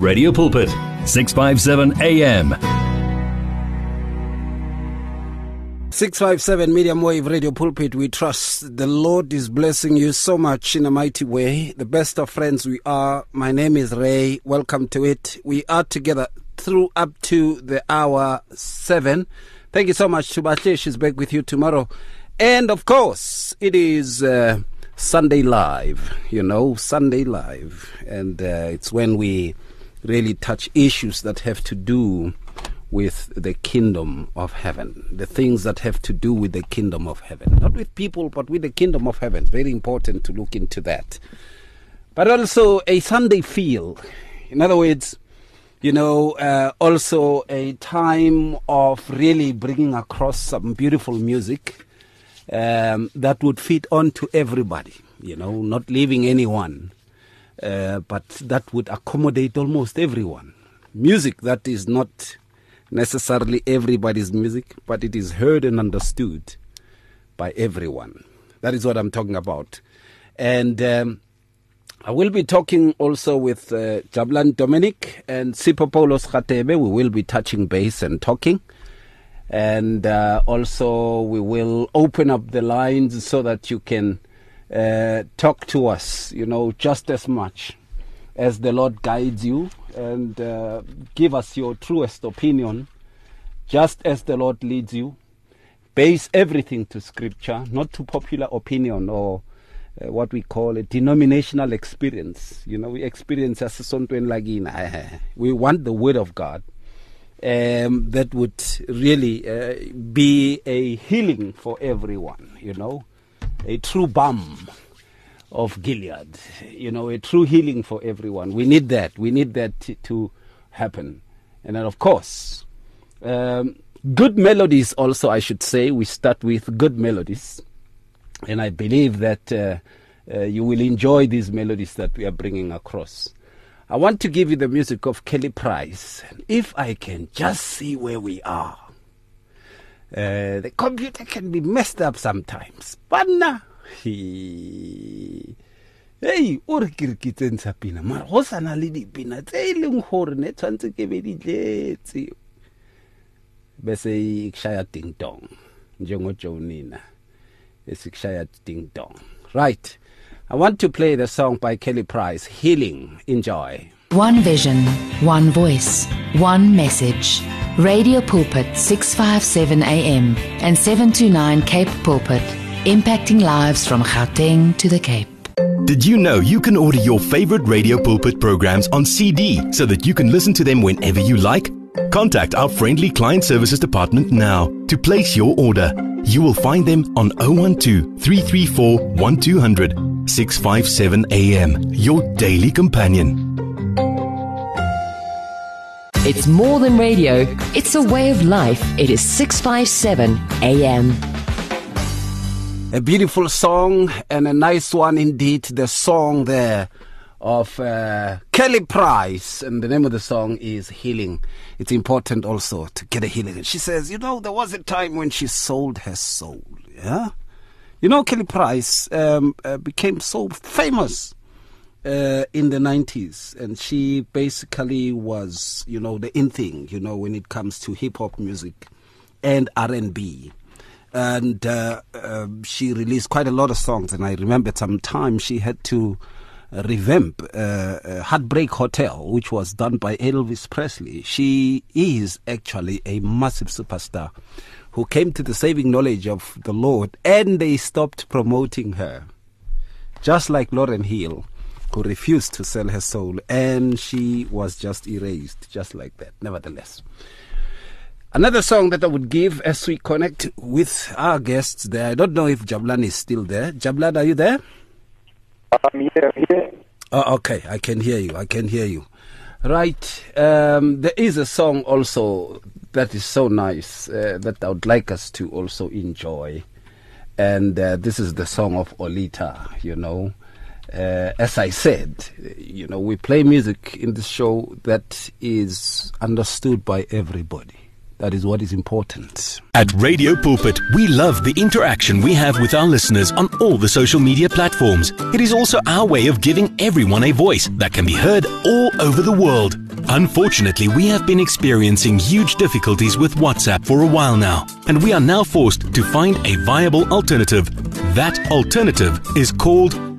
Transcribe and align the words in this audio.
Radio 0.00 0.32
Pulpit, 0.32 0.70
657 1.04 2.00
AM. 2.00 2.52
657 5.90 6.72
Medium 6.72 7.02
Wave 7.02 7.26
Radio 7.26 7.50
Pulpit. 7.50 7.94
We 7.94 8.08
trust 8.08 8.78
the 8.78 8.86
Lord 8.86 9.30
is 9.34 9.50
blessing 9.50 9.98
you 9.98 10.12
so 10.12 10.38
much 10.38 10.74
in 10.74 10.86
a 10.86 10.90
mighty 10.90 11.26
way. 11.26 11.72
The 11.76 11.84
best 11.84 12.18
of 12.18 12.30
friends 12.30 12.64
we 12.64 12.80
are. 12.86 13.26
My 13.34 13.52
name 13.52 13.76
is 13.76 13.92
Ray. 13.92 14.40
Welcome 14.42 14.88
to 14.88 15.04
it. 15.04 15.36
We 15.44 15.64
are 15.68 15.84
together 15.84 16.28
through 16.56 16.88
up 16.96 17.20
to 17.22 17.60
the 17.60 17.84
hour 17.90 18.40
7. 18.54 19.26
Thank 19.70 19.88
you 19.88 19.94
so 19.94 20.08
much. 20.08 20.30
to 20.30 20.40
Tubache, 20.40 20.78
she's 20.78 20.96
back 20.96 21.18
with 21.18 21.30
you 21.30 21.42
tomorrow. 21.42 21.90
And 22.38 22.70
of 22.70 22.86
course, 22.86 23.54
it 23.60 23.74
is 23.74 24.22
uh, 24.22 24.60
Sunday 24.96 25.42
Live, 25.42 26.16
you 26.30 26.42
know, 26.42 26.74
Sunday 26.74 27.24
Live. 27.24 27.92
And 28.06 28.40
uh, 28.40 28.70
it's 28.70 28.90
when 28.90 29.18
we 29.18 29.54
really 30.02 30.34
touch 30.34 30.68
issues 30.74 31.22
that 31.22 31.40
have 31.40 31.62
to 31.64 31.74
do 31.74 32.32
with 32.90 33.32
the 33.36 33.54
kingdom 33.54 34.28
of 34.34 34.52
heaven, 34.52 35.06
the 35.12 35.26
things 35.26 35.62
that 35.62 35.80
have 35.80 36.02
to 36.02 36.12
do 36.12 36.32
with 36.32 36.52
the 36.52 36.62
kingdom 36.64 37.06
of 37.06 37.20
heaven, 37.20 37.56
not 37.60 37.72
with 37.72 37.94
people, 37.94 38.28
but 38.28 38.50
with 38.50 38.62
the 38.62 38.70
kingdom 38.70 39.06
of 39.06 39.18
heaven. 39.18 39.44
Very 39.46 39.70
important 39.70 40.24
to 40.24 40.32
look 40.32 40.56
into 40.56 40.80
that. 40.80 41.18
But 42.14 42.28
also 42.28 42.80
a 42.86 42.98
Sunday 43.00 43.40
feel. 43.40 43.96
In 44.48 44.60
other 44.60 44.76
words, 44.76 45.16
you 45.80 45.92
know, 45.92 46.32
uh, 46.32 46.72
also 46.80 47.44
a 47.48 47.74
time 47.74 48.58
of 48.68 49.08
really 49.08 49.52
bringing 49.52 49.94
across 49.94 50.38
some 50.38 50.74
beautiful 50.74 51.14
music 51.14 51.86
um, 52.52 53.10
that 53.14 53.42
would 53.42 53.60
fit 53.60 53.86
on 53.92 54.10
to 54.12 54.28
everybody, 54.34 54.94
you 55.22 55.36
know, 55.36 55.62
not 55.62 55.88
leaving 55.88 56.26
anyone 56.26 56.90
uh, 57.62 58.00
but 58.00 58.26
that 58.28 58.72
would 58.72 58.88
accommodate 58.88 59.56
almost 59.56 59.98
everyone. 59.98 60.54
Music 60.94 61.40
that 61.42 61.66
is 61.68 61.86
not 61.86 62.36
necessarily 62.90 63.62
everybody's 63.66 64.32
music, 64.32 64.74
but 64.86 65.04
it 65.04 65.14
is 65.14 65.32
heard 65.32 65.64
and 65.64 65.78
understood 65.78 66.56
by 67.36 67.50
everyone. 67.52 68.24
That 68.60 68.74
is 68.74 68.84
what 68.84 68.96
I'm 68.96 69.10
talking 69.10 69.36
about. 69.36 69.80
And 70.36 70.80
um, 70.82 71.20
I 72.04 72.10
will 72.10 72.30
be 72.30 72.44
talking 72.44 72.94
also 72.98 73.36
with 73.36 73.72
uh, 73.72 74.02
Jabulani 74.12 74.56
Dominic 74.56 75.24
and 75.28 75.54
Sipho 75.54 75.90
Paulos 75.90 76.26
Khatebe. 76.28 76.68
We 76.68 76.90
will 76.90 77.10
be 77.10 77.22
touching 77.22 77.66
base 77.66 78.02
and 78.02 78.20
talking. 78.20 78.60
And 79.48 80.06
uh, 80.06 80.42
also, 80.46 81.22
we 81.22 81.40
will 81.40 81.90
open 81.94 82.30
up 82.30 82.52
the 82.52 82.62
lines 82.62 83.26
so 83.26 83.42
that 83.42 83.70
you 83.70 83.80
can 83.80 84.20
uh, 84.72 85.24
talk 85.36 85.66
to 85.66 85.86
us, 85.88 86.32
you 86.32 86.46
know, 86.46 86.72
just 86.72 87.10
as 87.10 87.26
much 87.26 87.76
as 88.36 88.60
the 88.60 88.72
Lord 88.72 89.02
guides 89.02 89.44
you 89.44 89.70
and 89.96 90.40
uh, 90.40 90.82
give 91.14 91.34
us 91.34 91.56
your 91.56 91.74
truest 91.74 92.24
opinion, 92.24 92.86
just 93.66 94.00
as 94.04 94.22
the 94.22 94.36
Lord 94.36 94.62
leads 94.62 94.92
you. 94.92 95.16
Base 95.94 96.30
everything 96.32 96.86
to 96.86 97.00
Scripture, 97.00 97.64
not 97.70 97.92
to 97.94 98.04
popular 98.04 98.46
opinion 98.52 99.08
or 99.08 99.42
uh, 100.00 100.12
what 100.12 100.32
we 100.32 100.42
call 100.42 100.76
a 100.76 100.84
denominational 100.84 101.72
experience. 101.72 102.62
You 102.64 102.78
know, 102.78 102.90
we 102.90 103.02
experience 103.02 103.60
as 103.60 103.74
something 103.74 104.26
like 104.26 104.46
in 104.46 104.70
we 105.34 105.52
want 105.52 105.84
the 105.84 105.92
Word 105.92 106.16
of 106.16 106.34
God. 106.34 106.62
Um, 107.42 108.10
that 108.10 108.34
would 108.34 108.62
really 108.86 109.48
uh, 109.48 109.74
be 110.12 110.60
a 110.66 110.96
healing 110.96 111.54
for 111.54 111.78
everyone, 111.80 112.58
you 112.60 112.74
know 112.74 113.04
a 113.66 113.78
true 113.78 114.06
balm 114.06 114.68
of 115.52 115.82
Gilead, 115.82 116.38
you 116.68 116.90
know, 116.90 117.08
a 117.08 117.18
true 117.18 117.42
healing 117.42 117.82
for 117.82 118.00
everyone. 118.02 118.52
We 118.52 118.66
need 118.66 118.88
that. 118.90 119.18
We 119.18 119.30
need 119.30 119.54
that 119.54 119.78
t- 119.80 119.96
to 120.04 120.30
happen. 120.70 121.22
And 121.64 121.76
then, 121.76 121.84
of 121.84 121.98
course, 121.98 122.64
um, 123.22 123.76
good 124.14 124.38
melodies 124.38 124.92
also, 124.94 125.28
I 125.30 125.40
should 125.40 125.62
say. 125.62 125.90
We 125.90 126.04
start 126.04 126.42
with 126.44 126.78
good 126.78 126.98
melodies. 126.98 127.60
And 128.46 128.62
I 128.62 128.70
believe 128.70 129.18
that 129.18 129.52
uh, 129.52 129.78
uh, 130.32 130.40
you 130.42 130.64
will 130.64 130.80
enjoy 130.80 131.26
these 131.26 131.50
melodies 131.50 131.94
that 131.94 132.16
we 132.16 132.24
are 132.24 132.30
bringing 132.30 132.72
across. 132.72 133.34
I 133.88 133.96
want 133.96 134.20
to 134.20 134.28
give 134.28 134.50
you 134.50 134.56
the 134.56 134.68
music 134.68 135.04
of 135.04 135.24
Kelly 135.24 135.50
Price. 135.50 136.22
If 136.46 136.72
I 136.78 136.94
can 136.94 137.28
just 137.32 137.62
see 137.66 137.96
where 137.96 138.20
we 138.20 138.40
are. 138.42 138.78
Uh, 140.12 140.58
the 140.60 140.72
computer 140.76 141.24
can 141.24 141.50
be 141.52 141.60
messed 141.60 142.00
up 142.02 142.16
sometimes. 142.16 142.96
Banna. 143.10 143.62
Hey, 146.22 146.60
o 146.68 146.80
re 146.80 146.90
ke 146.90 147.06
re 147.08 147.14
ke 147.14 147.32
tsentsha 147.32 147.72
pina. 147.78 148.02
Mara 148.02 148.26
go 148.28 148.42
sana 148.42 148.76
le 148.76 148.90
dipina 148.90 149.40
tse 149.46 149.70
e 149.70 149.74
leng 149.74 150.02
gore 150.02 150.34
ne 150.34 150.52
tshwanetse 150.52 150.90
ke 150.96 151.08
be 151.08 151.20
di 151.22 151.36
tletse 151.36 152.28
dong 158.92 159.14
right. 159.54 159.98
I 160.50 160.56
want 160.56 160.78
to 160.80 160.88
play 160.88 161.14
the 161.14 161.26
song 161.26 161.56
by 161.56 161.76
kelly 161.76 162.02
price 162.02 162.44
healing. 162.46 163.20
Enjoy 163.26 163.92
One 164.14 164.40
vision, 164.40 164.86
one 165.22 165.52
voice, 165.52 166.06
one 166.32 166.74
message. 166.74 167.42
Radio 167.78 168.20
Pulpit 168.20 168.76
657 168.76 169.84
AM 169.84 170.36
and 170.36 170.76
729 170.76 171.62
Cape 171.62 171.86
Pulpit, 172.02 172.42
impacting 172.86 173.40
lives 173.40 173.86
from 173.86 174.02
Gauteng 174.02 174.76
to 174.78 174.88
the 174.88 174.98
Cape. 174.98 175.28
Did 175.84 176.04
you 176.04 176.16
know 176.16 176.40
you 176.40 176.60
can 176.60 176.76
order 176.76 176.98
your 176.98 177.20
favorite 177.20 177.62
Radio 177.68 178.02
Pulpit 178.02 178.40
programs 178.40 178.88
on 178.88 179.04
CD 179.04 179.72
so 179.72 179.86
that 179.86 180.04
you 180.04 180.12
can 180.12 180.32
listen 180.32 180.52
to 180.54 180.64
them 180.64 180.82
whenever 180.82 181.20
you 181.20 181.36
like? 181.36 181.70
Contact 182.10 182.56
our 182.56 182.68
friendly 182.68 183.10
client 183.10 183.44
services 183.44 183.78
department 183.78 184.32
now 184.32 184.72
to 184.88 184.98
place 184.98 185.36
your 185.36 185.54
order. 185.56 185.92
You 186.24 186.42
will 186.42 186.54
find 186.54 186.84
them 186.84 187.04
on 187.16 187.30
012 187.38 188.20
334 188.20 189.06
1200 189.14 190.10
657 190.28 191.26
AM, 191.30 191.82
your 191.92 192.22
daily 192.34 192.72
companion. 192.72 193.49
It's 196.30 196.46
more 196.46 196.78
than 196.78 196.96
radio, 196.96 197.44
it's 197.74 197.96
a 197.96 198.02
way 198.02 198.30
of 198.30 198.44
life. 198.44 198.80
It 198.96 199.10
is 199.10 199.20
657 199.20 200.38
AM. 200.62 201.10
a 202.92 203.00
beautiful 203.00 203.48
song 203.48 204.12
and 204.30 204.46
a 204.46 204.52
nice 204.52 204.94
one 204.94 205.18
indeed. 205.18 205.64
The 205.64 205.88
song 205.88 206.44
there 206.44 206.88
of 207.40 207.80
uh, 207.80 208.38
Kelly 208.52 208.78
Price, 208.78 209.60
and 209.60 209.82
the 209.82 209.88
name 209.88 210.04
of 210.04 210.12
the 210.12 210.20
song 210.20 210.56
is 210.58 210.88
Healing. 210.88 211.42
It's 211.80 211.90
important 211.90 212.44
also 212.44 212.86
to 212.86 213.06
get 213.06 213.24
a 213.24 213.26
healing. 213.26 213.60
She 213.64 213.78
says, 213.78 214.08
you 214.08 214.18
know, 214.18 214.38
there 214.38 214.52
was 214.52 214.72
a 214.72 214.80
time 214.84 215.16
when 215.16 215.30
she 215.30 215.48
sold 215.48 215.98
her 215.98 216.14
soul. 216.14 216.62
Yeah, 216.94 217.30
you 218.00 218.08
know, 218.08 218.22
Kelly 218.22 218.44
Price 218.44 219.08
um, 219.10 219.56
uh, 219.64 219.78
became 219.78 220.20
so 220.20 220.48
famous 220.50 221.34
uh, 222.04 222.44
in 222.52 222.70
the 222.70 222.78
90s 222.78 223.54
and 223.60 223.78
she 223.78 224.22
basically 224.32 225.12
was 225.12 225.84
you 225.86 226.00
know 226.00 226.18
the 226.18 226.36
in 226.36 226.48
thing 226.48 226.88
you 226.90 226.98
know 226.98 227.16
when 227.16 227.34
it 227.34 227.48
comes 227.48 227.78
to 227.78 227.92
hip 227.92 228.18
hop 228.18 228.38
music 228.38 228.86
and 229.42 229.68
R&B 229.76 230.52
and 231.12 231.66
uh, 231.66 232.00
uh, 232.14 232.46
she 232.62 232.92
released 232.92 233.28
quite 233.30 233.46
a 233.46 233.50
lot 233.50 233.70
of 233.70 233.76
songs 233.76 234.12
and 234.12 234.24
I 234.24 234.34
remember 234.34 234.72
some 234.74 234.98
time 235.00 235.38
she 235.38 235.58
had 235.58 235.82
to 235.84 236.16
revamp 236.72 237.42
uh, 237.52 237.56
uh, 237.56 238.22
Heartbreak 238.22 238.70
Hotel 238.70 239.28
which 239.28 239.50
was 239.50 239.74
done 239.74 239.96
by 239.96 240.16
Elvis 240.18 240.70
Presley. 240.70 241.22
She 241.22 241.82
is 241.94 242.38
actually 242.46 243.02
a 243.04 243.20
massive 243.20 243.68
superstar 243.68 244.30
who 244.92 245.04
came 245.06 245.32
to 245.32 245.42
the 245.42 245.54
saving 245.54 245.90
knowledge 245.90 246.26
of 246.26 246.56
the 246.64 246.72
Lord 246.72 247.16
and 247.24 247.58
they 247.58 247.76
stopped 247.76 248.28
promoting 248.28 248.92
her 248.92 249.24
just 250.22 250.48
like 250.48 250.70
Lauryn 250.70 251.04
Hill 251.04 251.44
who 251.92 252.02
refused 252.02 252.54
to 252.54 252.64
sell 252.64 252.88
her 252.88 253.00
soul 253.00 253.38
and 253.48 253.98
she 253.98 254.46
was 254.50 254.76
just 254.76 255.06
erased 255.06 255.70
just 255.70 255.94
like 255.94 256.16
that 256.18 256.32
nevertheless. 256.40 257.02
Another 258.32 258.62
song 258.62 258.90
that 258.90 259.02
i 259.02 259.08
would 259.08 259.28
give 259.28 259.60
as 259.62 259.84
we 259.88 259.98
connect 259.98 260.48
with 260.56 261.12
our 261.16 261.40
guests 261.40 261.84
there. 261.84 262.10
I 262.10 262.14
don't 262.14 262.32
know 262.32 262.46
if 262.46 262.60
jablan 262.64 263.04
is 263.04 263.16
still 263.16 263.42
there. 263.42 263.72
Jablan 263.72 264.16
are 264.16 264.22
you 264.22 264.34
there? 264.34 264.60
I'm 265.72 266.00
here, 266.00 266.32
I'm 266.36 266.44
here. 266.48 266.70
oh, 267.12 267.34
okay. 267.34 267.62
I 267.68 267.78
can 267.78 268.00
hear 268.00 268.18
you. 268.18 268.36
I 268.36 268.46
can 268.46 268.68
hear 268.68 268.86
you. 268.86 269.06
Right 269.64 270.24
um, 270.36 271.00
there 271.00 271.12
is 271.16 271.36
a 271.36 271.44
song 271.46 271.82
also 271.82 272.62
that 272.92 273.14
is 273.14 273.24
so 273.24 273.48
nice 273.48 274.08
uh, 274.08 274.38
that 274.40 274.64
i 274.64 274.68
would 274.68 274.86
like 274.86 275.10
us 275.10 275.30
to 275.32 275.50
also 275.50 275.88
enjoy. 275.88 276.62
And 277.36 277.78
uh, 277.78 277.96
this 277.96 278.20
is 278.20 278.34
the 278.34 278.46
song 278.46 278.76
of 278.76 278.94
oleta 279.00 279.68
you 279.82 279.96
know 279.96 280.32
uh, 280.92 281.32
as 281.38 281.58
I 281.58 281.70
said, 281.70 282.28
you 282.56 282.86
know, 282.86 282.98
we 282.98 283.16
play 283.16 283.42
music 283.42 283.96
in 283.96 284.14
this 284.14 284.26
show 284.26 284.74
that 284.82 285.30
is 285.40 286.12
understood 286.20 286.84
by 286.84 287.06
everybody. 287.10 287.76
That 288.18 288.34
is 288.34 288.44
what 288.44 288.60
is 288.60 288.74
important. 288.74 289.62
At 289.72 289.90
Radio 289.94 290.36
Pulpit, 290.36 290.78
we 290.94 291.06
love 291.06 291.42
the 291.42 291.54
interaction 291.56 292.20
we 292.20 292.34
have 292.34 292.60
with 292.60 292.74
our 292.74 292.86
listeners 292.86 293.32
on 293.32 293.48
all 293.62 293.78
the 293.78 293.88
social 293.88 294.20
media 294.20 294.50
platforms. 294.50 295.10
It 295.32 295.40
is 295.40 295.54
also 295.54 295.78
our 295.86 296.06
way 296.06 296.26
of 296.26 296.42
giving 296.42 296.74
everyone 296.78 297.24
a 297.24 297.32
voice 297.32 297.70
that 297.78 297.94
can 297.94 298.04
be 298.04 298.12
heard 298.12 298.44
all 298.44 298.90
over 299.00 299.22
the 299.22 299.32
world. 299.32 299.78
Unfortunately, 300.10 300.88
we 300.88 301.06
have 301.06 301.26
been 301.26 301.40
experiencing 301.40 302.18
huge 302.18 302.56
difficulties 302.56 303.16
with 303.16 303.36
WhatsApp 303.36 303.86
for 303.86 304.02
a 304.02 304.06
while 304.06 304.36
now, 304.36 304.66
and 304.86 305.02
we 305.02 305.14
are 305.14 305.20
now 305.20 305.42
forced 305.42 305.90
to 305.94 306.02
find 306.02 306.36
a 306.46 306.56
viable 306.66 307.10
alternative. 307.10 307.70
That 308.14 308.50
alternative 308.50 309.18
is 309.34 309.50
called 309.50 309.94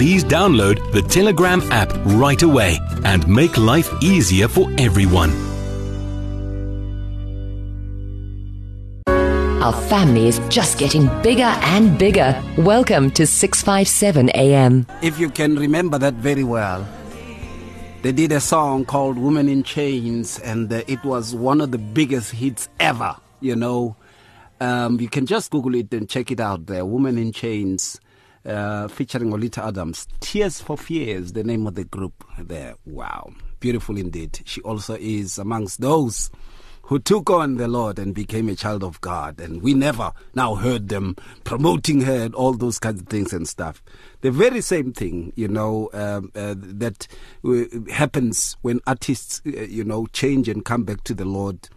Please 0.00 0.24
download 0.24 0.80
the 0.92 1.02
Telegram 1.02 1.60
app 1.70 1.92
right 2.16 2.40
away 2.40 2.78
and 3.04 3.28
make 3.28 3.58
life 3.58 3.92
easier 4.02 4.48
for 4.48 4.70
everyone. 4.78 5.30
Our 9.62 9.74
family 9.90 10.26
is 10.26 10.38
just 10.48 10.78
getting 10.78 11.08
bigger 11.20 11.52
and 11.68 11.98
bigger. 11.98 12.42
Welcome 12.56 13.10
to 13.10 13.26
657 13.26 14.30
AM. 14.30 14.86
If 15.02 15.18
you 15.18 15.28
can 15.28 15.56
remember 15.56 15.98
that 15.98 16.14
very 16.14 16.44
well, 16.44 16.88
they 18.00 18.12
did 18.12 18.32
a 18.32 18.40
song 18.40 18.86
called 18.86 19.18
Woman 19.18 19.50
in 19.50 19.62
Chains, 19.62 20.38
and 20.38 20.72
uh, 20.72 20.80
it 20.86 21.04
was 21.04 21.34
one 21.34 21.60
of 21.60 21.72
the 21.72 21.78
biggest 21.78 22.32
hits 22.32 22.70
ever, 22.80 23.14
you 23.40 23.54
know. 23.54 23.96
Um, 24.62 24.98
you 24.98 25.10
can 25.10 25.26
just 25.26 25.50
Google 25.50 25.74
it 25.74 25.92
and 25.92 26.08
check 26.08 26.30
it 26.30 26.40
out 26.40 26.64
there. 26.64 26.86
Woman 26.86 27.18
in 27.18 27.32
Chains, 27.32 28.00
uh, 28.44 28.88
featuring 28.88 29.32
Oleta 29.32 29.64
Adams. 29.64 30.06
Tears 30.20 30.60
for 30.60 30.76
Fears, 30.76 31.32
the 31.32 31.44
name 31.44 31.66
of 31.66 31.74
the 31.74 31.84
group 31.84 32.24
there. 32.38 32.74
Wow. 32.86 33.32
Beautiful 33.60 33.98
indeed. 33.98 34.40
She 34.44 34.60
also 34.62 34.96
is 34.98 35.38
amongst 35.38 35.80
those 35.80 36.30
who 36.90 36.98
took 36.98 37.30
on 37.30 37.56
the 37.56 37.68
Lord 37.68 38.00
and 38.00 38.12
became 38.12 38.48
a 38.48 38.56
child 38.56 38.82
of 38.82 39.00
God. 39.00 39.38
And 39.38 39.62
we 39.62 39.74
never 39.74 40.12
now 40.34 40.56
heard 40.56 40.88
them 40.88 41.14
promoting 41.44 42.00
her 42.00 42.24
and 42.24 42.34
all 42.34 42.52
those 42.52 42.80
kinds 42.80 43.00
of 43.00 43.06
things 43.06 43.32
and 43.32 43.46
stuff. 43.46 43.80
The 44.22 44.32
very 44.32 44.60
same 44.60 44.92
thing, 44.92 45.32
you 45.36 45.46
know, 45.46 45.88
um, 45.92 46.32
uh, 46.34 46.56
that 46.58 47.06
uh, 47.44 47.92
happens 47.92 48.56
when 48.62 48.80
artists, 48.88 49.40
uh, 49.46 49.50
you 49.50 49.84
know, 49.84 50.06
change 50.06 50.48
and 50.48 50.64
come 50.64 50.82
back 50.82 51.04
to 51.04 51.14
the 51.14 51.24
Lord. 51.24 51.68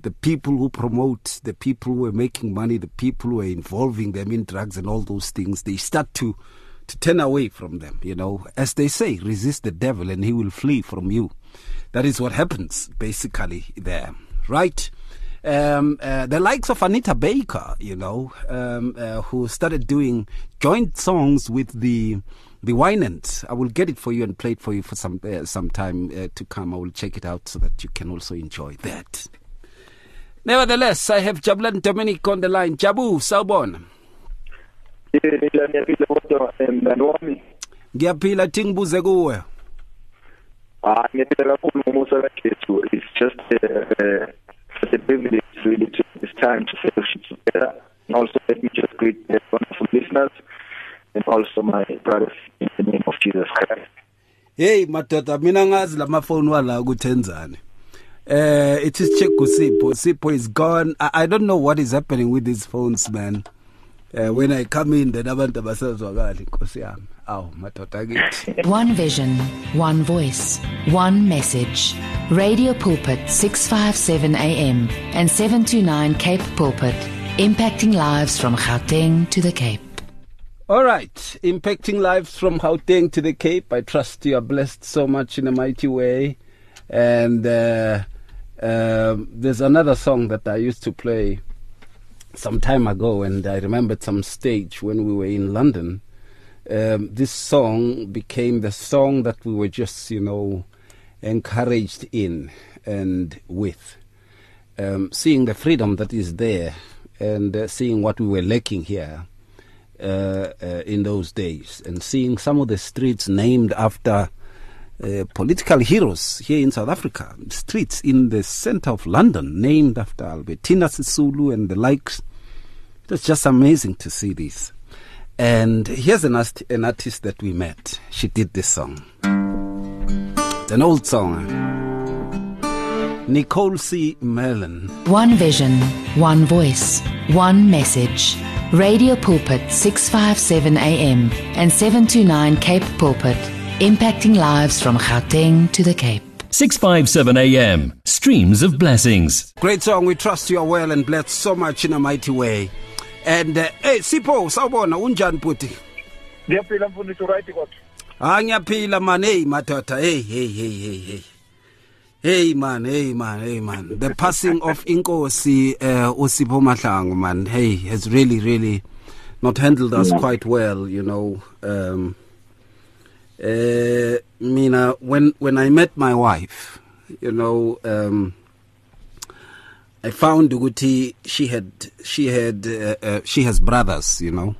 The 0.00 0.10
people 0.10 0.56
who 0.56 0.68
promote, 0.68 1.40
the 1.42 1.54
people 1.54 1.94
who 1.94 2.06
are 2.06 2.12
making 2.12 2.52
money, 2.54 2.78
the 2.78 2.88
people 2.88 3.30
who 3.30 3.40
are 3.40 3.44
involving 3.44 4.12
them 4.12 4.30
in 4.30 4.44
drugs 4.44 4.76
and 4.76 4.86
all 4.86 5.00
those 5.00 5.30
things, 5.30 5.62
they 5.62 5.76
start 5.76 6.12
to 6.14 6.36
to 6.88 6.96
turn 6.98 7.18
away 7.18 7.48
from 7.48 7.80
them. 7.80 7.98
You 8.02 8.14
know, 8.14 8.46
as 8.56 8.74
they 8.74 8.88
say, 8.88 9.18
resist 9.18 9.64
the 9.64 9.72
devil 9.72 10.10
and 10.10 10.24
he 10.24 10.32
will 10.32 10.50
flee 10.50 10.82
from 10.82 11.10
you. 11.10 11.30
That 11.92 12.04
is 12.04 12.20
what 12.20 12.32
happens 12.32 12.88
basically 12.98 13.64
there 13.76 14.14
right? 14.48 14.90
Um, 15.44 15.98
uh, 16.02 16.26
the 16.26 16.40
likes 16.40 16.70
of 16.70 16.82
Anita 16.82 17.14
Baker, 17.14 17.76
you 17.78 17.94
know, 17.94 18.32
um, 18.48 18.94
uh, 18.98 19.22
who 19.22 19.46
started 19.46 19.86
doing 19.86 20.26
joint 20.60 20.96
songs 20.96 21.48
with 21.48 21.80
the 21.80 22.20
the 22.62 22.72
Winans. 22.72 23.44
I 23.48 23.52
will 23.52 23.68
get 23.68 23.88
it 23.88 23.98
for 23.98 24.12
you 24.12 24.24
and 24.24 24.36
play 24.36 24.52
it 24.52 24.60
for 24.60 24.72
you 24.72 24.82
for 24.82 24.96
some 24.96 25.20
uh, 25.22 25.44
some 25.44 25.70
time 25.70 26.10
uh, 26.10 26.28
to 26.34 26.44
come. 26.44 26.74
I 26.74 26.78
will 26.78 26.90
check 26.90 27.16
it 27.16 27.24
out 27.24 27.48
so 27.48 27.60
that 27.60 27.84
you 27.84 27.90
can 27.94 28.10
also 28.10 28.34
enjoy 28.34 28.74
that. 28.82 29.28
Nevertheless, 30.46 31.10
I 31.10 31.18
have 31.26 31.40
Jabulan 31.40 31.82
Dominic 31.82 32.28
on 32.28 32.40
the 32.40 32.48
line. 32.48 32.76
Jabu, 32.76 33.20
sawubona. 33.20 33.80
Ngiyabila 35.14 35.68
ngiyabila 35.68 36.06
kodwa 36.06 36.52
mngani 36.72 37.02
wami. 37.02 37.42
Ngiyaphila 37.96 38.48
tingibuze 38.48 39.02
kuwe. 39.02 39.42
Ah 40.82 41.08
ngiyabila 41.14 41.56
kakhulu 41.56 41.84
ngomusa 41.88 42.22
kaJesu. 42.22 42.84
It's 42.92 43.06
just 43.20 43.40
uh, 43.40 43.80
uh, 44.04 44.26
such 44.80 44.92
a 44.92 44.98
privilege 44.98 45.42
really 45.64 45.86
to 45.86 46.02
this 46.20 46.30
time 46.40 46.64
to 46.66 46.76
fellowship 46.82 47.22
together. 47.28 47.74
And 48.06 48.16
also 48.16 48.38
let 48.48 48.62
me 48.62 48.70
just 48.74 48.96
greet 48.96 49.26
the 49.28 49.40
wonderful 49.50 49.86
listeners 49.92 50.30
and 51.14 51.24
also 51.26 51.62
my 51.62 51.84
brothers 52.04 52.38
in 52.60 52.68
the 52.76 52.84
name 52.84 53.02
of 53.06 53.14
Jesus 53.20 53.48
Christ. 53.54 53.90
Hey 54.56 54.86
madoda 54.86 55.38
mina 55.38 55.66
ngazi 55.66 55.98
lamafoni 55.98 56.48
wala 56.48 56.80
ukuthi 56.80 57.08
enzani. 57.08 57.58
Uh, 58.28 58.76
it 58.82 59.00
is 59.00 59.20
Cheku 59.20 59.46
Sipo. 59.46 59.92
Sipo 59.94 60.34
is 60.34 60.48
gone. 60.48 60.96
I, 60.98 61.10
I 61.14 61.26
don't 61.26 61.46
know 61.46 61.56
what 61.56 61.78
is 61.78 61.92
happening 61.92 62.30
with 62.30 62.44
these 62.44 62.66
phones, 62.66 63.08
man. 63.08 63.44
Uh, 64.12 64.32
when 64.34 64.50
I 64.50 64.64
come 64.64 64.94
in, 64.94 65.12
then 65.12 65.26
abantu 65.26 65.60
abasazwakali 65.60 66.46
nkosi 66.46 66.80
yami. 66.80 67.02
Aw, 67.28 67.42
madoda 67.56 68.04
kithi. 68.04 68.66
One 68.66 68.94
vision, 68.94 69.38
one 69.74 70.02
voice, 70.02 70.58
one 70.90 71.28
message. 71.28 71.94
Radio 72.30 72.74
Pulpit 72.74 73.30
657 73.30 74.34
AM 74.34 74.88
and 75.14 75.30
729 75.30 76.14
Cape 76.16 76.40
Pulpit, 76.56 76.96
impacting 77.38 77.94
lives 77.94 78.40
from 78.40 78.56
Gauteng 78.56 79.30
to 79.30 79.40
the 79.40 79.52
Cape. 79.52 79.80
All 80.68 80.82
right, 80.82 81.14
impacting 81.44 82.00
lives 82.00 82.36
from 82.36 82.58
Gauteng 82.58 83.12
to 83.12 83.20
the 83.20 83.34
Cape. 83.34 83.72
I 83.72 83.82
trust 83.82 84.26
you 84.26 84.36
are 84.36 84.40
blessed 84.40 84.82
so 84.82 85.06
much 85.06 85.38
in 85.38 85.46
a 85.46 85.52
mighty 85.52 85.86
way. 85.86 86.38
And 86.88 87.46
uh, 87.46 88.04
um 88.62 89.28
there's 89.32 89.60
another 89.60 89.94
song 89.94 90.28
that 90.28 90.46
I 90.48 90.56
used 90.56 90.82
to 90.84 90.92
play 90.92 91.40
some 92.34 92.60
time 92.60 92.86
ago, 92.86 93.22
and 93.22 93.46
I 93.46 93.58
remembered 93.58 94.02
some 94.02 94.22
stage 94.22 94.82
when 94.82 95.04
we 95.04 95.12
were 95.12 95.26
in 95.26 95.52
London. 95.52 96.02
Um, 96.68 97.14
this 97.14 97.30
song 97.30 98.06
became 98.06 98.60
the 98.60 98.72
song 98.72 99.22
that 99.22 99.44
we 99.44 99.54
were 99.54 99.68
just, 99.68 100.10
you 100.10 100.20
know, 100.20 100.64
encouraged 101.22 102.06
in 102.12 102.50
and 102.84 103.40
with. 103.48 103.96
Um, 104.78 105.10
seeing 105.12 105.46
the 105.46 105.54
freedom 105.54 105.96
that 105.96 106.12
is 106.12 106.36
there 106.36 106.74
and 107.18 107.56
uh, 107.56 107.66
seeing 107.68 108.02
what 108.02 108.20
we 108.20 108.26
were 108.26 108.42
lacking 108.42 108.84
here 108.84 109.26
uh, 109.98 110.52
uh, 110.62 110.82
in 110.84 111.04
those 111.04 111.32
days, 111.32 111.82
and 111.86 112.02
seeing 112.02 112.36
some 112.36 112.60
of 112.60 112.68
the 112.68 112.76
streets 112.76 113.28
named 113.28 113.72
after 113.72 114.28
uh, 115.02 115.24
political 115.34 115.78
heroes 115.78 116.38
here 116.38 116.62
in 116.62 116.70
South 116.70 116.88
Africa, 116.88 117.34
streets 117.48 118.00
in 118.00 118.30
the 118.30 118.42
center 118.42 118.90
of 118.90 119.06
London 119.06 119.60
named 119.60 119.98
after 119.98 120.24
Albertina 120.24 120.86
Sisulu 120.86 121.52
and 121.52 121.68
the 121.68 121.76
likes. 121.76 122.20
It 123.04 123.10
was 123.10 123.22
just 123.22 123.46
amazing 123.46 123.96
to 123.96 124.10
see 124.10 124.32
this. 124.32 124.72
And 125.38 125.86
here's 125.86 126.24
an, 126.24 126.34
ast- 126.34 126.62
an 126.70 126.84
artist 126.84 127.22
that 127.24 127.40
we 127.42 127.52
met. 127.52 128.00
She 128.10 128.28
did 128.28 128.52
this 128.54 128.68
song. 128.68 129.04
It's 130.62 130.72
an 130.72 130.82
old 130.82 131.06
song. 131.06 131.46
Nicole 133.28 133.76
C. 133.76 134.16
Mullen. 134.20 134.88
One 135.06 135.34
vision, 135.34 135.80
one 136.14 136.44
voice, 136.44 137.00
one 137.28 137.70
message. 137.70 138.36
Radio 138.72 139.14
Pulpit 139.14 139.70
657 139.70 140.76
AM 140.76 141.30
and 141.56 141.72
729 141.72 142.56
Cape 142.56 142.82
Pulpit, 142.98 143.36
impacting 143.80 144.36
lives 144.36 144.80
from 144.80 144.96
Gauteng 144.96 145.70
to 145.72 145.82
the 145.82 145.92
Cape. 145.92 146.22
657 146.50 147.36
AM. 147.36 147.92
Streams 148.06 148.62
of 148.62 148.78
blessings. 148.78 149.52
Great 149.60 149.82
song. 149.82 150.06
We 150.06 150.14
trust 150.14 150.48
you 150.48 150.58
are 150.58 150.64
well 150.64 150.90
and 150.90 151.04
blessed 151.04 151.28
so 151.28 151.54
much 151.54 151.84
in 151.84 151.92
a 151.92 151.98
mighty 151.98 152.30
way. 152.30 152.70
And 153.26 153.58
uh, 153.58 153.68
hey, 153.82 153.98
Sipho, 153.98 154.48
sawubona 154.50 154.96
unjani 154.96 155.38
puti? 155.38 155.68
Ngiyaphila 156.48 156.88
mfundisi 156.88 157.26
right 157.26 157.46
kodwa. 157.46 157.68
Ah 158.20 158.42
ngiyaphila 158.42 159.00
man. 159.00 159.22
Hey 159.22 159.44
madoda. 159.44 160.00
Hey 160.00 160.22
hey 160.22 160.46
hey 160.46 160.70
hey 160.70 160.98
hey. 160.98 161.22
Hey 162.22 162.54
man, 162.54 162.84
hey 162.86 163.12
man, 163.12 163.40
hey 163.40 163.60
man. 163.60 163.98
The 163.98 164.14
passing 164.14 164.62
of 164.62 164.84
Inkosi 164.86 165.74
uh, 165.82 166.14
Usipho 166.14 166.62
Mahlangu 166.62 167.14
man. 167.14 167.46
Hey, 167.46 167.76
has 167.76 168.08
really 168.08 168.40
really 168.40 168.82
not 169.42 169.58
handled 169.58 169.92
us 169.92 170.10
quite 170.12 170.46
well, 170.46 170.88
you 170.88 171.02
know. 171.02 171.42
Um 171.62 172.14
uh, 173.42 174.16
Mina, 174.40 174.92
when 175.00 175.34
when 175.38 175.58
I 175.58 175.70
met 175.70 175.96
my 175.96 176.14
wife, 176.14 176.78
you 177.20 177.32
know, 177.32 177.78
um, 177.84 178.34
I 180.02 180.10
found 180.10 180.50
ukuthi 180.50 181.14
she 181.24 181.48
had 181.48 181.70
she 182.02 182.26
had 182.26 182.66
uh, 182.66 182.96
uh, 183.02 183.20
she 183.24 183.42
has 183.42 183.60
brothers, 183.60 184.20
you 184.20 184.30
know, 184.30 184.54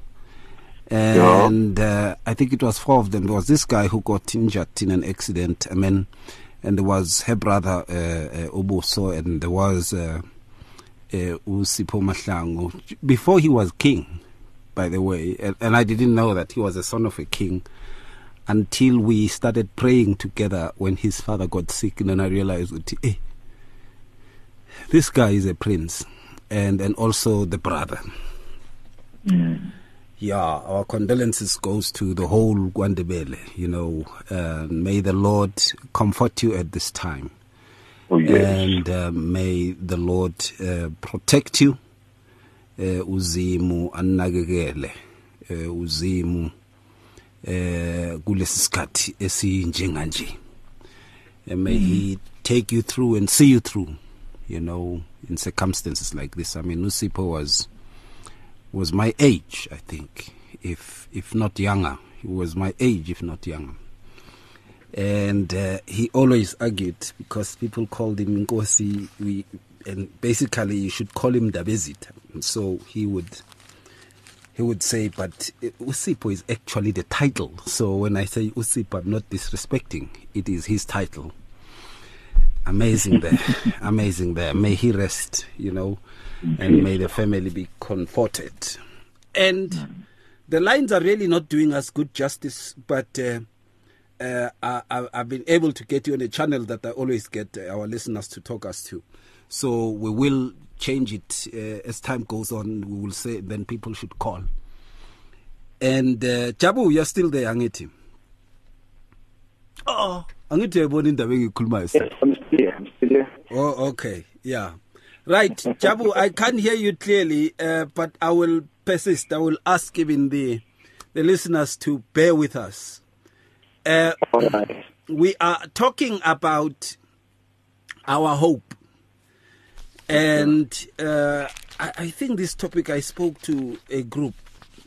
and 0.91 1.79
uh, 1.79 2.17
I 2.27 2.35
think 2.35 2.53
it 2.53 2.63
was 2.63 2.79
four 2.79 2.99
of 2.99 3.11
them. 3.11 3.25
There 3.25 3.35
was 3.35 3.47
this 3.47 3.65
guy 3.65 3.89
who 3.89 4.01
got 4.03 4.35
injured 4.35 4.83
in 4.83 4.91
an 4.91 5.05
accident. 5.05 5.67
I 5.71 5.75
mean, 5.75 6.07
and 6.63 6.79
there 6.79 6.85
was 6.85 7.23
her 7.23 7.37
brother 7.37 7.85
uh, 7.89 7.93
uh, 7.93 8.49
Obuso, 8.51 9.17
and 9.17 9.41
there 9.41 9.51
was 9.51 9.93
uh, 9.95 10.21
uh, 11.13 11.39
Mahlangu 11.47 12.97
before 13.05 13.39
he 13.39 13.49
was 13.49 13.73
king, 13.73 14.21
by 14.75 14.89
the 14.89 15.01
way, 15.01 15.37
and, 15.39 15.57
and 15.61 15.77
I 15.77 15.85
didn't 15.85 16.15
know 16.15 16.35
that 16.35 16.53
he 16.53 16.61
was 16.61 16.77
a 16.77 16.83
son 16.83 17.07
of 17.07 17.19
a 17.19 17.25
king 17.25 17.63
until 18.49 18.99
we 18.99 19.29
started 19.29 19.75
praying 19.77 20.17
together 20.17 20.73
when 20.77 20.97
his 20.97 21.21
father 21.21 21.47
got 21.47 21.71
sick, 21.71 22.01
and 22.01 22.11
then 22.11 22.21
I 22.21 22.27
realized 22.29 22.73
that 22.75 22.93
hey, 23.03 23.19
this 24.91 25.11
guy 25.11 25.31
is 25.31 25.47
a 25.47 25.55
prince, 25.55 26.05
and 26.51 26.81
and 26.81 26.95
also 26.97 27.45
the 27.45 27.59
brother. 27.59 27.99
Yeah, 30.19 30.37
our 30.39 30.85
condolences 30.85 31.57
goes 31.57 31.93
to 31.93 32.15
the 32.15 32.27
whole 32.27 32.55
Gwandebele. 32.71 33.37
You 33.57 33.69
know, 33.69 34.05
uh, 34.31 34.67
may 34.71 35.01
the 35.01 35.13
Lord 35.13 35.53
comfort 35.93 36.43
you 36.43 36.55
at 36.57 36.73
this 36.73 36.91
time, 36.91 37.31
Oh, 38.11 38.19
yes. 38.19 38.41
and 38.47 38.89
uh, 38.89 39.11
may 39.13 39.73
the 39.73 39.97
Lord 39.97 40.33
uh, 40.61 40.89
protect 41.01 41.61
you. 41.61 41.77
Uh, 42.79 43.09
uzimu 43.09 43.91
anakekele 43.95 44.93
uh, 45.51 45.77
uzimu 45.77 46.51
eh 47.47 48.19
kulesi 48.25 48.59
sikhathi 48.59 49.15
esinjenganje. 49.21 50.37
And 51.49 51.63
may 51.63 51.79
he 51.79 52.19
take 52.43 52.73
you 52.73 52.83
through 52.83 53.15
and 53.15 53.31
see 53.31 53.47
you 53.47 53.61
through 53.61 53.95
you 54.49 54.61
know 54.61 55.03
in 55.29 55.37
circumstances 55.37 56.15
like 56.15 56.35
this. 56.37 56.57
I 56.57 56.63
mean 56.63 56.85
Usipo 56.85 57.31
was 57.31 57.69
was 58.73 58.93
my 58.93 59.15
age 59.19 59.69
i 59.71 59.77
think. 59.77 60.33
If 60.63 61.09
if 61.13 61.35
not 61.35 61.59
younger 61.61 61.99
he 62.21 62.29
was 62.29 62.57
my 62.57 62.75
age 62.81 63.11
if 63.11 63.23
not 63.23 63.47
younger. 63.47 63.75
And 64.95 65.53
uh, 65.55 65.79
he 65.87 66.11
always 66.15 66.55
argued 66.59 66.97
because 67.19 67.55
people 67.57 67.87
called 67.87 68.19
him 68.19 68.45
Nkosi 68.47 69.09
we 69.21 69.45
and 69.87 70.21
basically 70.21 70.77
you 70.79 70.91
should 70.91 71.15
call 71.15 71.35
him 71.35 71.53
Dabezit 71.53 72.09
and 72.35 72.45
so 72.45 72.79
he 72.89 73.07
would 73.07 73.41
he 74.57 74.63
would 74.63 74.83
say 74.83 75.09
but 75.09 75.51
uh, 75.63 75.67
Usipo 75.83 76.33
is 76.33 76.43
actually 76.49 76.91
the 76.91 77.03
title. 77.05 77.53
So 77.67 77.95
when 77.95 78.17
I 78.17 78.25
say 78.25 78.49
Usipo 78.51 79.01
I'm 79.01 79.11
not 79.11 79.29
disrespecting. 79.29 80.09
It 80.33 80.49
is 80.49 80.65
his 80.65 80.85
title. 80.87 81.33
Amazing 82.65 83.21
there. 83.21 83.39
Amazing 83.83 84.35
there. 84.35 84.55
May 84.55 84.75
he 84.75 84.93
rest 84.93 85.47
you 85.59 85.73
know 85.73 85.99
and 86.59 86.83
may 86.83 86.97
the 86.97 87.09
family 87.09 87.51
be 87.51 87.69
comforted. 87.81 88.79
And 89.35 90.07
the 90.49 90.61
lines 90.61 90.91
are 90.91 91.01
really 91.01 91.29
not 91.29 91.51
doing 91.51 91.75
us 91.75 91.91
good 91.91 92.15
justice 92.15 92.75
but 92.87 93.19
uh, 93.19 93.41
uh, 94.19 94.49
I, 94.63 95.09
I've 95.13 95.29
been 95.29 95.45
able 95.47 95.73
to 95.73 95.85
get 95.85 96.07
you 96.07 96.15
on 96.15 96.23
a 96.23 96.29
channel 96.29 96.65
that 96.65 96.87
I 96.87 96.91
always 96.93 97.29
get 97.29 97.59
our 97.59 97.87
listeners 97.87 98.27
to 98.29 98.41
talk 98.41 98.65
us 98.65 98.83
to. 98.85 99.03
So 99.49 99.91
we 99.91 100.11
will 100.11 100.53
change 100.79 101.13
it 101.13 101.49
uh, 101.55 101.89
as 101.89 102.01
time 102.01 102.25
goes 102.25 102.53
on. 102.53 102.83
We 102.83 103.01
will 103.01 103.13
say 103.13 103.41
then 103.41 103.65
people 103.65 103.95
should 103.95 104.19
call. 104.19 104.43
And 105.81 106.25
uh, 106.25 106.53
Jabu, 106.53 106.93
you're 106.93 107.05
still 107.05 107.31
there, 107.31 107.53
angithi? 107.53 107.91
Oh, 109.87 110.25
angithi 110.51 110.79
uyayibona 110.81 111.09
indaba 111.09 111.35
engiyikhulumayo 111.35 111.89
sir? 111.89 112.05
Yes, 112.05 112.13
I'm 112.23 112.35
still 112.35 112.59
here. 112.59 112.75
I'm 112.77 112.89
still 112.97 113.09
here. 113.09 113.29
Oh, 113.53 113.89
okay. 113.89 114.25
Yeah. 114.43 114.73
Right. 115.27 115.57
Jabu, 115.57 116.17
I 116.17 116.29
can't 116.31 116.59
hear 116.61 116.75
you 116.75 116.97
clearly, 116.97 117.53
uh, 117.59 117.87
but 117.87 118.17
I 118.23 118.31
will 118.31 118.63
persist. 118.85 119.33
I 119.33 119.39
will 119.39 119.59
ask 119.67 119.99
even 119.99 120.29
the, 120.29 120.61
the 121.15 121.23
listeners 121.23 121.77
to 121.79 121.99
bear 122.13 122.35
with 122.35 122.57
us. 122.57 123.01
Uh, 123.85 124.13
All 124.33 124.49
right. 124.49 124.85
we 125.09 125.35
are 125.41 125.67
talking 125.75 126.21
about 126.25 126.97
our 128.07 128.37
hope. 128.37 128.75
And 130.09 130.87
uh, 130.99 131.49
I, 131.81 131.93
I 131.99 132.11
think 132.11 132.37
this 132.39 132.55
topic 132.55 132.91
I 132.91 133.01
spoke 133.01 133.41
to 133.43 133.79
a 133.91 134.03
group 134.03 134.35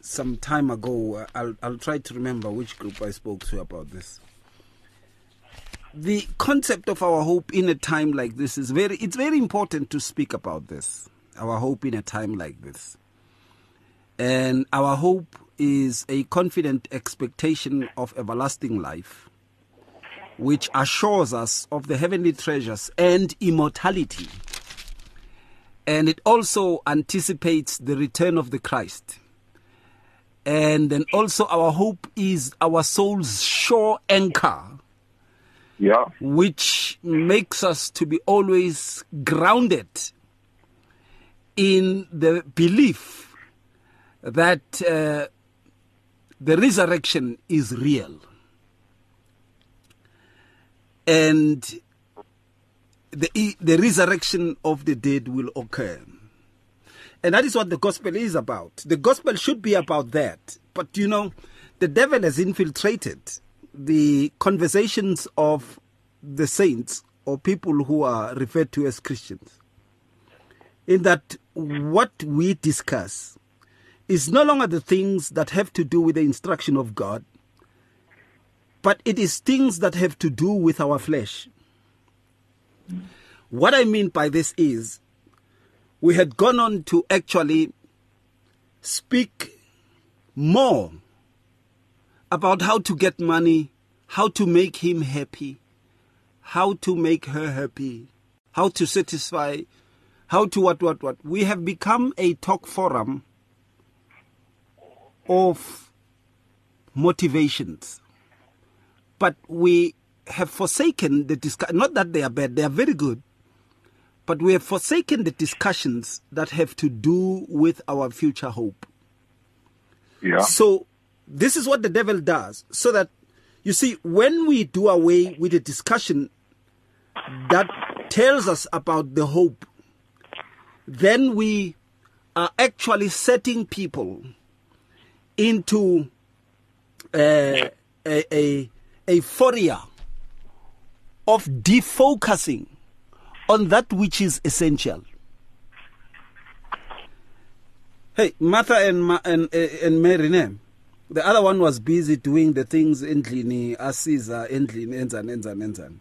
some 0.01 0.37
time 0.37 0.71
ago. 0.71 1.25
I'll, 1.35 1.55
I'll 1.61 1.77
try 1.77 1.97
to 1.97 2.13
remember 2.13 2.49
which 2.49 2.77
group 2.79 3.01
I 3.01 3.11
spoke 3.11 3.45
to 3.47 3.59
about 3.59 3.91
this. 3.91 4.19
The 5.93 6.27
concept 6.37 6.87
of 6.87 7.01
our 7.01 7.23
hope 7.23 7.53
in 7.53 7.67
a 7.67 7.75
time 7.75 8.11
like 8.11 8.37
this 8.37 8.57
is 8.57 8.71
very, 8.71 8.95
it's 8.97 9.15
very 9.15 9.37
important 9.37 9.89
to 9.89 9.99
speak 9.99 10.33
about 10.33 10.67
this. 10.67 11.09
Our 11.37 11.57
hope 11.57 11.83
in 11.83 11.93
a 11.93 12.01
time 12.01 12.35
like 12.35 12.61
this. 12.61 12.95
And 14.17 14.65
our 14.71 14.95
hope 14.95 15.35
is 15.57 16.05
a 16.07 16.23
confident 16.25 16.87
expectation 16.91 17.89
of 17.97 18.13
everlasting 18.17 18.81
life 18.81 19.29
which 20.39 20.69
assures 20.73 21.33
us 21.33 21.67
of 21.71 21.87
the 21.87 21.97
heavenly 21.97 22.31
treasures 22.31 22.89
and 22.97 23.35
immortality. 23.41 24.27
And 25.89 26.07
it 26.07 26.21
also 26.23 26.81
anticipates 26.85 27.79
the 27.79 27.97
return 27.97 28.37
of 28.37 28.51
the 28.51 28.59
Christ. 28.59 29.17
And 30.45 30.91
then 30.91 31.03
also, 31.11 31.45
our 31.47 31.71
hope 31.71 32.05
is 32.15 32.53
our 32.61 32.83
soul's 32.83 33.41
sure 33.41 33.97
anchor, 34.07 34.61
Yeah. 35.79 36.05
which 36.21 36.99
makes 37.01 37.63
us 37.63 37.89
to 37.91 38.05
be 38.05 38.19
always 38.27 39.03
grounded 39.23 39.89
in 41.57 42.07
the 42.13 42.43
belief 42.53 43.33
that 44.21 44.81
uh, 44.83 45.27
the 46.39 46.55
resurrection 46.57 47.39
is 47.49 47.71
real. 47.75 48.19
and 51.07 51.81
the 53.11 53.55
the 53.59 53.77
resurrection 53.77 54.57
of 54.63 54.85
the 54.85 54.95
dead 54.95 55.27
will 55.27 55.49
occur. 55.55 55.99
And 57.23 57.33
that 57.33 57.43
is 57.43 57.55
what 57.55 57.69
the 57.69 57.77
gospel 57.77 58.15
is 58.15 58.35
about. 58.35 58.77
The 58.85 58.97
gospel 58.97 59.35
should 59.35 59.61
be 59.61 59.73
about 59.73 60.11
that. 60.11 60.57
But 60.73 60.95
you 60.95 61.07
know, 61.07 61.33
the 61.79 61.87
devil 61.87 62.21
has 62.21 62.39
infiltrated 62.39 63.19
the 63.73 64.31
conversations 64.39 65.27
of 65.37 65.79
the 66.23 66.47
saints 66.47 67.03
or 67.25 67.37
people 67.37 67.83
who 67.83 68.03
are 68.03 68.33
referred 68.35 68.71
to 68.73 68.85
as 68.87 68.99
Christians. 68.99 69.59
In 70.87 71.03
that 71.03 71.37
what 71.53 72.23
we 72.23 72.55
discuss 72.55 73.37
is 74.07 74.31
no 74.31 74.43
longer 74.43 74.67
the 74.67 74.81
things 74.81 75.29
that 75.29 75.51
have 75.51 75.71
to 75.73 75.83
do 75.83 76.01
with 76.01 76.15
the 76.15 76.21
instruction 76.21 76.75
of 76.75 76.95
God, 76.95 77.23
but 78.81 79.01
it 79.05 79.19
is 79.19 79.39
things 79.39 79.79
that 79.79 79.95
have 79.95 80.17
to 80.19 80.29
do 80.29 80.51
with 80.51 80.81
our 80.81 80.97
flesh. 80.97 81.47
What 83.49 83.73
I 83.73 83.83
mean 83.83 84.09
by 84.09 84.29
this 84.29 84.53
is 84.57 84.99
we 86.01 86.15
had 86.15 86.37
gone 86.37 86.59
on 86.59 86.83
to 86.83 87.05
actually 87.09 87.73
speak 88.81 89.59
more 90.35 90.91
about 92.31 92.61
how 92.61 92.79
to 92.79 92.95
get 92.95 93.19
money, 93.19 93.71
how 94.07 94.27
to 94.29 94.45
make 94.45 94.77
him 94.77 95.01
happy, 95.01 95.59
how 96.41 96.73
to 96.81 96.95
make 96.95 97.25
her 97.25 97.51
happy, 97.51 98.09
how 98.51 98.69
to 98.69 98.85
satisfy, 98.85 99.61
how 100.27 100.45
to 100.47 100.61
what, 100.61 100.81
what, 100.81 101.01
what. 101.01 101.17
We 101.23 101.43
have 101.45 101.65
become 101.65 102.13
a 102.17 102.35
talk 102.35 102.67
forum 102.67 103.23
of 105.27 105.91
motivations 106.95 107.99
but 109.19 109.35
we 109.47 109.93
have 110.29 110.49
forsaken 110.49 111.27
the 111.27 111.35
discussion. 111.35 111.77
Not 111.77 111.93
that 111.93 112.13
they 112.13 112.23
are 112.23 112.29
bad; 112.29 112.55
they 112.55 112.63
are 112.63 112.69
very 112.69 112.93
good. 112.93 113.21
But 114.25 114.41
we 114.41 114.53
have 114.53 114.63
forsaken 114.63 115.23
the 115.23 115.31
discussions 115.31 116.21
that 116.31 116.51
have 116.51 116.75
to 116.77 116.89
do 116.89 117.45
with 117.49 117.81
our 117.87 118.11
future 118.11 118.49
hope. 118.49 118.85
Yeah. 120.21 120.41
So 120.41 120.85
this 121.27 121.57
is 121.57 121.67
what 121.67 121.81
the 121.81 121.89
devil 121.89 122.19
does. 122.19 122.63
So 122.71 122.91
that 122.91 123.09
you 123.63 123.73
see, 123.73 123.97
when 124.03 124.45
we 124.45 124.65
do 124.65 124.87
away 124.89 125.35
with 125.39 125.51
the 125.51 125.59
discussion 125.59 126.29
that 127.49 127.69
tells 128.09 128.47
us 128.47 128.67
about 128.71 129.15
the 129.15 129.25
hope, 129.25 129.65
then 130.87 131.35
we 131.35 131.75
are 132.35 132.51
actually 132.57 133.09
setting 133.09 133.65
people 133.65 134.21
into 135.37 136.09
uh, 137.13 137.69
a, 138.05 138.23
a 138.31 138.69
a, 139.07 139.13
euphoria 139.15 139.79
of 141.35 141.45
defocusing 141.45 142.65
on 143.47 143.67
that 143.69 143.91
which 143.93 144.19
is 144.19 144.41
essential. 144.43 145.03
Hey, 148.15 148.33
Martha 148.39 148.75
and 148.75 149.03
Ma- 149.03 149.21
and 149.23 149.53
and 149.53 150.01
Mary, 150.01 150.29
ne? 150.29 150.55
the 151.11 151.25
other 151.25 151.41
one 151.41 151.59
was 151.59 151.79
busy 151.79 152.15
doing 152.15 152.53
the 152.53 152.63
things 152.63 153.01
endlini, 153.01 153.75
asiza, 153.77 154.49
endlini, 154.49 154.95
enzan, 154.95 155.29
enzan, 155.29 155.63
enzan. 155.63 155.99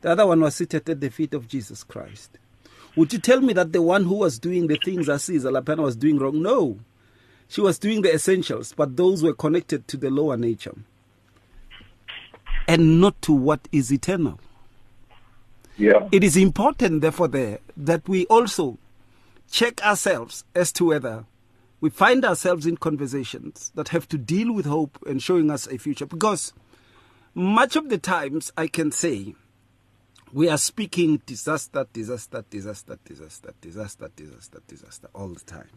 The 0.00 0.10
other 0.10 0.26
one 0.26 0.40
was 0.40 0.56
seated 0.56 0.88
at 0.88 1.00
the 1.00 1.10
feet 1.10 1.34
of 1.34 1.46
Jesus 1.46 1.84
Christ. 1.84 2.38
Would 2.96 3.12
you 3.12 3.18
tell 3.18 3.40
me 3.40 3.52
that 3.52 3.72
the 3.72 3.82
one 3.82 4.04
who 4.04 4.16
was 4.16 4.38
doing 4.38 4.66
the 4.66 4.78
things 4.84 5.08
asiza, 5.08 5.50
Lapana 5.50 5.82
was 5.82 5.96
doing 5.96 6.18
wrong? 6.18 6.42
No. 6.42 6.78
She 7.48 7.60
was 7.60 7.78
doing 7.78 8.02
the 8.02 8.14
essentials, 8.14 8.74
but 8.76 8.96
those 8.96 9.22
were 9.22 9.34
connected 9.34 9.86
to 9.88 9.96
the 9.96 10.10
lower 10.10 10.36
nature 10.36 10.74
and 12.68 13.00
not 13.00 13.20
to 13.22 13.32
what 13.32 13.66
is 13.72 13.92
eternal. 13.92 14.38
Yeah. 15.80 16.08
It 16.12 16.22
is 16.22 16.36
important, 16.36 17.00
therefore, 17.00 17.28
there 17.28 17.60
that 17.74 18.06
we 18.06 18.26
also 18.26 18.76
check 19.50 19.82
ourselves 19.82 20.44
as 20.54 20.72
to 20.72 20.84
whether 20.84 21.24
we 21.80 21.88
find 21.88 22.22
ourselves 22.22 22.66
in 22.66 22.76
conversations 22.76 23.72
that 23.74 23.88
have 23.88 24.06
to 24.10 24.18
deal 24.18 24.52
with 24.52 24.66
hope 24.66 24.98
and 25.06 25.22
showing 25.22 25.50
us 25.50 25.66
a 25.66 25.78
future. 25.78 26.04
Because 26.04 26.52
much 27.34 27.76
of 27.76 27.88
the 27.88 27.96
times 27.96 28.52
I 28.58 28.66
can 28.66 28.92
say 28.92 29.34
we 30.34 30.50
are 30.50 30.58
speaking 30.58 31.22
disaster, 31.24 31.86
disaster, 31.94 32.44
disaster, 32.50 32.98
disaster, 33.02 33.54
disaster, 33.62 34.10
disaster, 34.14 34.62
disaster 34.66 35.08
all 35.14 35.28
the 35.28 35.40
time. 35.40 35.70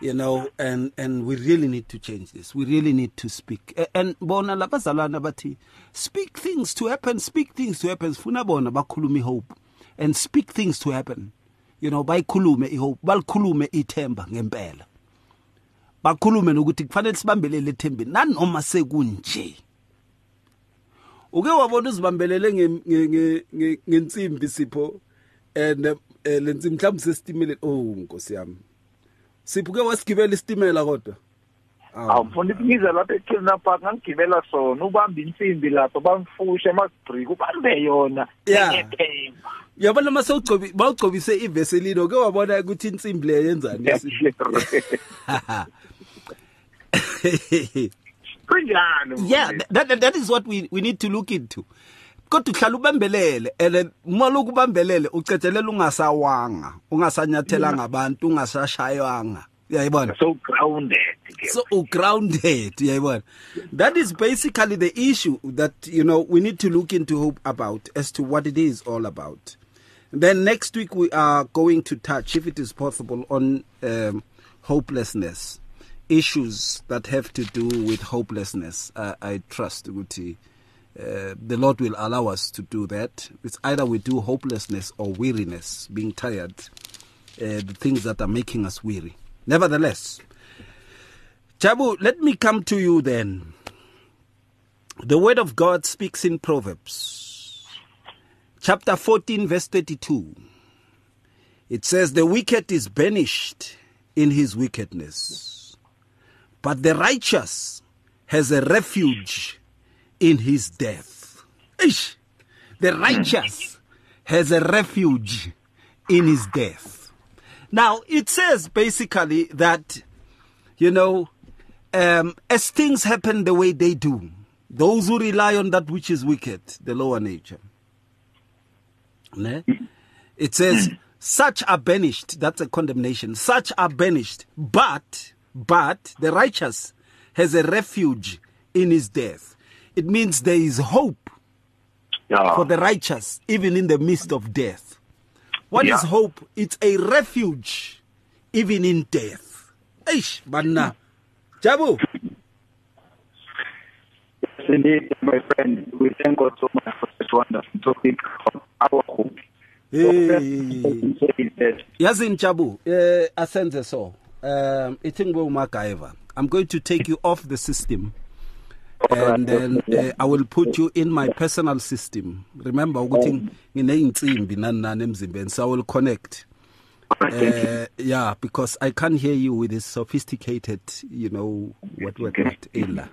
You 0.00 0.14
know, 0.14 0.48
and 0.58 0.92
and 0.96 1.26
we 1.26 1.36
really 1.36 1.66
need 1.66 1.88
to 1.88 1.98
change 1.98 2.32
this. 2.32 2.54
We 2.54 2.64
really 2.64 2.92
need 2.92 3.16
to 3.16 3.28
speak. 3.28 3.76
And 3.94 4.16
bona 4.20 4.56
labazalwana 4.56 5.20
bathi 5.20 5.56
speak 5.92 6.38
things 6.38 6.72
to 6.74 6.86
happen, 6.86 7.18
speak 7.18 7.54
things 7.54 7.80
to 7.80 7.88
happen. 7.88 8.14
Funa 8.14 8.44
bona 8.44 8.70
bakhuluma 8.70 9.20
hope 9.22 9.58
and 9.98 10.16
speak 10.16 10.52
things 10.52 10.78
to 10.80 10.90
happen. 10.90 11.32
You 11.80 11.90
know, 11.90 12.04
bayikhulume 12.04 12.68
ihope, 12.68 12.98
balikhulume 13.04 13.68
ithemba 13.72 14.26
ngempela. 14.30 14.86
Bakhulume 16.04 16.52
nokuthi 16.52 16.84
kufanele 16.84 17.16
sibambelele 17.16 17.70
ethembeni 17.70 18.12
nanoma 18.12 18.62
sekunje. 18.62 19.56
uke 21.32 21.48
wabona 21.48 21.90
uzibambelele 21.90 22.78
ngensimbi 23.88 24.48
sipho 24.48 25.00
and 25.54 25.86
eh, 26.24 26.42
lensimbi 26.42 26.76
mhlawumbe 26.76 27.02
sesitimeleni 27.02 27.58
oh 27.62 27.94
nkosi 27.96 28.34
yami 28.34 28.56
sipho 29.48 29.72
ke 29.72 29.80
wasigibela 29.80 30.34
isitimela 30.34 30.84
kodwa. 30.84 31.14
Awufundisi 31.94 32.62
ngize 32.62 32.92
lapha 32.92 33.14
eKilna 33.14 33.58
Park 33.58 33.82
ngangigibela 33.82 34.42
sona. 34.50 34.84
Ubamba 34.84 35.20
insimbi 35.20 35.70
lapho 35.70 36.00
bamfusha 36.00 36.70
emasibhriki 36.70 37.32
ubambe 37.32 37.82
yona. 37.82 38.28
Ngethemba 38.48 39.50
yabona 39.78 40.10
mase 40.10 40.32
ugcobi 40.32 40.72
bawugcobise 40.74 41.36
iveselino 41.36 42.08
ke 42.08 42.16
wabona 42.16 42.60
ukuthi 42.60 42.88
insimbi 42.88 43.26
le 43.26 43.44
yenzani? 43.44 43.88
Kunjani 48.48 49.30
yeah 49.30 49.52
that, 49.70 49.88
that, 49.88 50.00
that 50.00 50.16
is 50.16 50.30
what 50.30 50.46
we, 50.46 50.68
we 50.70 50.80
need 50.80 50.98
to 51.00 51.08
look 51.08 51.30
into. 51.30 51.64
Kodwa 52.28 52.54
uhlala 52.54 52.76
ubambelele 52.76 53.50
and 53.58 53.90
uma 54.04 54.28
lokhu 54.30 54.50
ubambelele 54.50 55.08
ucethelela 55.12 55.68
ungasawanga 55.68 56.74
ungasanyathelanga 56.90 57.82
abantu 57.82 58.28
ungasashayanga 58.28 59.44
uyayibona? 59.70 60.16
So 60.18 60.34
grounded 60.34 60.98
so 61.52 61.82
grounded 61.90 62.76
uyayibona? 62.76 63.22
That 63.72 63.96
is 63.96 64.12
basically 64.12 64.76
the 64.76 64.92
issue 64.98 65.38
that 65.44 65.72
you 65.86 66.04
know 66.04 66.20
we 66.20 66.40
need 66.40 66.58
to 66.60 66.70
look 66.70 66.92
into 66.92 67.18
hope 67.18 67.40
about 67.44 67.88
as 67.96 68.12
to 68.12 68.22
what 68.22 68.46
it 68.46 68.58
is 68.58 68.82
all 68.82 69.06
about. 69.06 69.56
Then 70.12 70.44
next 70.44 70.74
week 70.76 70.94
we 70.94 71.10
are 71.10 71.44
going 71.44 71.82
to 71.82 71.96
touch 71.96 72.34
if 72.36 72.46
it 72.46 72.58
is 72.58 72.72
possible 72.72 73.26
on 73.28 73.64
um, 73.82 74.22
hopelessness. 74.62 75.60
Issues 76.08 76.82
that 76.88 77.08
have 77.08 77.30
to 77.34 77.44
do 77.44 77.66
with 77.84 78.00
hopelessness. 78.00 78.90
Uh, 78.96 79.14
I 79.20 79.42
trust 79.50 79.92
Guti. 79.92 80.36
Uh, 80.98 81.34
the 81.40 81.56
Lord 81.56 81.80
will 81.80 81.94
allow 81.96 82.26
us 82.26 82.50
to 82.52 82.62
do 82.62 82.86
that. 82.88 83.30
It's 83.44 83.58
either 83.62 83.86
we 83.86 83.98
do 83.98 84.20
hopelessness 84.20 84.92
or 84.98 85.12
weariness, 85.12 85.86
being 85.88 86.12
tired, 86.12 86.54
uh, 87.40 87.62
the 87.62 87.76
things 87.78 88.02
that 88.04 88.20
are 88.20 88.28
making 88.28 88.66
us 88.66 88.82
weary. 88.82 89.16
Nevertheless, 89.46 90.20
Chabu, 91.60 91.96
let 92.00 92.18
me 92.18 92.34
come 92.34 92.64
to 92.64 92.78
you 92.78 93.00
then. 93.02 93.54
The 95.04 95.18
word 95.18 95.38
of 95.38 95.54
God 95.54 95.86
speaks 95.86 96.24
in 96.24 96.40
Proverbs, 96.40 97.64
chapter 98.60 98.96
14, 98.96 99.46
verse 99.46 99.68
32. 99.68 100.34
It 101.68 101.84
says, 101.84 102.14
The 102.14 102.26
wicked 102.26 102.72
is 102.72 102.88
banished 102.88 103.76
in 104.16 104.32
his 104.32 104.56
wickedness 104.56 105.58
but 106.62 106.82
the 106.82 106.94
righteous 106.94 107.82
has 108.26 108.50
a 108.52 108.62
refuge 108.62 109.57
in 110.20 110.38
his 110.38 110.70
death. 110.70 111.44
Ish. 111.82 112.16
The 112.80 112.96
righteous 112.96 113.78
has 114.24 114.52
a 114.52 114.60
refuge 114.60 115.52
in 116.08 116.26
his 116.26 116.46
death. 116.48 117.10
Now, 117.70 118.00
it 118.06 118.28
says 118.28 118.68
basically 118.68 119.44
that, 119.54 120.02
you 120.76 120.90
know, 120.90 121.28
um, 121.92 122.34
as 122.48 122.70
things 122.70 123.04
happen 123.04 123.44
the 123.44 123.54
way 123.54 123.72
they 123.72 123.94
do, 123.94 124.30
those 124.70 125.08
who 125.08 125.18
rely 125.18 125.56
on 125.56 125.70
that 125.70 125.90
which 125.90 126.10
is 126.10 126.24
wicked, 126.24 126.60
the 126.82 126.94
lower 126.94 127.20
nature, 127.20 127.58
ne? 129.34 129.64
it 130.36 130.54
says, 130.54 130.90
such 131.18 131.62
are 131.66 131.78
banished. 131.78 132.38
That's 132.38 132.60
a 132.60 132.68
condemnation. 132.68 133.34
Such 133.34 133.72
are 133.76 133.88
banished. 133.88 134.46
But 134.56 135.32
but 135.54 136.14
the 136.20 136.32
righteous 136.32 136.92
has 137.32 137.54
a 137.54 137.62
refuge 137.62 138.40
in 138.74 138.90
his 138.90 139.08
death. 139.08 139.56
It 139.98 140.06
means 140.06 140.42
there 140.42 140.54
is 140.54 140.78
hope 140.78 141.28
yeah. 142.28 142.54
for 142.54 142.64
the 142.64 142.76
righteous, 142.78 143.40
even 143.48 143.76
in 143.76 143.88
the 143.88 143.98
midst 143.98 144.30
of 144.32 144.52
death. 144.54 144.96
What 145.70 145.86
yeah. 145.86 145.96
is 145.96 146.02
hope? 146.02 146.48
It's 146.54 146.78
a 146.80 146.96
refuge, 146.98 148.00
even 148.52 148.84
in 148.84 149.08
death. 149.10 149.72
Eish, 150.04 150.40
banna. 150.48 150.94
Jabu. 151.60 151.98
Yes, 154.40 154.68
indeed, 154.68 155.12
my 155.20 155.40
friend. 155.52 155.90
We 155.98 156.14
thank 156.22 156.38
God 156.38 156.52
so 156.60 156.68
much 156.74 156.94
for 157.00 157.08
this 157.18 157.26
wonderful 157.32 157.80
topic 157.80 158.20
of 158.54 158.62
our 158.80 159.02
hope. 159.08 159.36
yazini 161.98 162.36
jabu 162.36 162.78
eh 162.84 163.28
asenze 163.36 163.84
so 163.84 164.14
um, 164.42 164.96
ithi 165.02 165.24
ngibe 165.24 165.40
umagaiva 165.40 166.12
i'm 166.36 166.46
going 166.46 166.66
to 166.66 166.78
take 166.78 167.10
you 167.10 167.18
off 167.22 167.48
the 167.48 167.56
system 167.56 168.12
and 169.10 169.46
then 169.46 169.82
uh, 169.96 170.12
i 170.18 170.24
will 170.24 170.44
put 170.44 170.76
you 170.78 170.90
in 170.94 171.10
my 171.10 171.28
personal 171.28 171.78
system. 171.78 172.44
Remember 172.56 173.00
ukuthi 173.00 173.42
ngineyinsimbi 173.76 174.56
nani 174.56 174.80
nani 174.80 175.04
emzimbeni 175.04 175.50
so 175.50 175.62
i 175.62 175.66
will 175.66 175.84
connect. 175.84 176.46
Uh, 177.20 177.86
yeah 177.96 178.34
because 178.40 178.76
i 178.80 178.90
can't 178.90 179.20
hear 179.20 179.34
you 179.34 179.54
with 179.54 179.70
this 179.70 179.84
sophisticated 179.86 180.80
you 181.10 181.30
know 181.30 181.74
what 181.98 182.18
what 182.18 182.36
what 182.38 182.66
illa 182.74 183.08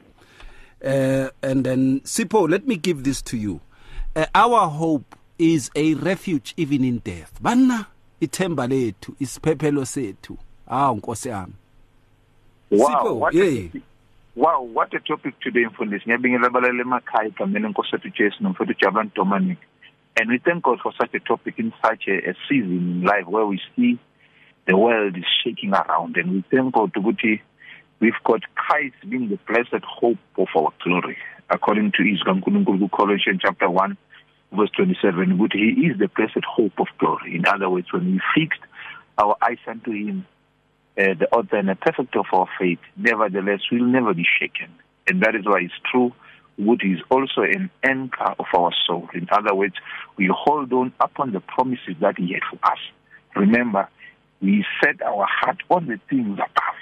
uh, 0.84 1.30
and 1.42 1.66
then 1.66 2.02
sipo 2.02 2.50
let 2.50 2.68
me 2.68 2.76
give 2.76 3.04
this 3.04 3.22
to 3.22 3.38
you. 3.38 3.62
Uh, 4.16 4.26
our 4.36 4.68
hope 4.70 5.16
is 5.38 5.70
a 5.76 5.94
refuge 5.96 6.54
even 6.58 6.84
in 6.84 7.00
death. 7.00 7.42
Banna 7.42 7.86
ithemba 8.22 8.68
lethu 8.68 9.16
isiphephelo 9.20 9.86
sethu. 9.86 10.38
Hawu 10.70 10.98
nkosi 10.98 11.30
yami 11.30 11.54
wow 12.72 13.30
yeah. 13.32 13.70
Wow 14.36 14.62
what 14.62 14.94
a 14.94 15.00
topic 15.00 15.40
today 15.40 15.66
mfundisi 15.66 16.04
ngiyabingelela 16.06 16.48
abalali 16.48 16.82
emakhaya 16.82 17.28
egameni 17.28 17.66
enkosi 17.66 17.90
yethu 17.96 18.10
Jesu 18.10 18.44
nomfowethu 18.44 18.80
Jabulani 18.82 19.12
Dominic. 19.16 19.58
And 20.18 20.30
we 20.30 20.40
thank 20.40 20.64
God 20.64 20.80
for 20.82 20.94
such 21.00 21.14
a 21.14 21.20
topic 21.20 21.56
in 21.58 21.74
such 21.82 22.08
a, 22.08 22.30
a 22.30 22.34
season 22.48 22.78
in 22.78 23.02
life 23.04 23.28
where 23.28 23.46
we 23.46 23.60
see 23.76 23.98
the 24.66 24.78
world 24.78 25.18
is 25.18 25.26
shaking 25.44 25.74
around. 25.74 26.18
And 26.18 26.32
we 26.34 26.44
thank 26.52 26.74
God 26.74 26.94
ukuthi 26.94 27.42
we've 28.02 28.22
got 28.26 28.42
Christ 28.56 28.96
being 29.10 29.30
the 29.30 29.40
blessed 29.48 29.84
hope 29.86 30.20
of 30.38 30.48
our 30.58 30.72
glory 30.84 31.18
according 31.50 31.92
to 31.94 32.04
Izwi 32.04 32.26
kaNkulunkulu 32.26 32.92
Colossians 32.92 33.40
chapter 33.42 33.70
1 33.70 33.98
verse 34.52 34.72
27 34.78 35.34
ukuthi 35.38 35.76
he 35.76 35.88
is 35.88 35.98
the 35.98 36.10
blessed 36.10 36.44
hope 36.46 36.78
of 36.80 36.88
glory. 37.00 37.36
In 37.36 37.46
other 37.48 37.70
words 37.70 37.94
when 37.94 38.06
we 38.12 38.22
fixed 38.36 38.64
our 39.18 39.38
eyes 39.42 39.64
unto 39.66 39.92
him 39.92 40.26
uh, 40.98 41.14
the 41.20 41.28
author 41.32 41.58
and 41.58 41.70
the 41.70 41.76
perfect 41.76 42.16
of 42.16 42.26
our 42.34 42.48
faith, 42.60 42.80
nevertheless, 42.96 43.60
will 43.72 43.86
never 43.86 44.14
be 44.14 44.26
shaken. 44.40 44.70
And 45.08 45.22
that 45.22 45.36
is 45.36 45.46
why 45.46 45.62
it's 45.62 45.74
true. 45.92 46.14
Wood 46.58 46.82
is 46.84 47.00
also 47.12 47.42
an 47.42 47.70
anchor 47.84 48.34
of 48.40 48.46
our 48.56 48.72
soul. 48.88 49.10
In 49.14 49.28
other 49.32 49.54
words, 49.54 49.76
we 50.18 50.32
hold 50.34 50.72
on 50.72 50.94
upon 51.00 51.34
the 51.34 51.42
promises 51.42 51.96
that 52.00 52.18
He 52.18 52.34
had 52.34 52.44
for 52.50 52.60
us. 52.66 52.80
Remember, 53.36 53.90
we 54.42 54.66
set 54.84 55.02
our 55.02 55.28
heart 55.30 55.58
on 55.70 55.88
the 55.88 56.00
things 56.10 56.34
above, 56.34 56.76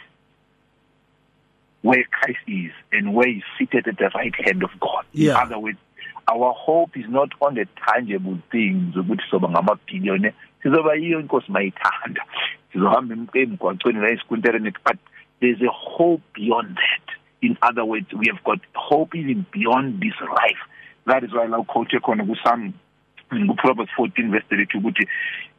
where 1.82 2.04
Christ 2.12 2.39
is 2.47 2.71
and 2.91 3.15
where 3.15 3.28
He's 3.28 3.43
seated 3.58 3.88
at 3.88 3.97
the 3.97 4.12
right 4.13 4.34
hand 4.45 4.63
of 4.63 4.69
God. 4.80 5.06
Yeah. 5.12 5.32
In 5.32 5.47
other 5.47 5.60
words, 5.60 5.80
our 6.28 6.54
hope 6.54 6.95
is 6.95 7.06
not 7.10 7.30
on 7.41 7.56
the 7.56 7.65
tangible 7.88 8.38
things 8.52 8.95
ukuthi 8.95 9.23
soba 9.30 9.49
ngamabhiliyone 9.49 10.34
sizoba 10.63 10.95
yiyo 10.95 11.19
inkosi 11.19 11.52
mayithanda 11.52 12.26
sizohamba 12.73 13.15
emgwaqweni 13.15 13.99
la 13.99 14.09
esikuntereni 14.09 14.73
but 14.83 14.97
there's 15.39 15.62
a 15.62 15.71
hope 15.71 16.23
beyond 16.33 16.75
that. 16.75 17.15
In 17.41 17.57
other 17.62 17.86
words 17.86 18.12
we 18.13 18.27
have 18.27 18.43
got 18.43 18.59
hope 18.73 19.15
even 19.15 19.45
beyond 19.51 20.01
this 20.01 20.19
life 20.21 20.63
that 21.05 21.23
is 21.23 21.31
why 21.33 21.45
la 21.45 21.63
quote 21.63 21.99
khona 22.01 22.23
kusam 22.23 22.73
in 23.31 23.55
Proverbs 23.55 23.91
14 23.95 24.31
verse 24.31 24.43
32 24.49 24.79
ukuthi 24.79 25.07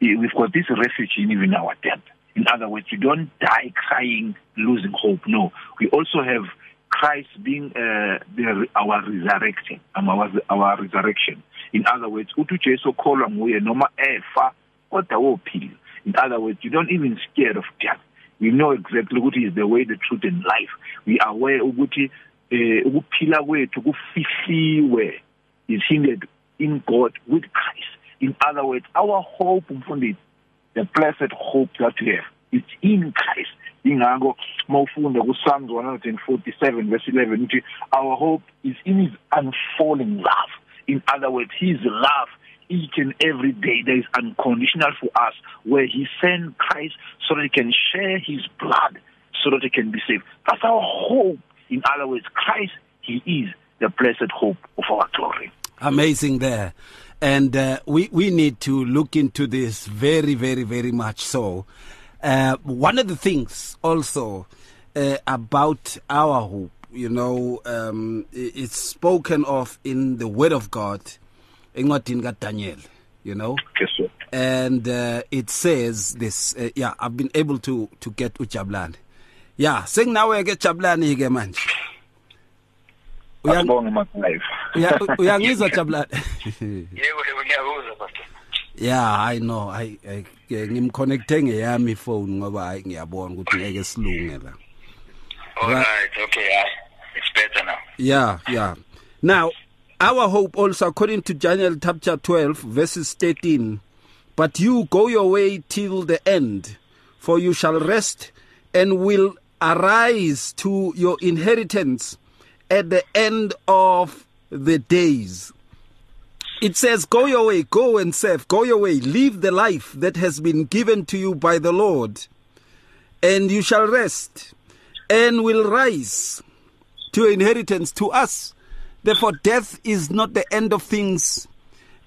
we've 0.01 0.33
got 0.33 0.53
this 0.53 0.69
refuge 0.69 1.13
in 1.17 1.31
even 1.31 1.53
our 1.53 1.75
death 1.83 2.01
in 2.35 2.45
other 2.53 2.67
words 2.67 2.87
you 2.91 2.97
don't 2.97 3.29
die 3.39 3.71
crying 3.75 4.35
losing 4.57 4.91
hope. 4.91 5.21
No 5.27 5.51
we 5.79 5.87
also 5.89 6.21
have 6.23 6.45
Christ 6.89 7.29
being 7.43 7.71
uh, 7.75 8.19
the, 8.35 8.67
our 8.75 9.03
resurrection 9.09 9.79
our, 9.95 10.31
our 10.49 10.81
resurrection. 10.81 11.43
In 11.73 11.85
other 11.87 12.09
words 12.09 12.29
uthi 12.37 12.59
Jesu 12.59 12.93
kholwa 12.93 13.29
nguye 13.29 13.59
noma 13.59 13.89
efa 13.97 14.51
kodwa 14.91 15.17
wophila 15.17 15.75
In 16.05 16.13
other 16.17 16.39
words, 16.39 16.59
you 16.61 16.69
don't 16.69 16.91
even 16.91 17.19
scared 17.31 17.57
of 17.57 17.63
death. 17.81 17.99
We 18.39 18.51
know 18.51 18.71
exactly 18.71 19.19
what 19.19 19.35
is 19.37 19.55
the 19.55 19.65
way, 19.65 19.83
the 19.85 19.97
truth, 19.97 20.23
and 20.23 20.43
life. 20.43 20.69
We 21.05 21.19
are 21.19 21.29
aware 21.29 21.61
ukuthi 21.61 22.11
eh 22.51 22.85
ukuphila 22.85 23.43
kwethu 23.43 23.81
kufihliwe 23.81 25.21
is 25.67 25.81
hindered 25.87 26.27
in 26.59 26.83
God 26.85 27.13
with 27.27 27.43
Christ. 27.53 27.91
In 28.19 28.35
other 28.47 28.65
words, 28.65 28.85
our 28.95 29.21
hope 29.21 29.65
mfundisi, 29.69 30.17
the 30.73 30.83
blessed 30.93 31.31
hope 31.33 31.69
that 31.79 31.95
we 32.01 32.07
have, 32.09 32.25
it's 32.51 32.71
in 32.81 33.11
Christ. 33.11 33.51
ingakho 33.85 34.35
mawufunda 34.67 35.21
ku 35.21 35.33
Psalms 35.33 35.69
147 35.69 36.89
verse 36.89 37.07
11 37.07 37.47
our 37.93 38.17
hope 38.17 38.43
is 38.63 38.75
in 38.85 38.97
his 38.97 39.13
unfalling 39.31 40.17
love 40.17 40.51
in 40.87 41.01
other 41.13 41.29
words 41.29 41.51
his 41.59 41.77
love 41.83 42.29
each 42.69 42.93
and 42.97 43.13
every 43.21 43.51
day. 43.51 43.83
There 43.85 43.97
is 43.97 44.05
unconditional 44.17 44.91
for 44.99 45.09
us 45.15 45.33
where 45.63 45.85
he 45.85 46.07
sent 46.21 46.57
Christ 46.57 46.95
so 47.27 47.35
that 47.35 47.43
he 47.43 47.49
can 47.49 47.73
share 47.93 48.19
his 48.19 48.41
blood 48.59 48.99
so 49.43 49.51
that 49.51 49.59
he 49.63 49.69
can 49.69 49.91
be 49.91 49.99
saved. 50.07 50.23
That's 50.47 50.63
our 50.63 50.81
hope. 50.81 51.39
In 51.69 51.81
other 51.93 52.07
words 52.07 52.25
Christ 52.33 52.73
he 53.01 53.21
is 53.25 53.53
the 53.79 53.89
blessed 53.89 54.31
hope 54.31 54.57
of 54.77 54.83
our 54.89 55.07
glory. 55.15 55.51
Amazing 55.79 56.39
there. 56.39 56.73
And 57.21 57.55
uh, 57.55 57.79
we 57.85 58.09
we 58.11 58.29
need 58.29 58.59
to 58.61 58.83
look 58.85 59.15
into 59.15 59.47
this 59.47 59.87
very 59.87 60.35
very 60.35 60.63
very 60.63 60.91
much 60.91 61.21
so. 61.21 61.65
Uh, 62.21 62.57
one 62.63 62.97
of 62.97 63.07
the 63.07 63.15
things 63.15 63.77
also 63.83 64.47
uh, 64.95 65.17
about 65.27 65.97
our 66.09 66.41
hope 66.41 66.71
you 66.91 67.09
know 67.09 67.61
um, 67.65 68.25
it's 68.31 68.77
spoken 68.77 69.43
of 69.45 69.77
in 69.83 70.17
the 70.17 70.27
word 70.27 70.53
of 70.53 70.71
God 70.71 71.01
encwadini 71.75 72.21
kaDaniel 72.23 72.79
you 73.25 73.33
know 73.35 73.55
yes 73.79 73.89
sir 73.97 74.09
and 74.31 74.87
uh, 74.87 75.21
it 75.31 75.49
says 75.49 76.15
this 76.19 76.55
uh, 76.57 76.69
yeah 76.75 76.93
I've 76.99 77.17
been 77.17 77.29
able 77.33 77.57
to 77.59 77.89
to 77.99 78.09
get 78.11 78.33
uJabulani 78.39 78.95
yeah 79.57 79.85
senginawe 79.87 80.43
ke 80.43 80.55
Jabulani 80.63 81.15
ke 81.15 81.29
manje 81.29 81.59
Uyan- 83.43 83.57
asibonge 83.59 83.89
makhaya 83.89 84.39
uya- 84.75 85.15
uyangizwa 85.17 85.69
Jabulani 85.69 86.07
yebo 86.61 87.21
yebo 87.27 87.41
ngiyakuzwa 87.45 87.95
pastor 87.99 88.25
Yeah, 88.77 89.21
I 89.23 89.39
know. 89.39 89.69
I, 89.69 89.97
I 90.03 90.25
ke- 90.49 90.67
ngimconnecte 90.67 91.43
ngeyami 91.43 91.95
phone 91.95 92.31
ngoba 92.31 92.65
hayi 92.65 92.83
ngiyabona 92.87 93.33
ukuthi 93.35 93.57
ngeke 93.57 93.83
silunge 93.83 94.37
la. 94.43 94.53
all 95.61 95.69
Right. 95.73 95.87
right 95.87 96.11
okay 96.23 96.43
yeah. 96.43 96.65
it's 97.15 97.31
better 97.35 97.65
now 97.65 97.77
Yeah, 97.97 98.39
yeah. 98.51 98.75
Now, 99.21 99.51
our 100.01 100.27
hope 100.27 100.57
also 100.57 100.87
according 100.87 101.21
to 101.23 101.33
Daniel 101.33 101.75
chapter 101.75 102.17
12 102.17 102.57
verses 102.57 103.13
13, 103.13 103.79
but 104.35 104.59
you 104.59 104.87
go 104.89 105.07
your 105.07 105.29
way 105.29 105.63
till 105.69 106.03
the 106.03 106.25
end, 106.27 106.77
for 107.17 107.39
you 107.39 107.53
shall 107.53 107.79
rest 107.79 108.31
and 108.73 108.99
will 108.99 109.35
arise 109.61 110.51
to 110.53 110.93
your 110.97 111.17
inheritance 111.21 112.17
at 112.69 112.89
the 112.89 113.03
end 113.15 113.53
of 113.67 114.25
the 114.49 114.79
days. 114.79 115.53
It 116.61 116.75
says, 116.75 117.05
Go 117.05 117.25
your 117.25 117.45
way, 117.45 117.63
go 117.63 117.97
and 117.97 118.13
serve, 118.13 118.47
go 118.47 118.63
your 118.63 118.77
way, 118.77 118.95
live 118.95 119.41
the 119.41 119.51
life 119.51 119.93
that 119.93 120.17
has 120.17 120.39
been 120.39 120.65
given 120.65 121.05
to 121.05 121.17
you 121.17 121.35
by 121.35 121.59
the 121.59 121.71
Lord, 121.71 122.25
and 123.23 123.49
you 123.51 123.61
shall 123.61 123.87
rest 123.87 124.53
and 125.09 125.43
will 125.43 125.69
rise 125.69 126.41
to 127.13 127.25
inheritance 127.25 127.91
to 127.93 128.11
us. 128.11 128.54
Therefore, 129.05 129.33
death 129.43 129.79
is 129.83 130.09
not 130.09 130.33
the 130.33 130.51
end 130.51 130.73
of 130.73 130.81
things, 130.81 131.47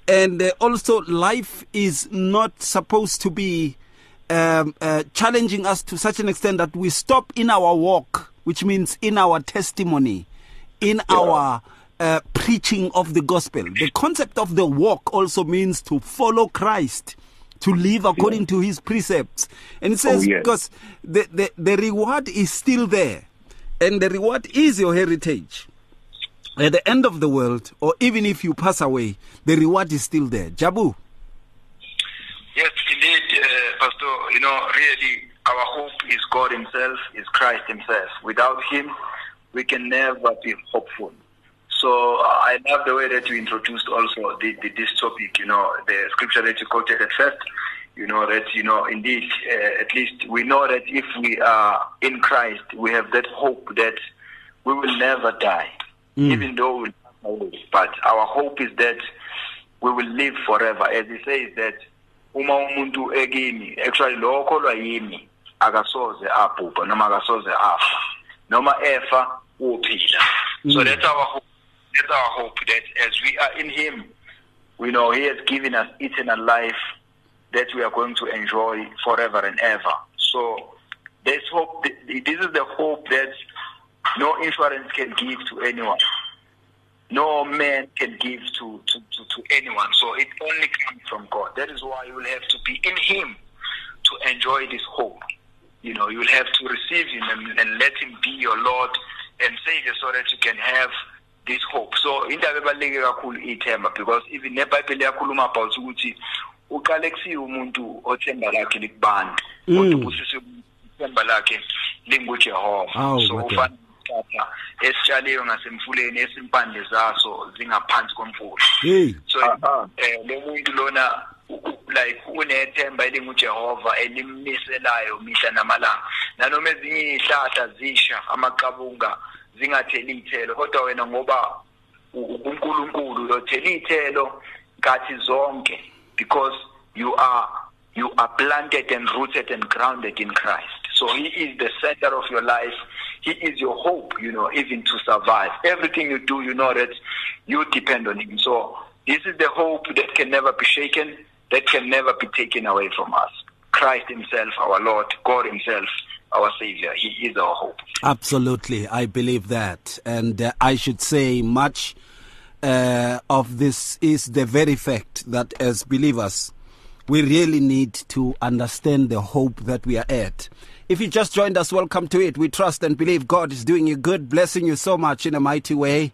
and 0.09 0.43
uh, 0.43 0.51
also 0.61 1.03
life 1.03 1.65
is 1.73 2.11
not 2.11 2.61
supposed 2.61 3.21
to 3.23 3.31
be 3.31 3.77
um, 4.29 4.75
uh, 4.81 5.05
challenging 5.15 5.65
us 5.65 5.81
to 5.85 5.97
such 5.97 6.19
an 6.19 6.29
extent 6.29 6.59
that 6.59 6.75
we 6.75 6.91
stop 6.91 7.33
in 7.37 7.51
our 7.51 7.73
walk, 7.77 8.35
which 8.43 8.65
means 8.65 8.99
in 9.01 9.17
our 9.17 9.39
testimony, 9.39 10.27
in 10.81 11.01
our 11.09 11.63
uh, 12.01 12.19
preaching 12.35 12.91
of 12.97 13.15
the 13.15 13.23
gospel. 13.23 13.63
The 13.63 13.93
concept 13.95 14.37
of 14.37 14.57
the 14.57 14.67
walk 14.67 15.15
also 15.15 15.45
means 15.45 15.81
to 15.83 16.01
follow 16.01 16.49
Christ, 16.49 17.15
to 17.61 17.73
live 17.73 18.07
according 18.07 18.47
to 18.47 18.59
his 18.59 18.81
precepts. 18.81 19.47
And 19.81 19.93
it 19.93 20.01
says, 20.01 20.25
Oh, 20.25 20.31
yes. 20.31 20.41
because 20.43 20.71
the, 21.05 21.29
the, 21.33 21.53
the 21.57 21.77
reward 21.77 22.29
is 22.29 22.53
still 22.53 22.89
there, 22.89 23.23
and 23.81 24.03
the 24.03 24.09
reward 24.11 24.49
is 24.53 24.81
your 24.81 24.97
heritage. 24.97 25.69
At 26.61 26.73
the 26.73 26.89
end 26.89 27.07
of 27.07 27.21
the 27.21 27.29
world, 27.29 27.71
or 27.81 27.95
even 28.01 28.27
if 28.27 28.43
you 28.43 28.53
pass 28.53 28.81
away, 28.81 29.17
the 29.45 29.55
reward 29.57 29.93
is 29.93 30.03
still 30.03 30.27
there. 30.27 30.51
Jabu. 30.51 30.95
Yes, 32.57 32.71
indeed, 32.93 33.23
uh, 33.41 33.47
Pastor. 33.79 34.33
You 34.33 34.41
know, 34.41 34.69
really, 34.75 35.23
our 35.47 35.65
hope 35.77 35.93
is 36.09 36.19
God 36.31 36.51
Himself, 36.51 36.99
is 37.15 37.25
Christ 37.29 37.63
Himself. 37.69 38.09
Without 38.25 38.61
Him, 38.71 38.91
we 39.53 39.63
can 39.63 39.89
never 39.89 40.35
be 40.43 40.55
hopeful. 40.73 41.13
So 41.79 41.89
I 41.89 42.59
love 42.69 42.85
the 42.87 42.95
way 42.97 43.07
that 43.07 43.29
you 43.29 43.37
introduced 43.37 43.87
also 43.87 44.37
the, 44.41 44.57
the, 44.61 44.71
this 44.71 44.93
topic. 44.99 45.39
You 45.39 45.47
know, 45.47 45.73
the 45.87 46.09
scripture 46.11 46.43
that 46.43 46.61
you 46.61 46.67
quoted 46.67 47.01
at 47.01 47.13
first. 47.17 47.39
You 47.95 48.07
know 48.07 48.27
that 48.29 48.53
you 48.55 48.63
know 48.63 48.85
indeed, 48.87 49.31
uh, 49.49 49.81
at 49.81 49.95
least 49.95 50.29
we 50.29 50.43
know 50.43 50.67
that 50.67 50.83
if 50.87 51.05
we 51.21 51.39
are 51.41 51.87
in 52.01 52.21
Christ, 52.21 52.63
we 52.77 52.91
have 52.91 53.11
that 53.13 53.27
hope 53.27 53.75
that 53.77 53.95
we 54.65 54.73
will 54.75 54.97
never 54.99 55.33
die, 55.41 55.69
Mm. 56.19 56.33
even 56.33 56.55
though 56.57 56.79
we 56.79 56.83
will 56.83 56.93
pass 56.93 57.15
away. 57.25 57.65
But 57.71 57.91
our 58.05 58.27
hope 58.27 58.61
is 58.61 58.77
that 58.79 58.99
we 59.81 59.93
will 59.93 60.09
live 60.09 60.35
forever. 60.45 60.91
As 60.91 61.07
he 61.07 61.19
says 61.25 61.55
that 61.55 61.77
uma 62.35 62.55
umuntu 62.55 63.15
ekini 63.15 63.79
actually 63.87 64.17
lo 64.17 64.45
okholwa 64.45 64.75
yimi 64.75 65.29
akasoze 65.61 66.27
abhubha 66.27 66.87
noma 66.87 67.07
akasoze 67.07 67.51
afa 67.51 67.97
noma 68.51 68.75
efa 68.83 69.41
uphila. 69.61 70.21
So 70.69 70.81
mm. 70.81 70.85
that's 70.85 71.07
our 71.07 71.25
hope. 71.25 71.45
That's 71.95 72.11
our 72.11 72.31
hope 72.43 72.59
that 72.67 72.83
as 73.07 73.23
we 73.23 73.39
are 73.39 73.61
in 73.61 73.71
him 73.71 74.05
we 74.79 74.91
know 74.91 75.13
he 75.13 75.23
has 75.23 75.39
given 75.47 75.75
us 75.75 75.89
eternal 76.01 76.45
life 76.45 76.77
that 77.53 77.69
we 77.77 77.83
are 77.83 77.91
going 77.91 78.17
to 78.17 78.27
enjoy 78.27 78.87
forever 79.05 79.39
and 79.47 79.59
ever. 79.61 79.95
So 80.17 80.75
this 81.25 81.43
hope 81.53 81.85
this 82.09 82.23
is 82.27 82.53
the 82.53 82.65
hope 82.65 83.09
that 83.09 83.33
no 84.19 84.41
insurance 84.43 84.91
can 84.93 85.11
give 85.17 85.39
to 85.49 85.61
anyone 85.63 85.99
no 87.11 87.45
man 87.45 87.89
can 87.97 88.17
give 88.21 88.41
to, 88.59 88.81
to, 88.87 88.99
to, 88.99 89.25
to 89.25 89.43
anyone. 89.51 89.89
So 90.01 90.15
it 90.15 90.29
only 90.43 90.69
comes 90.69 91.01
from 91.09 91.29
God. 91.31 91.51
That 91.57 91.71
is 91.71 91.83
why 91.83 92.05
you 92.07 92.15
will 92.15 92.25
have 92.25 92.43
to 92.43 92.59
be 92.65 92.81
in 92.85 92.97
Him 92.97 93.37
to 94.05 94.31
enjoy 94.31 94.67
this 94.71 94.83
hope. 94.89 95.21
You 95.83 95.95
know, 95.95 96.09
you 96.09 96.19
will 96.19 96.29
have 96.29 96.47
to 96.47 96.69
receive 96.69 97.07
Him 97.07 97.23
and, 97.31 97.61
and 97.61 97.79
let 97.79 97.97
Him 97.97 98.17
be 98.23 98.31
your 98.31 98.63
Lord 98.63 98.91
and 99.41 99.57
Savior 99.67 99.93
so 100.01 100.13
that 100.13 100.31
you 100.31 100.39
can 100.39 100.57
have 100.57 100.91
this 101.47 101.63
hope. 101.73 101.97
So 102.03 102.31
indaba 102.31 102.61
ebaluleke 102.61 103.01
kakhulu 103.03 103.41
ithemba 103.41 103.95
because 103.95 104.23
even 104.31 104.55
nebhayibheli 104.55 105.05
yakhuluma 105.05 105.51
about 105.51 105.77
ukuthi 105.79 106.15
uqale 106.71 107.11
kusiwe 107.11 107.37
umuntu 107.37 108.01
othemba 108.05 108.53
lakhe 108.53 108.79
likubantu 108.79 109.45
kodwa 109.67 109.85
mm. 109.85 109.95
ubusise 109.95 110.41
ithemba 110.87 111.25
lakhe 111.25 111.61
lingujehova 112.07 112.93
so 113.27 113.39
kodwa. 113.39 113.71
Isihlahla 114.09 114.47
esitshaliwe 114.81 115.45
ngasemfuleni 115.45 116.21
esimpande 116.21 116.83
zaso 116.91 117.53
zingaphansi 117.57 118.15
komfula. 118.15 118.65
Hey. 118.83 119.15
so 119.27 119.41
eh 119.97 120.19
lo 120.27 120.41
muntu 120.41 120.73
lona 120.73 121.27
like 121.89 122.23
unethemba 122.27 123.05
elingujehova 123.05 123.97
elimniselayo 123.99 125.19
mihla 125.21 125.51
namalanga. 125.51 126.03
Nanoma 126.39 126.71
ezinye 126.71 127.15
izihlahla 127.15 127.69
zisha 127.79 128.23
amaqabunga 128.29 129.19
zingatheli 129.59 130.19
ithelo 130.19 130.55
kodwa 130.55 130.83
wena 130.83 131.07
ngoba 131.07 131.61
uNkulunkulu 132.13 133.25
uyothela 133.25 133.71
ithelo 133.71 134.43
kathi 134.81 135.17
zonke 135.17 135.81
because 136.17 136.57
you 136.95 137.15
are 137.17 137.49
you 137.95 138.11
are 138.17 138.31
planted 138.37 138.91
and 138.93 139.09
rooted 139.11 139.51
and 139.51 139.69
grounded 139.69 140.21
in 140.21 140.31
Christ. 140.31 140.78
So 140.99 141.07
he 141.15 141.27
is 141.29 141.57
the 141.59 141.71
center 141.81 142.15
of 142.17 142.25
your 142.31 142.43
life. 142.43 142.75
He 143.23 143.31
is 143.31 143.61
your 143.61 143.77
hope 143.77 144.13
you 144.21 144.33
know 144.33 144.51
even 144.53 144.83
to 144.83 144.99
survive. 145.05 145.51
Everything 145.65 146.11
you 146.11 146.19
do 146.19 146.41
you 146.43 146.55
know 146.55 146.75
that 146.75 146.91
you 147.47 147.65
depend 147.71 148.09
on 148.09 148.19
him. 148.19 148.39
So 148.39 148.77
this 149.07 149.21
is 149.25 149.37
the 149.39 149.49
hope 149.49 149.87
that 149.95 150.15
can 150.15 150.31
never 150.31 150.53
be 150.53 150.65
shaken 150.65 151.17
that 151.53 151.67
can 151.67 151.89
never 151.89 152.13
be 152.15 152.27
taken 152.37 152.67
away 152.67 152.91
from 152.97 153.15
us. 153.15 153.31
Christ 153.71 154.09
himself 154.09 154.49
our 154.61 154.81
Lord 154.81 155.07
God 155.25 155.47
himself 155.47 155.87
our 156.33 156.51
savior. 156.59 156.93
He 156.97 157.29
is 157.29 157.37
our 157.37 157.55
hope. 157.55 157.79
Absolutely, 158.03 158.87
I 158.89 159.07
believe 159.07 159.49
that. 159.49 159.99
And 160.05 160.41
uh, 160.43 160.53
I 160.61 160.75
should 160.75 161.01
say, 161.01 161.43
much 161.43 161.97
uh, 162.63 163.21
of 163.31 163.59
this 163.59 163.99
is 164.01 164.27
the 164.27 164.45
very 164.45 164.75
fact 164.75 165.31
that 165.31 165.55
as 165.61 165.85
believers, 165.85 166.53
we 167.09 167.23
really 167.23 167.61
need 167.61 167.95
to 168.09 168.35
understand 168.43 169.09
the 169.09 169.21
hope 169.21 169.61
that 169.63 169.87
we 169.87 169.97
are 169.97 170.05
at. 170.09 170.49
If 170.89 171.03
you 171.03 171.09
just 171.09 171.35
joined 171.35 171.59
us, 171.59 171.71
welcome 171.71 172.09
to 172.09 172.21
it. 172.23 172.39
We 172.39 172.49
trust 172.49 172.83
and 172.83 172.97
believe 172.97 173.29
God 173.29 173.53
is 173.53 173.63
doing 173.63 173.87
you 173.87 173.95
good, 173.95 174.31
blessing 174.31 174.67
you 174.67 174.75
so 174.75 174.97
much 174.97 175.27
in 175.27 175.35
a 175.35 175.41
mighty 175.41 175.75
way. 175.75 176.13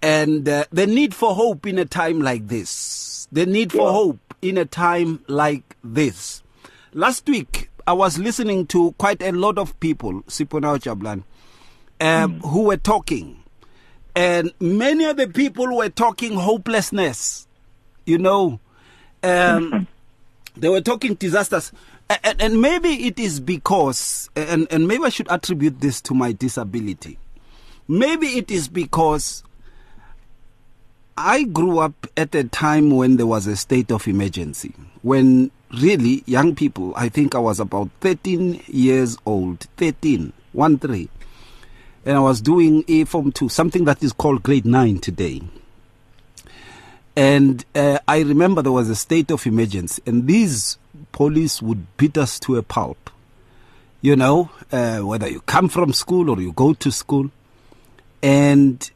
And 0.00 0.48
uh, 0.48 0.64
the 0.72 0.86
need 0.86 1.14
for 1.14 1.34
hope 1.34 1.66
in 1.66 1.78
a 1.78 1.84
time 1.84 2.20
like 2.20 2.48
this, 2.48 3.28
the 3.30 3.44
need 3.44 3.70
for 3.70 3.92
hope 3.92 4.34
in 4.40 4.56
a 4.56 4.64
time 4.64 5.22
like 5.28 5.76
this. 5.84 6.42
last 6.94 7.28
week 7.28 7.68
I 7.86 7.92
was 7.92 8.18
listening 8.18 8.66
to 8.68 8.92
quite 8.92 9.20
a 9.22 9.32
lot 9.32 9.58
of 9.58 9.78
people, 9.78 10.22
Siponao 10.22 10.78
Chablan, 10.78 11.24
um, 12.00 12.40
who 12.40 12.62
were 12.62 12.78
talking. 12.78 13.42
And 14.16 14.52
many 14.58 15.04
of 15.04 15.18
the 15.18 15.28
people 15.28 15.76
were 15.76 15.90
talking 15.90 16.32
hopelessness. 16.32 17.46
You 18.06 18.16
know, 18.16 18.60
um, 19.22 19.86
they 20.56 20.70
were 20.70 20.80
talking 20.80 21.12
disasters. 21.14 21.72
And, 22.08 22.40
and 22.40 22.60
maybe 22.60 23.06
it 23.06 23.18
is 23.18 23.40
because, 23.40 24.28
and, 24.36 24.66
and 24.70 24.86
maybe 24.86 25.04
I 25.04 25.08
should 25.08 25.30
attribute 25.30 25.80
this 25.80 26.00
to 26.02 26.14
my 26.14 26.32
disability. 26.32 27.18
Maybe 27.88 28.38
it 28.38 28.50
is 28.50 28.68
because 28.68 29.42
I 31.16 31.44
grew 31.44 31.78
up 31.78 32.06
at 32.16 32.34
a 32.34 32.44
time 32.44 32.90
when 32.90 33.16
there 33.16 33.26
was 33.26 33.46
a 33.46 33.56
state 33.56 33.90
of 33.90 34.06
emergency. 34.08 34.74
When 35.02 35.50
really 35.80 36.22
young 36.26 36.54
people, 36.54 36.92
I 36.96 37.08
think 37.08 37.34
I 37.34 37.38
was 37.38 37.60
about 37.60 37.90
13 38.00 38.62
years 38.66 39.16
old, 39.24 39.60
13, 39.76 40.32
1 40.52 40.78
3. 40.78 41.08
And 42.06 42.16
I 42.16 42.20
was 42.20 42.40
doing 42.40 42.84
A 42.88 43.04
Form 43.04 43.32
2, 43.32 43.48
something 43.48 43.84
that 43.84 44.02
is 44.02 44.12
called 44.12 44.42
grade 44.42 44.66
9 44.66 44.98
today. 44.98 45.40
And 47.16 47.64
uh, 47.74 47.98
I 48.08 48.20
remember 48.20 48.60
there 48.60 48.72
was 48.72 48.90
a 48.90 48.96
state 48.96 49.30
of 49.30 49.46
emergency, 49.46 50.02
and 50.04 50.26
these 50.26 50.78
police 51.14 51.62
would 51.62 51.96
beat 51.96 52.18
us 52.18 52.40
to 52.40 52.56
a 52.56 52.62
pulp. 52.62 53.08
You 54.02 54.16
know, 54.16 54.50
uh, 54.70 54.98
whether 54.98 55.28
you 55.30 55.40
come 55.42 55.68
from 55.68 55.92
school 55.94 56.28
or 56.28 56.40
you 56.40 56.52
go 56.52 56.74
to 56.74 56.90
school. 56.90 57.30
And 58.20 58.90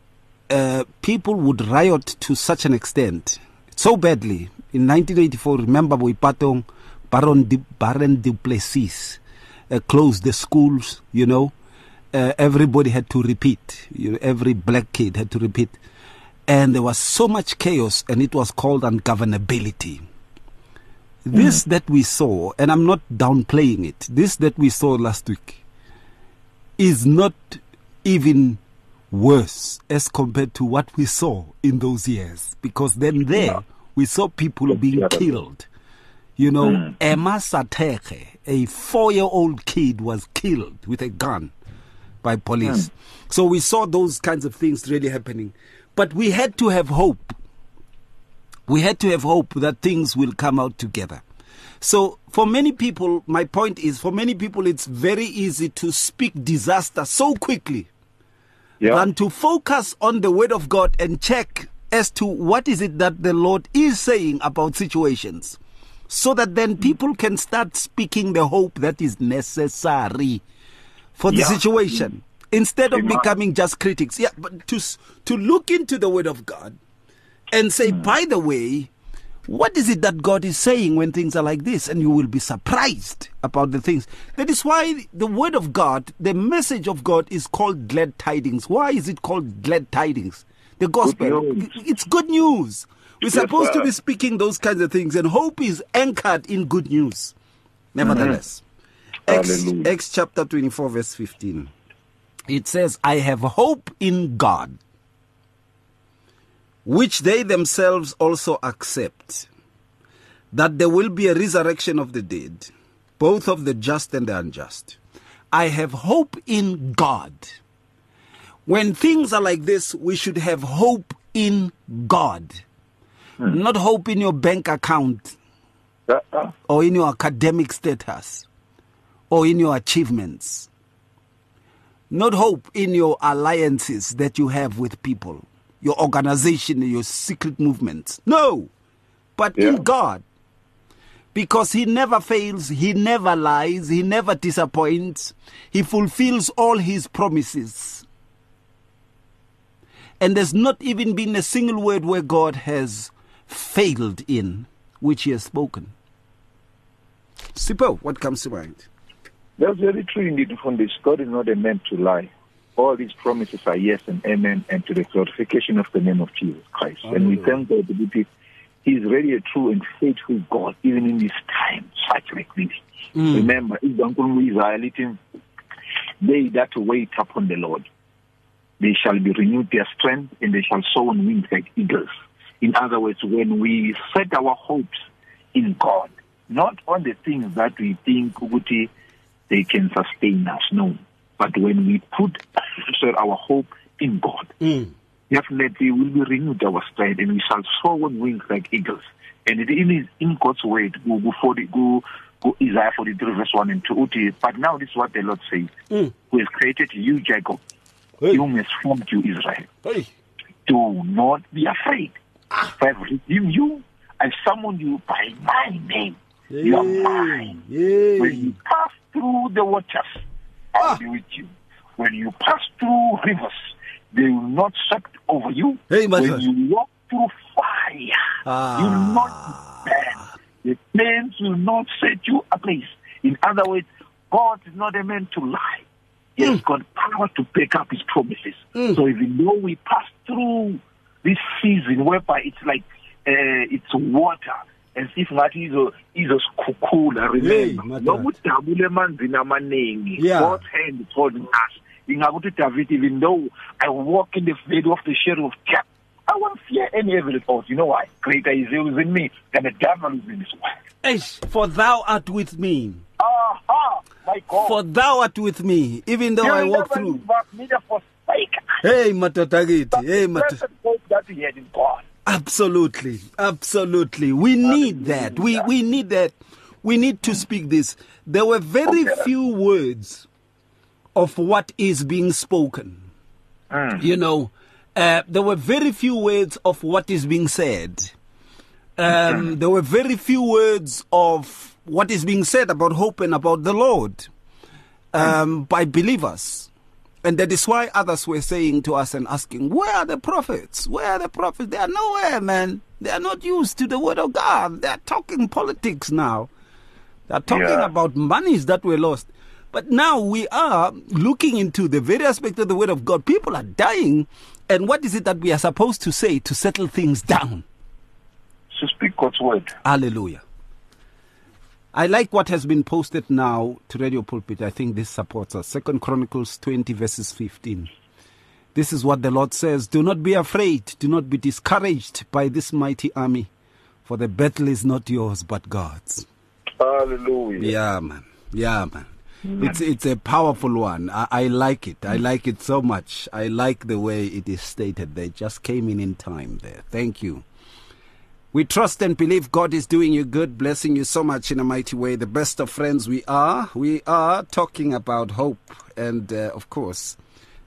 uh, 0.51 0.85
people 1.01 1.35
would 1.35 1.67
riot 1.67 2.17
to 2.21 2.35
such 2.35 2.65
an 2.65 2.75
extent, 2.75 3.39
so 3.77 3.97
badly. 3.97 4.51
In 4.73 4.87
1984, 4.87 5.59
remember 5.59 5.97
Boipatong, 5.97 6.65
Baron, 7.11 7.45
du, 7.45 7.59
Baron 7.79 8.21
Duplessis 8.21 9.19
uh, 9.71 9.79
closed 9.87 10.25
the 10.25 10.33
schools, 10.33 11.01
you 11.13 11.25
know. 11.25 11.53
Uh, 12.13 12.33
everybody 12.39 12.91
had 12.91 13.09
to 13.11 13.23
repeat. 13.23 13.87
You 13.95 14.13
know, 14.13 14.19
every 14.21 14.55
black 14.55 14.93
kid 14.93 15.17
had 15.17 15.31
to 15.31 15.39
repeat. 15.39 15.69
And 16.47 16.75
there 16.75 16.83
was 16.83 16.99
so 16.99 17.29
much 17.29 17.59
chaos, 17.59 18.05
and 18.09 18.21
it 18.23 18.35
was 18.35 18.51
called 18.51 18.83
ungovernability. 18.83 20.01
This 21.25 21.65
that 21.65 21.89
we 21.91 22.03
saw, 22.03 22.53
and 22.59 22.71
I'm 22.73 22.87
not 22.87 23.01
downplaying 23.13 23.87
it, 23.87 24.07
this 24.11 24.37
that 24.37 24.57
we 24.59 24.71
saw 24.71 24.93
last 24.93 25.29
week 25.29 25.65
is 26.79 27.05
not 27.05 27.35
even 28.05 28.57
worse 29.11 29.81
as 29.91 30.09
compared 30.09 30.55
to 30.55 30.65
what 30.65 30.97
we 30.97 31.05
saw 31.05 31.45
in 31.63 31.81
those 31.81 32.07
years. 32.09 32.57
Because 32.63 32.95
then 32.95 33.25
there 33.25 33.61
we 33.95 34.07
saw 34.07 34.29
people 34.29 34.75
being 34.75 35.07
killed. 35.09 35.67
You 36.37 36.53
know, 36.53 36.95
Emma 37.01 37.33
Sateke, 37.33 38.27
a 38.47 38.67
four 38.67 39.11
year 39.13 39.25
old 39.25 39.65
kid, 39.65 40.01
was 40.01 40.29
killed 40.35 40.79
with 40.87 41.03
a 41.03 41.09
gun 41.09 41.51
by 42.23 42.37
police. 42.37 42.91
So 43.29 43.45
we 43.45 43.59
saw 43.61 43.87
those 43.87 44.21
kinds 44.21 44.45
of 44.45 44.55
things 44.55 44.89
really 44.89 45.09
happening. 45.09 45.53
But 45.97 46.15
we 46.15 46.31
had 46.31 46.57
to 46.59 46.69
have 46.69 46.89
hope. 46.91 47.35
We 48.69 48.83
had 48.83 48.99
to 49.01 49.11
have 49.11 49.23
hope 49.23 49.55
that 49.55 49.81
things 49.81 50.17
will 50.17 50.33
come 50.33 50.59
out 50.61 50.79
together. 50.79 51.23
So, 51.81 52.19
for 52.31 52.47
many 52.47 52.73
people, 52.73 53.23
my 53.27 53.45
point 53.45 53.79
is 53.79 53.99
for 53.99 54.13
many 54.13 54.35
people, 54.35 54.67
it's 54.67 54.87
very 54.87 55.25
easy 55.25 55.69
to 55.71 55.93
speak 55.93 56.33
disaster 56.45 57.05
so 57.05 57.35
quickly 57.35 57.87
Yeah. 58.81 58.97
than 58.97 59.15
to 59.15 59.31
focus 59.31 59.97
on 60.01 60.21
the 60.21 60.31
word 60.31 60.53
of 60.53 60.69
God 60.69 60.95
and 60.99 61.21
check 61.21 61.69
as 61.91 62.11
to 62.13 62.27
what 62.27 62.69
is 62.69 62.83
it 62.83 62.99
that 62.99 63.23
the 63.23 63.33
Lord 63.33 63.69
is 63.73 63.99
saying 63.99 64.41
about 64.43 64.77
situations. 64.77 65.59
So 66.09 66.35
that 66.35 66.55
then 66.55 66.77
mm. 66.77 66.83
people 66.83 67.15
can 67.15 67.37
start 67.37 67.77
speaking 67.77 68.33
the 68.33 68.49
hope 68.49 68.81
that 68.81 69.01
is 69.01 69.21
necessary 69.21 70.43
for 71.13 71.31
the 71.31 71.39
Yeah. 71.39 71.47
situation 71.47 72.23
instead 72.53 72.93
of 72.93 73.07
becoming 73.07 73.55
just 73.55 73.79
critics. 73.79 74.19
Yeah, 74.19 74.31
but 74.37 74.67
to 74.69 74.81
to 75.25 75.37
look 75.37 75.71
into 75.71 75.99
the 75.99 76.09
word 76.09 76.27
of 76.27 76.45
God 76.47 76.77
and 77.53 77.73
say, 77.73 77.91
hmm. 77.91 78.03
by 78.03 78.25
the 78.29 78.39
way, 78.39 78.91
what 79.47 79.77
is 79.79 79.89
it 79.89 80.03
that 80.03 80.23
God 80.23 80.45
is 80.45 80.59
saying 80.59 80.97
when 80.97 81.11
things 81.11 81.35
are 81.35 81.43
like 81.43 81.65
this? 81.65 81.89
And 81.89 82.01
you 82.01 82.11
will 82.11 82.27
be 82.27 82.39
surprised 82.39 83.29
about 83.43 83.71
the 83.71 83.81
things. 83.81 84.07
That 84.37 84.51
is 84.51 84.65
why 84.65 85.07
the 85.13 85.27
word 85.27 85.55
of 85.55 85.73
God, 85.73 86.13
the 86.21 86.35
message 86.35 86.87
of 86.87 87.03
God 87.03 87.27
is 87.31 87.47
called 87.47 87.89
glad 87.89 88.19
tidings. 88.19 88.69
Why 88.69 88.91
is 88.91 89.09
it 89.09 89.23
called 89.23 89.63
glad 89.63 89.91
tidings? 89.91 90.45
The 90.79 90.89
gospel. 90.89 91.43
news. 91.43 91.71
it's 91.77 92.05
good 92.05 92.29
news. 92.29 92.87
We're 93.23 93.31
supposed 93.31 93.73
to 93.73 93.83
be 93.83 93.91
speaking 93.91 94.39
those 94.39 94.59
kinds 94.59 94.81
of 94.81 94.93
things, 94.93 95.17
and 95.17 95.27
hope 95.27 95.61
is 95.61 95.83
anchored 95.93 96.47
in 96.47 96.67
good 96.67 96.89
news. 96.89 97.35
Nevertheless, 97.95 98.63
hmm. 99.27 99.35
Acts, 99.35 99.65
Hallelujah. 99.65 99.91
Acts 99.91 100.09
chapter 100.11 100.45
24, 100.45 100.89
verse 100.89 101.15
15. 101.15 101.69
It 102.49 102.67
says, 102.67 102.99
I 103.03 103.17
have 103.17 103.41
hope 103.41 103.91
in 103.99 104.37
God, 104.37 104.79
which 106.89 107.21
they 107.21 107.43
themselves 107.43 108.15
also 108.19 108.59
accept, 108.63 109.47
that 110.51 110.79
there 110.79 110.89
will 110.89 111.11
be 111.11 111.27
a 111.29 111.35
resurrection 111.35 111.99
of 111.99 112.15
the 112.15 112.23
dead, 112.23 112.69
both 113.19 113.47
of 113.47 113.67
the 113.67 113.75
just 113.75 114.15
and 114.15 114.27
the 114.27 114.39
unjust. 114.39 114.97
I 115.53 115.69
have 115.69 115.93
hope 115.93 116.39
in 116.47 116.93
God. 116.93 117.33
When 118.65 118.95
things 118.95 119.35
are 119.35 119.43
like 119.43 119.65
this, 119.67 119.95
we 119.95 120.17
should 120.17 120.39
have 120.39 120.63
hope 120.63 121.13
in 121.35 121.73
God, 122.07 122.55
not 123.39 123.77
hope 123.77 124.09
in 124.09 124.19
your 124.21 124.33
bank 124.33 124.67
account 124.69 125.37
Uh, 126.09 126.21
uh, 126.33 126.51
or 126.71 126.83
in 126.83 126.95
your 126.95 127.09
academic 127.09 127.71
status 127.71 128.47
or 129.29 129.47
in 129.47 129.61
your 129.61 129.77
achievements. 129.77 130.71
Not 132.11 132.33
hope 132.33 132.71
in 132.73 132.95
your 132.95 133.19
alliances 133.21 134.17
that 134.17 134.39
you 134.39 134.49
have 134.49 134.79
with 134.79 135.03
people, 135.03 135.45
your 135.81 136.01
organization, 136.01 136.83
your 136.83 137.03
secret 137.03 137.59
movements. 137.59 138.21
No, 138.27 138.69
but 139.37 139.57
in 139.57 139.77
God. 139.77 140.23
Because 141.35 141.73
He 141.73 141.85
never 141.85 142.21
fails, 142.21 142.69
He 142.69 142.93
never 142.93 143.37
lies, 143.37 143.89
He 143.89 144.03
never 144.03 144.35
disappoints, 144.35 145.35
He 145.71 145.83
fulfills 145.83 146.49
all 146.51 146.79
His 146.79 147.07
promises. 147.07 148.07
And 150.21 150.37
there's 150.37 150.53
not 150.53 150.77
even 150.81 151.15
been 151.15 151.37
a 151.37 151.43
single 151.43 151.81
word 151.81 152.05
where 152.05 152.23
God 152.23 152.57
has 152.57 153.13
failed 153.47 154.23
in 154.27 154.67
which 154.99 155.23
He 155.23 155.31
has 155.31 155.45
spoken. 155.45 155.93
Sipo, 157.55 157.99
what 158.03 158.19
comes 158.19 158.43
to 158.43 158.51
mind? 158.51 158.87
That's 159.59 159.79
very 159.79 160.05
true 160.05 160.27
indeed, 160.27 160.51
Fundis. 160.63 160.91
God 161.03 161.21
is 161.21 161.29
not 161.29 161.49
a 161.49 161.57
man 161.57 161.81
to 161.91 161.97
lie. 161.97 162.31
All 162.79 162.97
these 162.97 163.13
promises 163.13 163.59
are 163.67 163.77
yes 163.77 164.01
and 164.07 164.25
amen, 164.25 164.65
and 164.69 164.87
to 164.87 164.95
the 164.95 165.03
glorification 165.03 165.79
of 165.79 165.87
the 165.93 165.99
name 165.99 166.21
of 166.21 166.33
Jesus 166.33 166.63
Christ. 166.71 167.01
And 167.03 167.29
we 167.29 167.35
thank 167.35 167.69
God 167.69 167.89
that 167.89 168.27
He 168.85 168.91
is 168.93 169.03
really 169.03 169.35
a 169.35 169.41
true 169.41 169.73
and 169.73 169.83
faithful 169.99 170.41
God, 170.49 170.77
even 170.85 171.05
in 171.11 171.19
this 171.19 171.33
time, 171.49 171.91
such 172.09 172.33
like 172.33 172.55
this. 172.55 172.71
Hmm. 173.15 173.35
Remember, 173.35 173.81
Uncle 173.83 174.39
Israel, 174.39 175.17
they 176.23 176.49
that 176.51 176.71
wait 176.77 177.11
upon 177.19 177.49
the 177.49 177.57
Lord, 177.57 177.85
they 178.81 178.95
shall 178.95 179.19
be 179.19 179.33
renewed 179.33 179.71
their 179.73 179.89
strength, 179.99 180.37
and 180.41 180.55
they 180.55 180.63
shall 180.63 180.83
soar 180.95 181.11
on 181.11 181.27
wings 181.27 181.47
like 181.51 181.73
eagles. 181.75 182.09
In 182.61 182.77
other 182.77 183.01
words, 183.01 183.19
when 183.25 183.59
we 183.59 183.97
set 184.17 184.33
our 184.35 184.55
hopes 184.55 184.99
in 185.53 185.75
God, 185.81 186.11
not 186.49 186.79
on 186.87 187.03
the 187.03 187.15
things 187.25 187.57
that 187.57 187.77
we 187.81 187.99
think 188.05 188.37
they 189.51 189.65
can 189.65 189.91
sustain 189.93 190.47
us, 190.47 190.63
no. 190.71 190.97
But 191.39 191.57
when 191.57 191.87
we 191.87 192.03
put 192.17 192.43
sorry, 193.01 193.15
our 193.15 193.37
hope 193.37 193.67
in 194.01 194.19
God, 194.19 194.53
hmm. 194.59 194.85
definitely 195.31 195.91
we'll 195.91 196.11
be 196.11 196.21
renewed 196.21 196.63
our 196.65 196.83
strength 196.93 197.21
and 197.21 197.33
we 197.33 197.43
shall 197.49 197.63
soar 197.81 198.05
on 198.05 198.19
wings 198.19 198.43
like 198.51 198.69
eagles. 198.73 199.03
And 199.47 199.61
it 199.61 199.71
is 199.71 200.07
in 200.21 200.37
God's 200.41 200.63
word, 200.63 201.01
go, 201.07 201.19
go, 201.19 201.33
40, 201.41 201.67
go, 201.67 202.03
go 202.43 202.57
Isaiah 202.61 202.93
43 202.97 203.35
verse 203.35 203.51
1 203.55 203.71
and 203.71 203.85
2. 203.87 203.95
Uti, 203.95 204.31
But 204.43 204.59
now 204.59 204.77
this 204.77 204.91
is 204.91 204.97
what 204.97 205.13
the 205.13 205.23
Lord 205.23 205.41
says. 205.51 205.69
Hmm. 205.89 206.09
Who 206.31 206.39
has 206.39 206.49
created 206.49 206.93
you, 206.93 207.21
Jacob, 207.21 207.59
whom 208.19 208.57
has 208.57 208.67
formed 208.83 209.09
you, 209.11 209.21
Israel. 209.21 209.65
Hey. 209.83 210.07
Do 210.67 211.03
not 211.05 211.43
be 211.53 211.65
afraid. 211.67 212.13
For 212.51 212.89
I 212.89 212.93
have 212.93 213.01
redeemed 213.01 213.55
you. 213.55 213.83
I 214.21 214.31
summoned 214.47 214.81
you 214.81 215.01
by 215.07 215.33
my 215.41 215.79
name. 215.87 216.17
You 216.51 216.77
are 216.77 216.85
mine. 216.85 217.63
When 217.69 218.45
you 218.45 218.55
pass 218.65 218.91
through 219.13 219.51
the 219.53 219.65
waters, 219.65 220.07
Ah. 220.79 220.93
I'll 220.93 220.99
be 220.99 221.07
with 221.07 221.25
you. 221.33 221.49
When 221.97 222.15
you 222.15 222.31
pass 222.41 222.61
through 222.79 223.19
rivers, 223.25 223.53
they 224.13 224.23
will 224.23 224.49
not 224.49 224.73
sweep 224.89 225.07
over 225.29 225.51
you. 225.51 225.79
Hey, 225.89 226.07
when 226.07 226.41
you 226.41 226.69
walk 226.71 226.89
through 227.11 227.27
fire, 227.55 227.97
you 227.97 228.85
will 228.87 229.03
ah. 229.03 229.13
not 229.15 229.85
burn. 229.85 230.41
The 230.65 230.79
flames 230.93 231.35
will 231.41 231.57
not 231.57 231.87
set 232.01 232.27
you 232.27 232.45
ablaze. 232.53 232.85
In 233.23 233.37
other 233.43 233.63
words, 233.69 233.87
God 234.31 234.61
is 234.67 234.75
not 234.77 234.95
a 234.95 235.03
man 235.03 235.29
to 235.35 235.41
lie. 235.41 235.81
He 236.37 236.45
has 236.45 236.61
hmm. 236.61 236.65
got 236.67 236.95
power 236.95 237.29
to 237.37 237.43
back 237.55 237.75
up 237.75 237.91
his 237.91 238.03
promises. 238.07 238.55
Hmm. 238.73 238.95
So 238.95 239.09
even 239.09 239.37
though 239.39 239.55
we 239.55 239.75
pass 239.77 240.05
through 240.27 240.79
this 241.25 241.39
season 241.61 242.05
whereby 242.05 242.43
it's 242.45 242.63
like 242.65 242.83
uh, 243.27 243.67
it's 243.75 243.93
water, 243.93 244.55
and 244.99 245.09
if 245.17 245.29
ngathi 245.33 245.63
izo 245.65 245.93
izosikhukhula 246.15 247.29
remember 247.33 248.01
noma 248.01 248.29
udabule 248.31 248.85
emanzini 248.87 249.37
amaningi. 249.37 250.17
God's 250.29 250.65
hand 250.73 251.01
is 251.01 251.07
holding 251.15 251.43
us 251.43 251.73
ingakuthi 252.09 252.51
David 252.57 252.91
even 252.91 253.21
though 253.21 253.49
I 253.81 253.89
walk 253.91 254.31
in 254.35 254.45
the 254.45 254.55
valley 254.67 254.83
of 254.91 254.99
the 255.05 255.15
shadow 255.15 255.47
of 255.47 255.53
death 255.67 255.85
I 256.27 256.33
won't 256.37 256.61
fear 256.69 256.89
any 256.93 257.13
evil 257.17 257.39
thought 257.47 257.69
you 257.69 257.77
know 257.77 257.87
why 257.87 258.07
greater 258.21 258.51
is 258.51 258.69
he 258.69 258.77
in 258.77 259.13
me 259.13 259.31
than 259.55 259.65
the 259.65 259.71
devil 259.73 260.13
is 260.19 260.29
in 260.29 260.39
this 260.41 260.53
world 260.55 260.85
Eish, 261.05 261.45
for 261.49 261.67
thou 261.69 262.03
art 262.07 262.29
with 262.29 262.59
me. 262.59 262.95
aha 263.21 264.01
my 264.27 264.43
God 264.49 264.69
For 264.69 264.83
thou 264.83 265.21
art 265.21 265.39
with 265.39 265.63
me, 265.65 266.03
even 266.07 266.35
though 266.35 266.45
You 266.45 266.53
I 266.53 266.65
walk 266.65 266.93
through. 266.93 267.21
us, 267.31 267.47
neither 267.53 267.79
forsake. 267.89 268.55
Hey, 268.83 269.13
matotagiti. 269.13 270.05
Hey, 270.05 270.23
the 270.23 270.29
mat. 270.29 270.49
blessed 270.49 270.65
hope 270.85 271.01
that 271.09 271.27
we 271.29 271.41
had 271.43 271.57
in 271.57 271.67
God 271.73 272.03
Absolutely, 272.29 273.21
absolutely. 273.39 274.33
We 274.33 274.55
need 274.55 275.07
that. 275.07 275.39
We 275.39 275.61
we 275.63 275.83
need 275.83 276.11
that. 276.11 276.33
We 276.83 276.97
need 276.99 277.23
to 277.23 277.35
speak 277.35 277.71
this. 277.71 277.97
There 278.27 278.45
were 278.45 278.59
very 278.59 279.07
few 279.25 279.49
words 279.49 280.27
of 281.17 281.39
what 281.39 281.73
is 281.79 282.05
being 282.05 282.33
spoken. 282.33 283.01
You 284.01 284.17
know, 284.17 284.51
uh, 284.95 285.23
there 285.27 285.43
were 285.43 285.57
very 285.57 285.91
few 285.93 286.17
words 286.17 286.59
of 286.65 286.83
what 286.83 287.09
is 287.11 287.25
being 287.27 287.49
said. 287.49 288.11
Um, 288.99 289.59
there 289.59 289.71
were 289.71 289.83
very 289.83 290.17
few 290.17 290.43
words 290.43 291.05
of 291.13 291.77
what 291.85 292.11
is 292.11 292.25
being 292.25 292.45
said 292.45 292.69
about 292.71 292.93
hope 292.93 293.21
and 293.21 293.35
about 293.35 293.63
the 293.63 293.73
Lord 293.73 294.27
um, 295.15 295.65
by 295.65 295.85
believers. 295.85 296.71
And 297.25 297.37
that 297.39 297.51
is 297.51 297.67
why 297.67 297.91
others 297.95 298.27
were 298.29 298.41
saying 298.41 298.83
to 298.83 298.95
us 298.95 299.13
and 299.15 299.27
asking, 299.29 299.71
Where 299.71 299.95
are 299.95 300.07
the 300.07 300.19
prophets? 300.19 300.87
Where 300.87 301.13
are 301.13 301.19
the 301.19 301.29
prophets? 301.29 301.71
They 301.71 301.77
are 301.77 301.89
nowhere, 301.89 302.41
man. 302.41 302.81
They 303.01 303.11
are 303.11 303.21
not 303.21 303.45
used 303.45 303.77
to 303.79 303.87
the 303.87 303.99
word 303.99 304.19
of 304.19 304.33
God. 304.33 304.83
They 304.83 304.89
are 304.89 305.01
talking 305.07 305.49
politics 305.49 306.11
now. 306.11 306.49
They 307.29 307.35
are 307.35 307.41
talking 307.41 307.69
Yeah. 307.69 307.85
about 307.87 308.15
monies 308.17 308.67
that 308.67 308.85
were 308.85 308.99
lost. 308.99 309.27
But 309.73 309.91
now 309.91 310.19
we 310.21 310.49
are 310.49 310.93
looking 311.09 311.57
into 311.59 311.89
the 311.89 312.01
very 312.01 312.25
aspect 312.25 312.59
of 312.59 312.69
the 312.69 312.75
word 312.75 312.89
of 312.91 313.05
God. 313.05 313.25
People 313.25 313.55
are 313.57 313.63
dying. 313.65 314.27
And 314.69 314.89
what 314.89 315.05
is 315.05 315.15
it 315.15 315.25
that 315.25 315.39
we 315.39 315.53
are 315.53 315.59
supposed 315.59 316.01
to 316.03 316.13
say 316.13 316.39
to 316.41 316.55
settle 316.55 316.87
things 316.87 317.21
down? 317.23 317.65
to 318.81 318.87
speak 318.87 319.17
God's 319.17 319.41
word 319.41 319.65
Hallelujah. 319.85 320.41
I 321.95 322.07
like 322.07 322.33
what 322.33 322.49
has 322.51 322.67
been 322.67 322.85
posted 322.85 323.29
now 323.31 323.79
to 323.89 323.99
Radio 323.99 324.23
Pulpit. 324.23 324.61
I 324.63 324.71
think 324.71 324.95
this 324.95 325.09
supports 325.09 325.55
us. 325.55 325.67
Second 325.67 326.01
Chronicles 326.01 326.59
20, 326.59 326.93
verses 326.93 327.33
15. 327.33 327.89
This 328.75 328.93
is 328.93 329.05
what 329.05 329.23
the 329.23 329.31
Lord 329.31 329.55
says 329.55 329.89
Do 329.89 330.03
not 330.03 330.23
be 330.23 330.35
afraid, 330.35 330.95
do 330.99 331.09
not 331.09 331.29
be 331.31 331.39
discouraged 331.39 332.31
by 332.31 332.49
this 332.49 332.73
mighty 332.73 333.13
army, 333.15 333.49
for 334.05 334.17
the 334.17 334.29
battle 334.29 334.69
is 334.69 334.85
not 334.85 335.09
yours 335.11 335.43
but 335.43 335.69
God's. 335.69 336.27
hallelujah 336.79 337.61
Yeah, 337.61 338.01
man. 338.01 338.25
Yeah, 338.53 338.85
man. 338.93 339.07
It's 339.45 339.81
it's 339.81 340.05
a 340.05 340.17
powerful 340.17 340.75
one. 340.81 341.11
I, 341.11 341.27
I 341.31 341.47
like 341.47 341.87
it. 341.87 342.05
I 342.05 342.17
like 342.17 342.47
it 342.49 342.61
so 342.61 342.83
much. 342.83 343.29
I 343.33 343.47
like 343.47 343.87
the 343.87 343.99
way 343.99 344.27
it 344.27 344.49
is 344.49 344.61
stated. 344.61 345.15
They 345.15 345.29
just 345.29 345.63
came 345.63 345.89
in 345.89 346.01
in 346.01 346.17
time 346.17 346.59
there. 346.59 346.83
Thank 346.91 347.23
you. 347.23 347.45
We 348.53 348.65
trust 348.65 349.03
and 349.03 349.15
believe 349.17 349.53
God 349.53 349.75
is 349.75 349.87
doing 349.87 350.13
you 350.15 350.25
good, 350.25 350.57
blessing 350.57 350.97
you 350.97 351.05
so 351.05 351.23
much 351.23 351.51
in 351.51 351.61
a 351.61 351.65
mighty 351.65 351.97
way. 351.97 352.17
The 352.17 352.27
best 352.27 352.61
of 352.61 352.71
friends 352.71 353.07
we 353.07 353.23
are. 353.29 353.69
We 353.75 354.01
are 354.07 354.43
talking 354.45 354.95
about 354.95 355.33
hope 355.33 355.59
and, 355.99 356.33
uh, 356.33 356.51
of 356.55 356.71
course, 356.71 357.19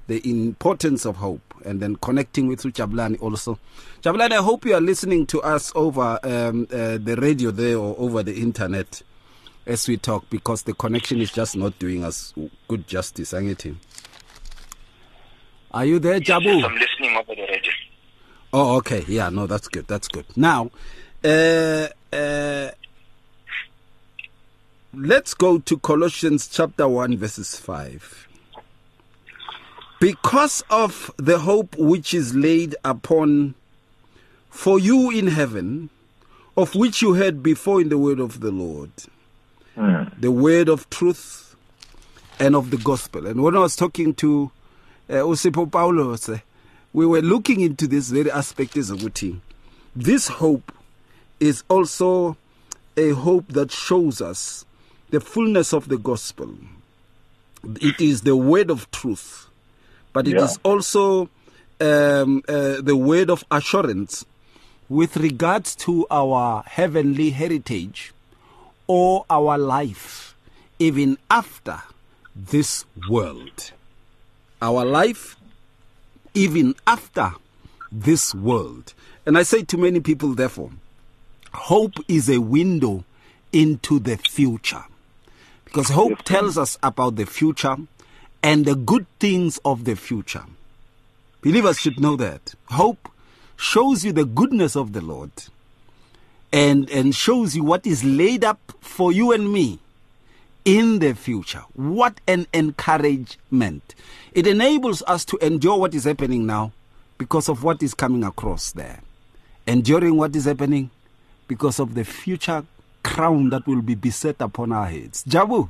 the 0.07 0.27
importance 0.27 1.05
of 1.05 1.17
hope 1.17 1.53
and 1.63 1.79
then 1.79 1.97
connecting 1.97 2.47
with 2.47 2.63
Jabulani 2.63 3.21
also. 3.21 3.59
Jabulani, 4.01 4.31
I 4.31 4.41
hope 4.41 4.65
you 4.65 4.73
are 4.73 4.81
listening 4.81 5.27
to 5.27 5.41
us 5.43 5.71
over 5.75 6.19
um, 6.23 6.67
uh, 6.71 6.97
the 6.97 7.15
radio 7.21 7.51
there 7.51 7.77
or 7.77 7.95
over 7.99 8.23
the 8.23 8.41
internet 8.41 9.03
as 9.67 9.87
we 9.87 9.97
talk 9.97 10.27
because 10.31 10.63
the 10.63 10.73
connection 10.73 11.21
is 11.21 11.31
just 11.31 11.55
not 11.55 11.77
doing 11.77 12.03
us 12.03 12.33
good 12.67 12.87
justice? 12.87 13.33
Are 13.35 13.41
you 15.85 15.99
there, 15.99 16.19
Jabu? 16.19 16.63
I'm 16.63 16.75
listening 16.75 17.15
over 17.15 17.35
the 17.35 17.41
radio. 17.43 17.50
Oh, 18.53 18.75
okay. 18.77 19.05
Yeah, 19.07 19.29
no, 19.29 19.47
that's 19.47 19.67
good. 19.67 19.87
That's 19.87 20.07
good. 20.07 20.25
Now, 20.35 20.71
uh, 21.23 21.87
uh, 22.11 22.71
let's 24.93 25.33
go 25.33 25.59
to 25.59 25.77
Colossians 25.77 26.47
chapter 26.47 26.87
1, 26.87 27.17
verses 27.17 27.55
5. 27.55 28.27
Because 29.99 30.63
of 30.69 31.11
the 31.17 31.39
hope 31.39 31.77
which 31.77 32.13
is 32.13 32.35
laid 32.35 32.75
upon 32.83 33.53
for 34.49 34.79
you 34.79 35.11
in 35.11 35.27
heaven, 35.27 35.89
of 36.57 36.75
which 36.75 37.01
you 37.01 37.13
heard 37.13 37.41
before 37.41 37.79
in 37.79 37.89
the 37.89 37.97
word 37.97 38.19
of 38.19 38.41
the 38.41 38.51
Lord, 38.51 38.91
the 40.19 40.31
word 40.31 40.67
of 40.67 40.89
truth 40.89 41.55
and 42.39 42.55
of 42.55 42.71
the 42.71 42.77
gospel. 42.77 43.27
And 43.27 43.41
when 43.43 43.55
I 43.55 43.59
was 43.59 43.75
talking 43.75 44.13
to 44.15 44.51
uh, 45.09 45.13
Osipo 45.13 45.69
Paulos, 45.69 46.33
uh, 46.33 46.39
we 46.93 47.05
were 47.05 47.21
looking 47.21 47.61
into 47.61 47.87
this 47.87 48.09
very 48.09 48.31
aspect 48.31 48.75
as 48.77 48.91
a 48.91 48.97
This 49.95 50.27
hope 50.27 50.71
is 51.39 51.63
also 51.69 52.37
a 52.97 53.11
hope 53.11 53.47
that 53.49 53.71
shows 53.71 54.21
us 54.21 54.65
the 55.09 55.19
fullness 55.19 55.73
of 55.73 55.87
the 55.89 55.97
gospel. 55.97 56.49
It 57.79 57.99
is 58.01 58.21
the 58.21 58.35
word 58.35 58.69
of 58.69 58.89
truth, 58.91 59.47
but 60.13 60.27
it 60.27 60.35
is 60.37 60.51
Yeah. 60.63 60.71
also 60.71 61.29
um, 61.79 62.43
uh, 62.47 62.81
the 62.81 62.95
word 62.95 63.29
of 63.29 63.43
assurance 63.49 64.25
with 64.89 65.17
regards 65.17 65.75
to 65.77 66.05
our 66.11 66.63
heavenly 66.67 67.31
heritage 67.31 68.13
or 68.87 69.25
our 69.29 69.57
life, 69.57 70.35
even 70.79 71.17
after 71.29 71.81
this 72.35 72.85
world. 73.09 73.71
Our 74.61 74.85
life, 74.85 75.37
even 76.33 76.75
after 76.87 77.31
this 77.91 78.33
world. 78.33 78.93
And 79.25 79.37
I 79.37 79.43
say 79.43 79.63
to 79.63 79.77
many 79.77 79.99
people, 79.99 80.33
therefore, 80.33 80.71
hope 81.53 81.93
is 82.07 82.29
a 82.29 82.39
window 82.39 83.03
into 83.51 83.99
the 83.99 84.17
future. 84.17 84.83
Because 85.65 85.89
hope 85.89 86.23
tells 86.23 86.57
us 86.57 86.77
about 86.83 87.15
the 87.15 87.25
future 87.25 87.77
and 88.43 88.65
the 88.65 88.75
good 88.75 89.05
things 89.19 89.59
of 89.63 89.85
the 89.85 89.95
future. 89.95 90.43
Believers 91.41 91.79
should 91.79 91.99
know 91.99 92.15
that. 92.17 92.55
Hope 92.65 93.09
shows 93.55 94.03
you 94.03 94.11
the 94.11 94.25
goodness 94.25 94.75
of 94.75 94.93
the 94.93 95.01
Lord 95.01 95.31
and, 96.51 96.89
and 96.89 97.15
shows 97.15 97.55
you 97.55 97.63
what 97.63 97.85
is 97.85 98.03
laid 98.03 98.43
up 98.43 98.59
for 98.79 99.11
you 99.11 99.31
and 99.31 99.51
me 99.51 99.79
in 100.65 100.99
the 100.99 101.13
future. 101.13 101.63
What 101.73 102.19
an 102.27 102.47
encouragement. 102.53 103.95
It 104.33 104.47
enables 104.47 105.03
us 105.03 105.25
to 105.25 105.37
endure 105.45 105.77
what 105.77 105.93
is 105.93 106.05
happening 106.05 106.45
now 106.45 106.71
because 107.17 107.49
of 107.49 107.63
what 107.63 107.83
is 107.83 107.93
coming 107.93 108.23
across 108.23 108.71
there. 108.71 108.99
Enduring 109.67 110.15
what 110.15 110.35
is 110.35 110.45
happening 110.45 110.89
because 111.47 111.79
of 111.79 111.95
the 111.95 112.05
future 112.05 112.65
crown 113.03 113.49
that 113.49 113.67
will 113.67 113.81
be 113.81 113.95
beset 113.95 114.37
upon 114.39 114.71
our 114.71 114.85
heads. 114.87 115.23
Jabu. 115.25 115.69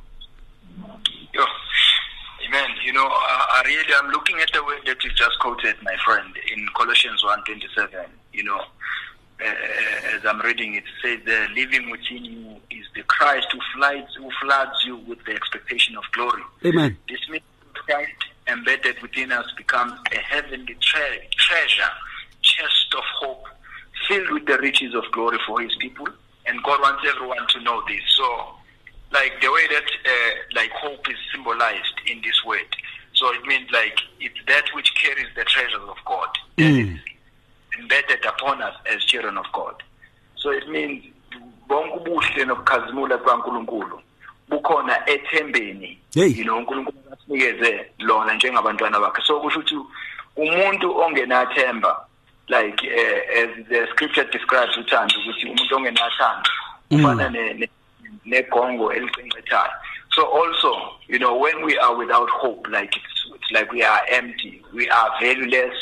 Amen. 2.46 2.70
You 2.86 2.94
know, 2.94 3.08
I, 3.08 3.64
I 3.64 3.68
really 3.68 3.94
am 3.94 4.12
looking 4.12 4.40
at 4.42 4.52
the 4.54 4.64
word 4.64 4.82
that 4.86 5.02
you 5.04 5.10
just 5.12 5.40
quoted, 5.40 5.76
my 5.84 5.96
friend, 6.04 6.28
in 6.54 6.68
Colossians 6.76 7.24
1.27. 7.24 8.06
You 8.34 8.44
know, 8.44 8.60
uh, 8.60 10.16
as 10.16 10.26
I'm 10.26 10.40
reading 10.42 10.76
it, 10.76 10.84
it 10.84 10.90
says, 11.02 11.26
the 11.26 11.48
living 11.56 11.90
within 11.90 12.26
you 12.26 12.58
is 12.70 12.86
the 12.94 13.04
Christ 13.04 13.48
who 13.54 13.60
floods, 13.74 14.16
who 14.18 14.30
floods 14.42 14.84
you 14.86 14.98
with 14.98 15.24
the 15.26 15.34
expectation 15.34 15.96
of 15.96 16.04
glory. 16.12 16.44
Amen. 16.66 16.98
This 17.08 17.20
means 17.30 17.44
Christ 17.74 18.12
embedded 18.52 19.02
within 19.02 19.32
us 19.32 19.46
becomes 19.58 19.94
a 20.14 20.18
heavenly 20.18 20.76
tre- 20.82 21.28
treasure, 21.38 21.92
chest 22.42 22.94
of 22.96 23.04
hope, 23.20 23.46
filled 24.08 24.32
with 24.32 24.46
the 24.46 24.58
riches 24.60 24.94
of 24.94 25.04
glory 25.12 25.38
for 25.48 25.62
his 25.62 25.76
people. 25.80 26.08
And 26.46 26.62
God 26.64 26.82
wants 26.82 27.04
everyone 27.08 27.48
to 27.50 27.62
know 27.62 27.82
this. 27.88 28.02
So, 28.18 28.48
like 29.12 29.34
the 29.42 29.52
way 29.52 29.68
that 29.68 29.84
uh, 29.84 30.36
like 30.56 30.72
hope 30.72 31.10
is 31.10 31.18
symbolized 31.34 32.00
in 32.08 32.22
this 32.22 32.44
word. 32.46 32.76
So 33.14 33.32
it 33.34 33.46
means 33.46 33.70
like 33.72 34.00
it's 34.20 34.40
that 34.48 34.66
which 34.74 34.94
carries 34.96 35.28
the 35.36 35.44
treasures 35.44 35.82
of 35.88 35.98
God 36.06 36.30
that 36.58 36.72
is 36.72 37.00
embedded 37.80 38.26
upon 38.26 38.62
us 38.62 38.76
as 38.92 39.04
children 39.06 39.38
of 39.38 39.46
God. 39.54 39.76
So 40.38 40.50
it 40.52 40.68
means 40.70 41.06
bonke 41.68 41.94
ubuhle 42.00 42.46
nokukhazimula 42.46 43.18
bukaNkulunkulu 43.18 44.02
bukhona 44.50 45.10
ethembeni 45.10 46.00
you 46.38 46.44
know 46.44 46.58
uNkulunkulu 46.58 46.98
asinikeze 47.14 47.86
lona 48.00 48.34
njengabantwana 48.34 49.00
bakhe. 49.00 49.22
So 49.26 49.40
kusho 49.42 49.60
ukuthi 49.60 49.76
umuntu 50.36 50.98
ongenathemba 50.98 52.06
like 52.48 52.84
uh, 52.84 53.40
as 53.40 53.68
the 53.70 53.88
scripture 53.92 54.26
describes 54.32 54.78
uthando 54.78 55.16
ukuthi 55.20 55.46
umuntu 55.46 55.76
ongenathando 55.76 56.50
ufana 56.92 57.30
ne- 57.30 57.54
ne- 57.54 57.70
negongo 58.26 58.94
elincincethayo 58.94 59.72
so 60.16 60.22
also 60.26 60.94
you 61.08 61.18
know 61.20 61.38
when 61.40 61.64
we 61.64 61.78
are 61.80 61.96
without 61.96 62.30
hope 62.30 62.68
like 62.70 62.96
it's, 62.98 63.26
it's 63.36 63.52
like 63.52 63.72
we 63.72 63.84
are 63.84 64.02
empty 64.10 64.62
we 64.74 64.90
are 64.90 65.10
valueless 65.22 65.74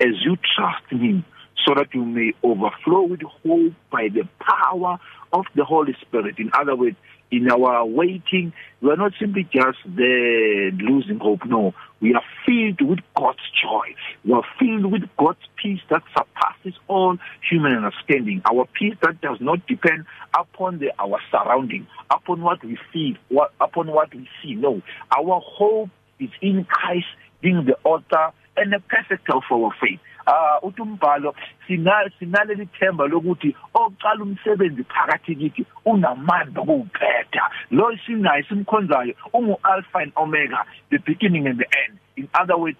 as 0.00 0.22
you 0.24 0.36
trust 0.54 0.84
in 0.90 1.00
Him, 1.00 1.24
so 1.64 1.74
that 1.74 1.94
you 1.94 2.04
may 2.04 2.32
overflow 2.42 3.02
with 3.02 3.22
hope 3.22 3.72
by 3.90 4.08
the 4.08 4.28
power 4.40 4.98
of 5.32 5.44
the 5.54 5.64
Holy 5.64 5.96
Spirit. 6.00 6.38
In 6.38 6.50
other 6.54 6.76
words, 6.76 6.96
in 7.30 7.50
our 7.50 7.84
waiting, 7.84 8.52
we 8.80 8.90
are 8.90 8.96
not 8.96 9.12
simply 9.18 9.44
just 9.44 9.78
there 9.86 10.70
losing 10.70 11.18
hope. 11.18 11.44
No, 11.46 11.74
we 12.00 12.14
are 12.14 12.22
filled 12.46 12.80
with 12.88 13.00
God's 13.16 13.40
joy. 13.60 13.94
We 14.24 14.32
are 14.34 14.44
filled 14.58 14.92
with 14.92 15.02
God's 15.18 15.40
peace 15.60 15.80
that 15.90 16.02
surpasses 16.16 16.78
all 16.86 17.16
human 17.50 17.72
understanding. 17.72 18.42
Our 18.50 18.66
peace 18.78 18.94
that 19.02 19.20
does 19.20 19.38
not 19.40 19.66
depend 19.66 20.04
upon 20.38 20.78
the, 20.78 20.92
our 20.98 21.18
surrounding, 21.30 21.86
upon 22.10 22.42
what 22.42 22.62
we 22.62 22.78
feel, 22.92 23.14
what, 23.28 23.52
upon 23.60 23.88
what 23.88 24.14
we 24.14 24.28
see. 24.42 24.54
No, 24.54 24.82
our 25.10 25.40
hope 25.40 25.90
is 26.20 26.30
in 26.40 26.64
Christ 26.64 27.06
being 27.40 27.64
the 27.64 27.76
author 27.84 28.32
and 28.56 28.72
the 28.72 28.80
perfecter 28.88 29.34
of 29.34 29.42
our 29.50 29.72
faith. 29.80 29.98
Ah 30.26 30.58
uthi 30.62 30.82
umbhalo 30.82 31.34
sina 31.66 32.10
sinaleli 32.18 32.66
themba 32.78 33.06
lokuthi 33.06 33.54
oqala 33.74 34.22
umsebenzi 34.22 34.84
phakathi 34.84 35.34
kithi 35.36 35.66
unamandla 35.84 36.62
okuwuphetha 36.62 37.50
lo 37.70 37.96
sinayo 38.06 38.44
simkhonzayo 38.48 39.14
ungu 39.32 39.58
alpha 39.62 39.98
and 39.98 40.12
omega 40.16 40.64
the 40.90 40.98
beginning 40.98 41.46
and 41.46 41.58
the 41.58 41.68
end 41.84 41.98
in 42.16 42.28
other 42.34 42.56
words 42.56 42.78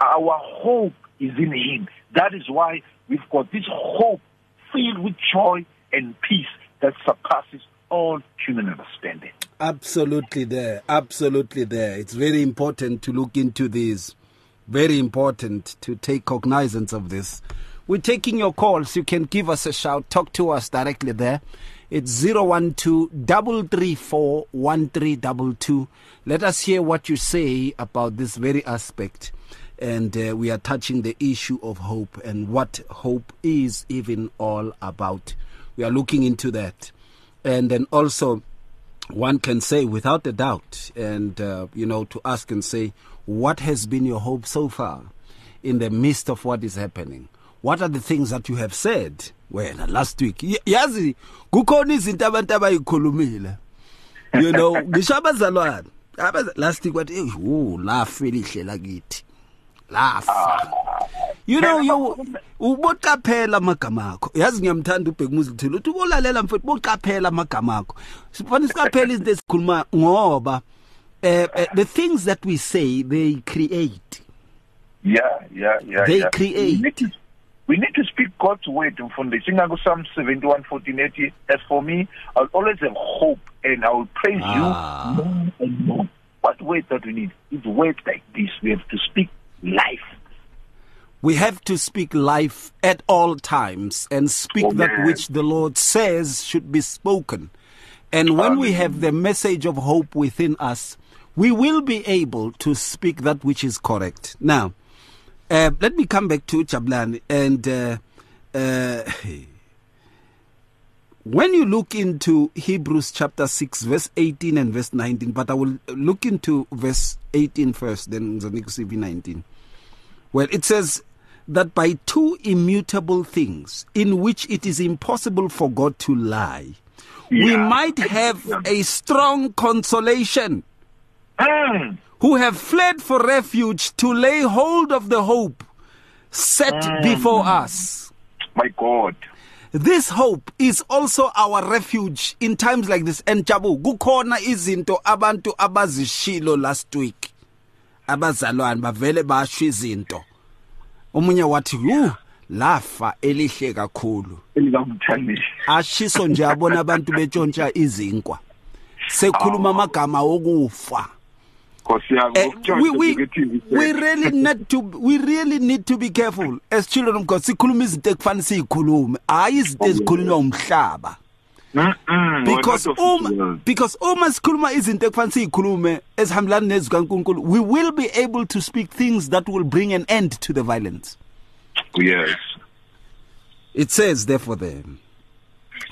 our 0.00 0.38
hope 0.62 0.94
is 1.18 1.36
in 1.38 1.52
him 1.52 1.86
that 2.14 2.34
is 2.34 2.48
why 2.48 2.82
we've 3.08 3.28
got 3.30 3.50
this 3.52 3.66
hope 3.68 4.20
filled 4.72 4.98
with 4.98 5.16
joy 5.32 5.64
and 5.92 6.14
peace 6.22 6.52
that 6.80 6.94
surpasses 7.04 7.60
all 7.90 8.20
human 8.46 8.68
understanding 8.68 9.32
Absolutely 9.60 10.44
there. 10.44 10.80
Absolutely 10.88 11.64
there. 11.64 11.98
It's 11.98 12.14
very 12.14 12.40
important 12.40 13.02
to 13.02 13.12
look 13.12 13.36
into 13.36 13.68
this. 13.68 14.14
Very 14.70 15.00
important 15.00 15.74
to 15.80 15.96
take 15.96 16.24
cognizance 16.24 16.92
of 16.92 17.08
this. 17.08 17.42
We're 17.88 18.00
taking 18.00 18.38
your 18.38 18.52
calls. 18.52 18.94
You 18.94 19.02
can 19.02 19.24
give 19.24 19.50
us 19.50 19.66
a 19.66 19.72
shout. 19.72 20.08
Talk 20.10 20.32
to 20.34 20.50
us 20.50 20.68
directly 20.68 21.10
there. 21.10 21.40
It's 21.90 22.22
012 22.22 22.76
334 22.76 24.46
1322. 24.52 25.88
Let 26.24 26.44
us 26.44 26.60
hear 26.60 26.82
what 26.82 27.08
you 27.08 27.16
say 27.16 27.74
about 27.80 28.16
this 28.16 28.36
very 28.36 28.64
aspect. 28.64 29.32
And 29.76 30.16
uh, 30.16 30.36
we 30.36 30.52
are 30.52 30.58
touching 30.58 31.02
the 31.02 31.16
issue 31.18 31.58
of 31.64 31.78
hope 31.78 32.18
and 32.24 32.48
what 32.48 32.78
hope 32.90 33.32
is 33.42 33.84
even 33.88 34.30
all 34.38 34.72
about. 34.80 35.34
We 35.76 35.82
are 35.82 35.90
looking 35.90 36.22
into 36.22 36.52
that. 36.52 36.92
And 37.42 37.72
then 37.72 37.88
also, 37.90 38.44
one 39.08 39.40
can 39.40 39.60
say 39.60 39.84
without 39.84 40.24
a 40.28 40.32
doubt, 40.32 40.92
and 40.94 41.40
uh, 41.40 41.66
you 41.74 41.86
know, 41.86 42.04
to 42.04 42.20
ask 42.24 42.52
and 42.52 42.64
say, 42.64 42.92
what 43.30 43.60
has 43.60 43.86
been 43.86 44.04
your 44.06 44.20
hope 44.20 44.44
so 44.46 44.68
far 44.68 45.02
in 45.62 45.78
the 45.78 45.88
midst 45.90 46.28
of 46.28 46.44
what 46.44 46.64
is 46.64 46.74
happening? 46.74 47.28
What 47.62 47.80
are 47.82 47.88
the 47.88 48.00
things 48.00 48.30
that 48.30 48.48
you 48.48 48.56
have 48.56 48.74
said? 48.74 49.30
Well, 49.50 49.76
last 49.86 50.20
week, 50.20 50.38
yazi, 50.66 51.14
kukhona 51.52 51.94
izinto 51.94 52.26
abantu 52.26 52.54
abayikhulumile. 52.54 53.58
You 54.34 54.52
know, 54.52 54.74
ngisho 54.82 55.14
abazalwane. 55.20 55.86
Abaza- 56.16 56.52
Last 56.56 56.84
week, 56.84 56.94
what, 56.94 57.10
eh, 57.10 57.16
lafa 57.84 58.26
elihle 58.26 58.64
lakithi. 58.64 59.22
Lafa. 59.90 60.72
You 61.46 61.60
know, 61.60 61.80
you 61.80 62.16
uboqaphela 62.60 63.56
amagama 63.56 64.12
akho. 64.12 64.30
Yazi 64.34 64.60
ngiyamthanda 64.60 65.10
ubhekumuzi 65.10 65.50
lithile. 65.50 65.76
Uthi 65.76 65.90
ubolalela 65.90 66.42
mfethu 66.42 66.66
boqaphela 66.66 67.28
amagama 67.28 67.76
akho. 67.76 67.96
Sifana 68.32 68.68
siqaphele 68.68 69.12
izinto 69.14 69.30
esikhuluma 69.30 69.84
ngoba 69.96 70.60
eh, 71.22 71.46
eh, 71.54 71.66
the 71.74 71.84
things 71.84 72.24
that 72.24 72.44
we 72.44 72.56
say 72.56 73.02
they 73.02 73.34
create. 73.46 74.20
Yeah, 75.02 75.20
yeah, 75.52 75.78
yeah. 75.84 76.04
They 76.06 76.18
yeah. 76.18 76.30
create. 76.30 76.76
We 76.76 76.82
need, 76.82 76.96
to, 76.98 77.10
we 77.66 77.76
need 77.76 77.94
to 77.94 78.04
speak 78.04 78.28
God's 78.38 78.66
word, 78.68 78.96
Mfundi. 78.96 79.42
Singako 79.44 79.78
Psalm 79.82 80.04
71, 80.14 80.64
14, 80.64 81.00
80. 81.00 81.32
As 81.48 81.60
for 81.68 81.82
me, 81.82 82.08
I'll 82.36 82.48
always 82.52 82.78
have 82.80 82.92
hope 82.96 83.38
and 83.64 83.84
I 83.84 83.90
will 83.90 84.08
praise 84.14 84.40
Ah. 84.42 85.16
you 85.16 85.24
more 85.24 85.52
and 85.60 85.80
more. 85.86 86.08
What 86.42 86.60
word 86.62 86.84
that 86.88 87.04
we 87.04 87.12
need? 87.12 87.30
It's 87.50 87.64
words 87.66 87.98
like 88.06 88.22
this. 88.34 88.48
We 88.62 88.70
have 88.70 88.86
to 88.88 88.98
speak 88.98 89.28
life. 89.62 90.00
We 91.22 91.34
have 91.34 91.60
to 91.64 91.76
speak 91.76 92.14
life 92.14 92.72
at 92.82 93.02
all 93.06 93.36
times 93.36 94.08
and 94.10 94.30
speak 94.30 94.74
that 94.76 95.04
which 95.04 95.28
the 95.28 95.42
Lord 95.42 95.76
says 95.76 96.42
should 96.44 96.72
be 96.72 96.80
spoken. 96.80 97.50
And 98.10 98.38
when 98.38 98.58
we 98.58 98.72
have 98.72 99.02
the 99.02 99.12
message 99.12 99.66
of 99.66 99.76
hope 99.76 100.14
within 100.14 100.56
us, 100.58 100.96
we 101.36 101.50
will 101.50 101.80
be 101.80 102.06
able 102.06 102.52
to 102.52 102.74
speak 102.74 103.22
that 103.22 103.44
which 103.44 103.64
is 103.64 103.78
correct. 103.78 104.36
Now, 104.40 104.72
uh, 105.50 105.70
let 105.80 105.96
me 105.96 106.06
come 106.06 106.28
back 106.28 106.46
to 106.46 106.64
Chablan 106.64 107.20
and 107.28 107.66
uh, 107.66 107.96
uh, 108.54 109.10
when 111.24 111.54
you 111.54 111.64
look 111.64 111.94
into 111.94 112.50
Hebrews 112.54 113.12
chapter 113.12 113.46
6, 113.46 113.82
verse 113.82 114.10
18 114.16 114.58
and 114.58 114.72
verse 114.72 114.92
19, 114.92 115.32
but 115.32 115.50
I 115.50 115.54
will 115.54 115.78
look 115.88 116.26
into 116.26 116.66
verse 116.72 117.18
18 117.34 117.72
first, 117.72 118.10
then 118.10 118.40
Zanik 118.40 118.90
19. 118.90 119.44
Well, 120.32 120.48
it 120.50 120.64
says 120.64 121.02
that 121.48 121.74
by 121.74 121.98
two 122.06 122.38
immutable 122.44 123.24
things 123.24 123.86
in 123.94 124.20
which 124.20 124.48
it 124.48 124.64
is 124.64 124.80
impossible 124.80 125.48
for 125.48 125.70
God 125.70 125.98
to 126.00 126.14
lie, 126.14 126.74
we 127.30 127.56
might 127.56 127.98
have 127.98 128.44
a 128.66 128.82
strong 128.82 129.52
consolation 129.52 130.64
Mm. 131.40 131.96
who 132.20 132.36
have 132.36 132.56
fled 132.58 133.00
for 133.00 133.18
refuge 133.26 133.96
to 133.96 134.12
lay 134.12 134.42
hold 134.42 134.92
of 134.92 135.08
the 135.08 135.22
hope 135.22 135.64
set 136.30 137.02
before 137.02 137.44
us. 137.46 138.12
my 138.54 138.68
God. 138.76 139.14
This 139.72 140.10
hope 140.10 140.50
is 140.58 140.82
also 140.90 141.30
our 141.36 141.64
refuge 141.64 142.34
in 142.40 142.56
times 142.56 142.88
like 142.88 143.04
this 143.04 143.22
and 143.26 143.46
Jabu 143.46 143.78
kukhona 143.78 144.38
izinto 144.40 144.98
abantu 145.04 145.54
abazishilo 145.56 146.56
last 146.60 146.94
week 146.96 147.30
abazalwane 148.08 148.80
bavele 148.80 149.22
basho 149.22 149.64
izinto 149.64 150.24
omunye 151.14 151.42
wathi 151.42 151.76
yu 151.76 152.12
lafa 152.50 153.14
elihle 153.22 153.72
kakhulu 153.74 154.38
Elikamthandi. 154.54 155.38
ashiso 155.66 156.28
nje 156.28 156.44
abona 156.46 156.80
abantu 156.80 157.12
betshontsha 157.12 157.70
izinkwa 157.74 158.38
sekhuluma 159.08 159.70
amagama 159.70 160.22
wokufa 160.22 161.08
Eh, 162.34 162.50
we, 162.80 162.90
we, 162.90 163.14
we 163.70 163.92
really 163.92 164.30
need 164.30 164.68
to 164.68 164.80
we 164.80 165.18
really 165.18 165.58
need 165.58 165.86
to 165.86 165.96
be 165.96 166.10
careful. 166.10 166.58
As 166.70 166.86
children 166.86 167.16
of 167.16 167.26
God 167.26 167.42
sikhuluma 167.42 167.84
izinto 167.84 168.10
ekufanele 168.10 168.42
sizikhulume 168.42 169.18
hayi 169.28 169.58
izinto 169.58 169.86
ezikhulunywa 169.86 170.36
umhlaba. 170.36 171.16
Because 171.72 171.96
we're 172.08 172.56
not 172.56 172.66
of 172.66 172.82
this 172.82 172.98
uma 172.98 173.56
because 173.64 173.96
uma 174.00 174.26
sikhuluma 174.32 174.72
izinto 174.72 175.06
ekufanele 175.06 175.32
sizikhulume 175.32 176.00
ezihambelana 176.16 176.66
nezwi 176.66 176.90
kaNkulunkulu 176.90 177.42
we 177.42 177.60
will 177.60 177.92
be 177.92 178.08
able 178.22 178.46
to 178.46 178.60
speak 178.60 178.90
things 178.90 179.30
that 179.30 179.48
will 179.48 179.64
bring 179.64 179.92
an 179.92 180.04
end 180.08 180.40
to 180.40 180.52
the 180.52 180.62
violence. 180.62 181.16
Yes. 181.96 182.36
It 183.74 183.90
says, 183.90 184.26
therefore, 184.26 184.56
there, 184.56 184.82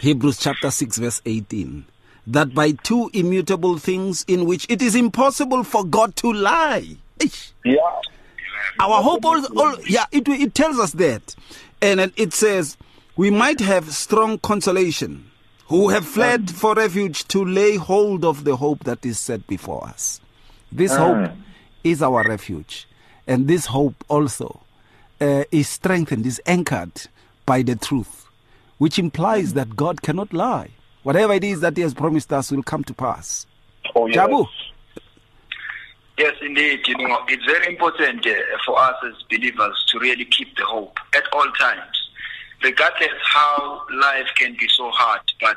Hebrews 0.01 0.39
chapter 0.39 0.70
6, 0.70 0.99
verse 0.99 1.22
18, 1.24 1.84
that 2.28 2.54
by 2.54 2.72
two 2.72 3.10
immutable 3.14 3.78
things 3.78 4.24
in 4.28 4.44
which 4.44 4.66
it 4.68 4.82
is 4.82 4.94
impossible 4.94 5.64
for 5.64 5.84
God 5.84 6.14
to 6.16 6.32
lie. 6.32 6.96
Yeah. 7.64 7.76
Our 8.80 9.02
hope, 9.02 9.24
all, 9.24 9.58
all, 9.58 9.76
yeah, 9.86 10.04
it, 10.12 10.28
it 10.28 10.54
tells 10.54 10.78
us 10.78 10.92
that. 10.92 11.34
And 11.80 12.12
it 12.16 12.32
says, 12.34 12.76
we 13.16 13.30
might 13.30 13.60
have 13.60 13.90
strong 13.90 14.38
consolation 14.38 15.30
who 15.66 15.88
have 15.88 16.06
fled 16.06 16.50
for 16.50 16.74
refuge 16.74 17.26
to 17.28 17.44
lay 17.44 17.76
hold 17.76 18.24
of 18.24 18.44
the 18.44 18.56
hope 18.56 18.84
that 18.84 19.04
is 19.04 19.18
set 19.18 19.46
before 19.46 19.84
us. 19.84 20.20
This 20.70 20.94
hope 20.94 21.30
is 21.82 22.02
our 22.02 22.22
refuge. 22.28 22.86
And 23.26 23.48
this 23.48 23.66
hope 23.66 24.04
also 24.08 24.60
uh, 25.20 25.44
is 25.50 25.68
strengthened, 25.68 26.26
is 26.26 26.40
anchored 26.46 27.06
by 27.46 27.62
the 27.62 27.74
truth, 27.76 28.26
which 28.76 28.98
implies 28.98 29.54
that 29.54 29.76
God 29.76 30.02
cannot 30.02 30.32
lie. 30.32 30.70
Whatever 31.09 31.32
it 31.32 31.42
is 31.42 31.61
that 31.61 31.74
He 31.74 31.82
has 31.82 31.94
promised 31.94 32.30
us 32.34 32.50
will 32.50 32.62
come 32.62 32.84
to 32.84 32.92
pass. 32.92 33.46
Oh, 33.94 34.04
yes. 34.09 34.16
Jabu. 34.16 34.46
Yes, 36.18 36.34
indeed. 36.42 36.80
You 36.86 36.98
know, 36.98 37.20
it's 37.28 37.46
very 37.46 37.66
important 37.66 38.26
uh, 38.26 38.32
for 38.66 38.78
us 38.78 38.94
as 39.06 39.14
believers 39.30 39.86
to 39.88 39.98
really 40.00 40.26
keep 40.26 40.54
the 40.59 40.66
hope 40.66 40.98
at 41.16 41.22
all 41.32 41.50
times, 41.59 42.11
regardless 42.62 43.09
how 43.24 43.86
life 43.90 44.26
can 44.36 44.54
be 44.61 44.68
so 44.68 44.90
hard. 44.90 45.22
But 45.40 45.56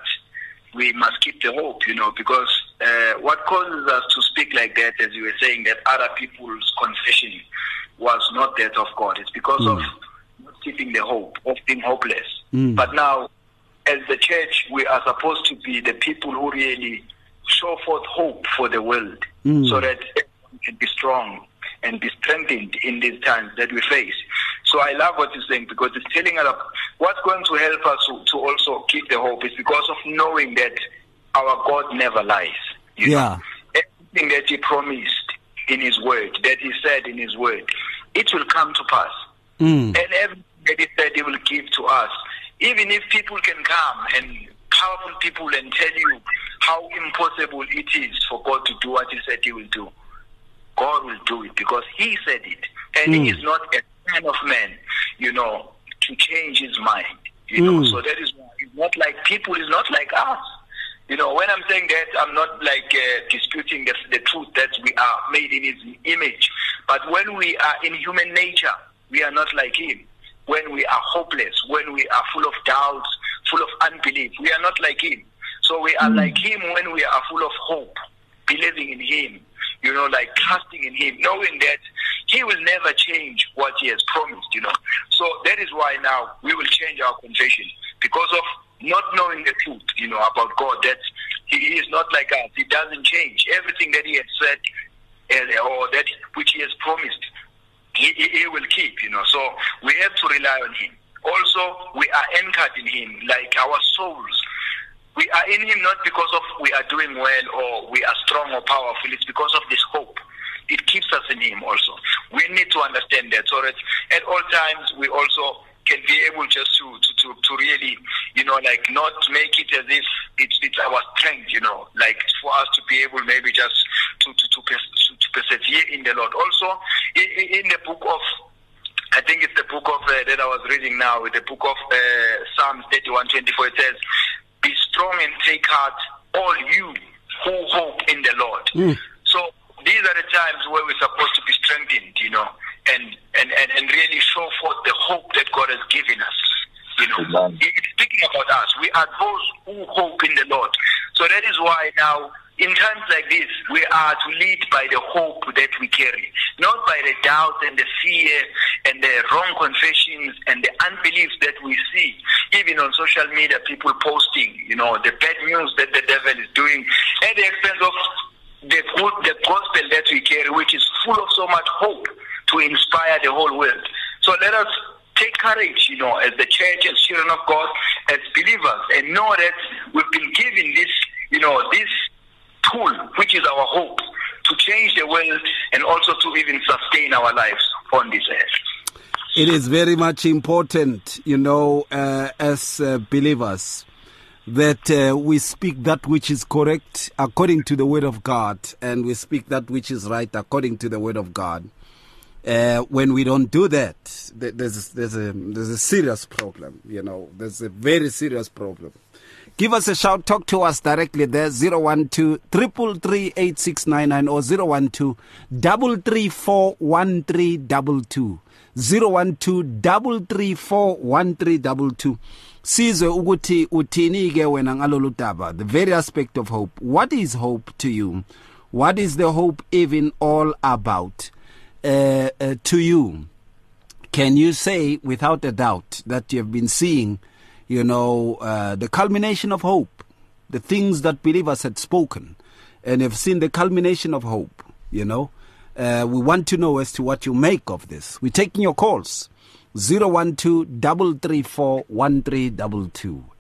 we 0.74 0.94
must 0.94 1.20
keep 1.20 1.44
the 1.44 1.52
hope, 1.52 1.86
you 1.86 1.96
know, 1.96 2.14
because 2.16 2.50
uh, 2.80 3.16
what 3.20 3.46
causes 3.46 3.86
us 3.92 4.04
to 4.16 4.22
speak 4.22 4.54
like 4.54 4.78
that, 4.78 4.94
as 5.02 5.14
you 5.14 5.24
were 5.24 5.36
saying, 5.42 5.66
that 5.66 5.80
other 5.86 6.08
people's 6.16 6.74
confession 6.82 7.42
was 7.98 8.22
not 8.34 8.56
that 8.56 8.78
of 8.78 8.88
God. 8.96 9.20
It's 9.20 9.32
because 9.32 9.68
of 9.68 9.80
not 10.46 10.64
keeping 10.64 10.94
the 10.94 11.04
hope, 11.04 11.36
of 11.46 11.58
being 11.68 11.82
hopeless. 11.82 12.42
But 12.54 12.94
now, 12.94 13.30
as 13.88 14.00
the 14.08 14.18
church, 14.18 14.68
we 14.72 14.86
are 14.86 15.02
supposed 15.06 15.46
to 15.48 15.56
be 15.58 15.80
the 15.82 15.94
people 15.94 16.32
who 16.32 16.52
really 16.52 17.04
show 17.48 17.78
forth 17.86 18.06
hope 18.06 18.46
for 18.56 18.70
the 18.70 18.82
world 18.82 19.18
so 19.68 19.82
that 19.82 20.00
everyone 20.00 20.60
can 20.64 20.76
be 20.76 20.86
strong 20.88 21.46
and 21.84 22.00
be 22.00 22.10
strengthened 22.20 22.76
in 22.84 23.00
these 23.00 23.20
times 23.22 23.52
that 23.58 23.72
we 23.72 23.82
face. 23.90 24.14
So 24.66 24.80
I 24.80 24.92
love 24.94 25.16
what 25.18 25.34
you're 25.34 25.44
saying 25.50 25.66
because 25.68 25.90
it's 25.96 26.06
telling 26.14 26.38
us 26.38 26.56
what's 27.00 27.20
going 27.26 27.44
to 27.46 27.54
help 27.56 27.86
us 27.88 28.00
to, 28.08 28.24
to 28.32 28.38
also 28.38 28.86
keep 28.88 29.10
the 29.10 29.20
hope 29.20 29.44
is 29.44 29.52
because 29.58 29.90
of 29.90 29.98
knowing 30.06 30.54
that 30.56 30.74
our 31.36 31.56
God 31.68 31.96
never 31.96 32.22
lies. 32.24 32.50
You 32.98 33.12
Yeah. 33.12 33.40
know, 33.76 33.82
everything 34.14 34.30
that 34.30 34.48
He 34.50 34.58
promised 34.58 35.26
in 35.68 35.82
His 35.82 36.00
Word, 36.02 36.38
that 36.44 36.60
He 36.60 36.72
said 36.84 37.08
in 37.08 37.18
His 37.18 37.36
Word, 37.36 37.64
it 38.14 38.32
will 38.34 38.46
come 38.46 38.74
to 38.76 38.84
pass. 38.90 39.12
Mm. 39.60 39.88
And 39.98 40.14
everything 40.14 40.44
that 40.68 40.80
He 40.80 40.88
said 40.98 41.12
He 41.16 41.24
will 41.24 41.38
give 41.46 41.70
to 41.72 41.84
us. 41.86 42.12
Even 42.62 42.92
if 42.92 43.04
people 43.10 43.38
can 43.38 43.62
come 43.64 44.06
and 44.16 44.48
powerful 44.70 45.12
people 45.20 45.50
and 45.54 45.72
tell 45.74 45.94
you 45.98 46.22
how 46.60 46.88
impossible 47.06 47.64
it 47.70 47.88
is 47.96 48.24
for 48.30 48.42
God 48.44 48.66
to 48.68 48.74
do 48.82 48.92
what 48.92 49.08
He 49.12 49.20
said 49.28 49.40
He 49.44 49.52
will 49.52 49.68
do, 49.72 49.90
God 50.78 51.04
will 51.06 51.20
do 51.26 51.44
it 51.44 51.56
because 51.56 51.84
He 51.98 52.18
said 52.26 52.42
it. 52.44 52.60
And 52.98 53.14
He 53.16 53.30
is 53.30 53.44
not 53.44 53.62
a 53.76 53.82
man 54.12 54.26
of 54.26 54.36
man, 54.46 54.72
you 55.18 55.32
know, 55.34 55.72
to 56.02 56.16
change 56.16 56.60
His 56.60 56.78
mind. 56.80 57.06
You 57.48 57.62
know, 57.64 57.84
so 57.84 58.02
that 58.02 58.18
is 58.22 58.32
why 58.36 58.48
it's 58.60 58.74
not 58.76 58.96
like 58.96 59.24
people, 59.26 59.56
is 59.56 59.68
not 59.70 59.90
like 59.92 60.12
us. 60.16 60.40
You 61.10 61.18
know, 61.18 61.34
when 61.34 61.50
I'm 61.50 61.64
saying 61.68 61.88
that, 61.90 62.06
I'm 62.22 62.34
not 62.34 62.64
like 62.64 62.94
uh, 62.94 63.22
disputing 63.30 63.84
the, 63.86 63.94
the 64.12 64.20
truth 64.20 64.48
that 64.56 64.70
we 64.84 64.94
are 64.94 65.18
made 65.32 65.52
in 65.52 65.64
His 65.64 65.96
image. 66.06 66.50
But 66.88 67.12
when 67.12 67.36
we 67.36 67.58
are 67.58 67.76
in 67.84 67.96
human 67.96 68.34
nature, 68.34 68.72
we 69.10 69.22
are 69.24 69.32
not 69.32 69.54
like 69.54 69.76
Him. 69.76 70.00
When 70.48 70.74
we 70.74 70.86
are 70.86 71.02
hopeless, 71.14 71.54
when 71.68 71.94
we 71.94 72.08
are 72.08 72.24
full 72.34 72.46
of 72.46 72.54
doubts, 72.66 73.10
full 73.50 73.62
of 73.62 73.70
unbelief, 73.82 74.32
we 74.40 74.52
are 74.52 74.62
not 74.62 74.80
like 74.82 75.02
Him. 75.02 75.24
So 75.64 75.82
we 75.82 75.96
are 75.98 76.10
like 76.10 76.38
Him 76.38 76.62
when 76.74 76.92
we 76.94 77.04
are 77.04 77.22
full 77.30 77.46
of 77.46 77.52
hope, 77.62 77.96
believing 78.48 78.90
in 78.92 79.00
Him, 79.00 79.40
you 79.84 79.94
know, 79.94 80.08
like 80.08 80.36
trusting 80.36 80.84
in 80.84 80.96
Him, 80.96 81.18
knowing 81.20 81.60
that 81.60 81.78
He 82.28 82.44
will 82.44 82.62
never 82.64 82.92
change 82.94 83.48
what 83.56 83.74
He 83.80 83.90
has 83.90 84.04
promised, 84.08 84.48
you 84.54 84.62
know. 84.62 84.74
So 85.12 85.30
that 85.46 85.60
is 85.60 85.72
why 85.72 85.98
now 86.02 86.32
we 86.42 86.54
will 86.54 86.66
change 86.66 87.00
our 87.00 87.16
confession 87.20 87.66
because 88.02 88.30
of 88.34 88.44
not 88.82 89.04
knowing 89.16 89.44
the 89.44 89.54
truth, 89.64 89.82
you 89.98 90.08
know, 90.08 90.18
about 90.18 90.56
God, 90.58 90.78
that 90.84 90.98
He 91.46 91.58
is 91.58 91.86
not 91.90 92.12
like 92.12 92.32
us. 92.32 92.50
He 92.56 92.64
doesn't 92.66 93.06
change. 93.06 93.46
Everything 93.54 93.92
that 93.92 94.06
He 94.06 94.16
has 94.16 94.26
said 94.42 94.60
uh, 95.32 95.68
or 95.70 95.88
that 95.92 96.06
which 96.34 96.52
He 96.54 96.62
has 96.62 96.74
promised, 96.80 97.20
he, 97.96 98.14
he, 98.14 98.30
he 98.30 98.48
will 98.48 98.66
keep, 98.70 99.02
you 99.04 99.10
know. 99.10 99.24
So 99.26 99.40
we 99.84 99.94
have 100.02 100.16
to 100.16 100.28
rely 100.28 100.62
on 100.64 100.74
Him. 100.76 100.92
Also, 101.24 101.92
we 101.96 102.10
are 102.10 102.26
anchored 102.44 102.72
in 102.80 102.88
Him, 102.88 103.20
like 103.28 103.54
our 103.60 103.78
souls. 103.96 104.42
We 105.16 105.30
are 105.30 105.50
in 105.50 105.62
Him 105.62 105.82
not 105.82 105.98
because 106.04 106.30
of 106.34 106.42
we 106.62 106.72
are 106.74 106.84
doing 106.90 107.16
well 107.16 107.44
or 107.56 107.92
we 107.92 108.04
are 108.04 108.16
strong 108.26 108.52
or 108.54 108.62
powerful. 108.62 109.12
It's 109.12 109.26
because 109.26 109.54
of 109.56 109.62
this 109.70 109.84
hope. 109.92 110.18
It 110.70 110.86
keeps 110.88 111.12
us 111.12 111.24
in 111.30 111.42
Him 111.42 111.64
also. 111.64 111.94
We 112.32 112.48
need 112.50 112.72
to 112.72 112.80
understand 112.80 113.34
that. 113.34 113.48
So 113.48 113.62
that 113.62 113.76
at 114.16 114.24
all 114.24 114.42
times 114.52 114.94
we 114.98 115.08
also 115.08 115.64
can 115.86 116.00
be 116.08 116.16
able 116.32 116.46
just 116.48 116.72
to, 116.78 116.98
to, 117.02 117.12
to, 117.22 117.42
to 117.42 117.58
really, 117.58 117.98
you 118.36 118.44
know, 118.44 118.60
like 118.64 118.86
not 118.92 119.14
make 119.32 119.58
it 119.60 119.68
as 119.78 119.86
if 119.90 120.06
it's, 120.38 120.60
it's 120.62 120.78
our 120.80 121.02
strength, 121.18 121.52
you 121.52 121.60
know, 121.62 121.88
like 121.96 122.22
for 122.42 122.52
us 122.54 122.68
to 122.76 122.82
be 122.88 123.02
able 123.02 123.20
maybe 123.26 123.52
just 123.52 123.76
to, 124.22 124.34
to, 124.34 124.48
to, 124.48 124.62
pers- 124.66 124.92
to, 125.10 125.16
to 125.16 125.21
persevere 125.34 125.88
in 125.92 126.04
the 126.04 126.14
Lord. 126.14 126.32
Also, 126.34 126.80
in, 127.16 127.64
in 127.64 127.66
the 127.70 127.80
book 127.86 128.04
of 128.06 128.22
I 129.14 129.20
think 129.22 129.44
it's 129.44 129.54
the 129.58 129.68
book 129.68 129.84
of 129.88 130.02
uh, 130.08 130.24
that 130.28 130.40
I 130.40 130.46
was 130.48 130.62
reading 130.70 130.98
now, 130.98 131.22
with 131.22 131.34
the 131.34 131.42
book 131.42 131.60
of 131.64 131.76
uh, 131.92 131.98
Psalms 132.56 132.86
31, 132.94 133.28
24. 133.28 133.68
It 133.68 133.74
says, 133.78 133.96
"Be 134.62 134.72
strong 134.88 135.20
and 135.22 135.34
take 135.44 135.66
heart, 135.68 136.00
all 136.34 136.56
you 136.72 136.94
who 137.44 137.56
hope 137.68 138.00
in 138.08 138.22
the 138.22 138.34
Lord." 138.38 138.64
So 139.26 139.40
these 139.86 140.00
are 140.00 140.16
the 140.16 140.28
times 140.32 140.64
where 140.72 140.84
we're 140.86 141.00
supposed 141.00 141.36
to 141.36 141.42
be 141.46 141.54
strengthened, 141.54 142.16
you 142.22 142.30
know, 142.30 142.48
and 142.88 143.04
and 143.36 143.52
and, 143.52 143.70
and 143.76 143.92
really 143.92 144.20
show 144.20 144.48
forth 144.62 144.78
the 144.86 144.94
hope 144.96 145.34
that 145.34 145.52
God 145.52 145.70
has 145.70 145.84
given 145.90 146.22
us. 146.22 146.38
You 147.02 147.08
know, 147.08 147.40
Amen. 147.42 147.58
it's 147.60 147.88
speaking 147.98 148.20
about 148.30 148.50
us. 148.64 148.74
We 148.80 148.92
are 148.92 149.08
those 149.20 149.46
who 149.66 149.86
hope 149.92 150.24
in 150.24 150.36
the 150.36 150.46
Lord. 150.50 150.70
So 151.16 151.28
that 151.28 151.44
is 151.44 151.60
why 151.60 151.90
now, 151.98 152.32
in 152.60 152.70
times 152.76 153.02
like 153.10 153.28
this, 153.30 153.48
we 153.72 153.84
are 153.92 154.14
to 154.14 154.30
lead 154.38 154.64
by 154.72 154.88
the 154.92 155.00
hope 155.00 155.44
that 155.56 155.70
we 155.80 155.88
carry, 155.88 156.32
not 156.60 156.86
by 156.86 157.02
the 157.04 157.14
doubt 157.24 157.56
and 157.66 157.78
the 157.78 157.86
fear 158.04 158.42
and 158.86 159.04
the 159.04 159.24
wrong 159.34 159.56
confessions 159.60 160.36
and 160.46 160.64
the 160.64 160.70
unbelief 160.86 161.32
that 161.42 161.56
we 161.64 161.76
see, 161.92 162.16
even 162.54 162.80
on 162.80 162.94
social 162.94 163.26
media, 163.34 163.58
people 163.66 163.92
posting, 164.04 164.54
you 164.68 164.76
know, 164.76 164.94
the 165.04 165.12
bad 165.20 165.36
news 165.46 165.74
that 165.78 165.92
the 165.94 166.04
devil 166.08 166.40
is 166.40 166.48
doing 166.54 166.86
at 167.24 167.36
the 167.36 167.44
expense 167.44 167.82
of 167.82 168.70
the 168.70 168.84
good, 168.96 169.14
the 169.24 169.36
gospel 169.48 169.90
that 169.90 170.04
we 170.12 170.22
carry, 170.22 170.50
which 170.52 170.76
is 170.76 170.88
full 171.04 171.16
of 171.16 171.30
so 171.36 171.48
much 171.48 171.68
hope 171.68 172.06
to 172.50 172.60
inspire 172.60 173.18
the 173.24 173.32
whole 173.32 173.58
world. 173.58 173.88
So 174.22 174.36
let 174.40 174.54
us 174.54 174.68
take 175.22 175.38
courage, 175.38 175.88
you 175.90 175.98
know, 175.98 176.18
as 176.18 176.32
the 176.38 176.46
church, 176.46 176.88
as 176.92 177.00
children 177.02 177.30
of 177.30 177.40
God, 177.48 177.70
as 178.10 178.20
believers, 178.34 178.82
and 178.96 179.14
know 179.14 179.34
that 179.38 179.54
we've 179.94 180.12
been 180.12 180.32
given 180.34 180.74
this, 180.76 180.90
you 181.30 181.40
know, 181.40 181.62
this 181.72 181.90
tool, 182.72 182.92
which 183.18 183.36
is 183.36 183.42
our 183.42 183.66
hope, 183.68 184.00
to 184.46 184.56
change 184.58 184.96
the 184.96 185.06
world 185.06 185.42
and 185.74 185.84
also 185.84 186.14
to 186.20 186.36
even 186.36 186.60
sustain 186.68 187.14
our 187.14 187.34
lives 187.34 187.64
on 187.94 188.10
this 188.10 188.24
earth. 188.32 188.96
It 189.38 189.48
is 189.48 189.68
very 189.68 189.96
much 189.96 190.26
important, 190.26 191.20
you 191.24 191.38
know, 191.38 191.86
uh, 191.92 192.30
as 192.40 192.82
uh, 192.82 192.98
believers, 193.10 193.86
that 194.48 194.90
uh, 194.92 195.16
we 195.16 195.38
speak 195.38 195.84
that 195.84 196.06
which 196.08 196.32
is 196.32 196.44
correct 196.44 197.12
according 197.18 197.64
to 197.66 197.76
the 197.76 197.86
word 197.86 198.04
of 198.04 198.24
God, 198.24 198.60
and 198.82 199.06
we 199.06 199.14
speak 199.14 199.48
that 199.50 199.70
which 199.70 199.92
is 199.92 200.10
right 200.10 200.30
according 200.34 200.80
to 200.80 200.90
the 200.90 201.00
word 201.00 201.16
of 201.16 201.34
God. 201.34 201.70
Uh, 202.46 202.80
when 202.90 203.14
we 203.14 203.24
don't 203.24 203.52
do 203.52 203.68
that, 203.68 204.32
there's 204.34 204.90
there's 204.90 205.16
a 205.16 205.32
there's 205.32 205.70
a 205.70 205.78
serious 205.78 206.26
problem. 206.26 206.82
You 206.88 207.04
know, 207.04 207.30
there's 207.38 207.62
a 207.62 207.70
very 207.70 208.10
serious 208.10 208.50
problem. 208.50 208.94
Give 209.58 209.74
us 209.74 209.88
a 209.88 209.94
shout. 209.94 210.26
Talk 210.26 210.48
to 210.48 210.64
us 210.64 210.80
directly 210.80 211.26
there. 211.26 211.52
Zero 211.52 211.80
one 211.82 212.10
two 212.10 212.40
triple 212.52 212.96
three 212.96 213.32
eight 213.38 213.60
six 213.60 213.86
nine 213.86 214.10
nine 214.10 214.28
or 214.28 214.42
zero 214.42 214.66
one 214.66 214.90
two 214.90 215.18
double 215.60 215.98
three 215.98 216.30
four 216.30 216.76
one 216.80 217.24
three 217.24 217.58
double 217.58 218.02
two. 218.02 218.40
Zero 218.76 219.10
one 219.10 219.36
two 219.36 219.62
double 219.62 220.20
three 220.22 220.56
four 220.56 220.96
one 220.96 221.36
three 221.36 221.60
double 221.60 221.92
two. 221.92 222.18
Sizwe 222.64 223.08
ukuthi 223.08 223.68
uthini 223.72 224.32
ke 224.32 224.46
wena 224.46 224.76
ngalolu 224.76 225.10
daba 225.16 225.56
the 225.56 225.64
very 225.64 225.94
aspect 225.94 226.38
of 226.38 226.50
hope. 226.50 226.72
What 226.82 227.14
is 227.14 227.34
hope 227.34 227.72
to 227.78 227.90
you? 227.90 228.24
What 228.72 228.98
is 228.98 229.18
the 229.18 229.32
hope 229.32 229.62
even 229.72 230.12
all 230.20 230.56
about? 230.64 231.30
Uh, 231.84 232.30
uh, 232.40 232.56
to 232.64 232.80
you, 232.80 233.28
can 234.12 234.38
you 234.38 234.54
say 234.54 235.00
without 235.04 235.44
a 235.46 235.52
doubt 235.52 236.02
that 236.06 236.32
you 236.32 236.40
have 236.40 236.52
been 236.52 236.68
seeing, 236.68 237.20
you 237.68 237.84
know, 237.84 238.36
uh, 238.36 238.76
the 238.76 238.88
culmination 238.88 239.52
of 239.52 239.62
hope, 239.62 240.04
the 240.50 240.60
things 240.60 241.02
that 241.02 241.24
believers 241.24 241.64
had 241.64 241.78
spoken, 241.78 242.36
and 242.84 243.02
have 243.02 243.16
seen 243.16 243.40
the 243.40 243.50
culmination 243.50 244.14
of 244.14 244.24
hope, 244.24 244.64
you 244.92 245.06
know? 245.06 245.30
Uh, 245.78 246.06
we 246.08 246.20
want 246.20 246.48
to 246.48 246.58
know 246.58 246.80
as 246.80 246.92
to 246.92 247.02
what 247.02 247.26
you 247.26 247.34
make 247.34 247.70
of 247.70 247.88
this. 247.88 248.22
We're 248.22 248.30
taking 248.30 248.62
your 248.62 248.76
calls. 248.76 249.30
012 249.74 250.36
334 250.38 251.86
1322. 251.88 253.24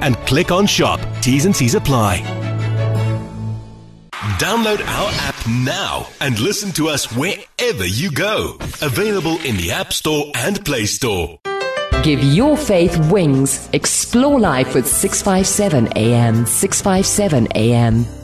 and 0.00 0.16
click 0.26 0.50
on 0.50 0.66
shop. 0.66 1.00
T's 1.20 1.44
and 1.44 1.54
C's 1.54 1.74
apply. 1.74 2.18
Download 4.38 4.80
our 4.86 5.10
app 5.22 5.46
now 5.48 6.06
and 6.20 6.38
listen 6.38 6.70
to 6.72 6.88
us 6.88 7.10
wherever 7.16 7.84
you 7.84 8.10
go. 8.10 8.56
Available 8.82 9.38
in 9.40 9.56
the 9.56 9.72
App 9.72 9.92
Store 9.92 10.30
and 10.36 10.64
Play 10.64 10.86
Store. 10.86 11.38
Give 12.02 12.22
your 12.22 12.56
faith 12.56 12.96
wings. 13.10 13.68
Explore 13.72 14.38
life 14.38 14.74
with 14.74 14.86
657 14.86 15.88
AM. 15.96 16.46
657 16.46 17.48
AM. 17.56 18.17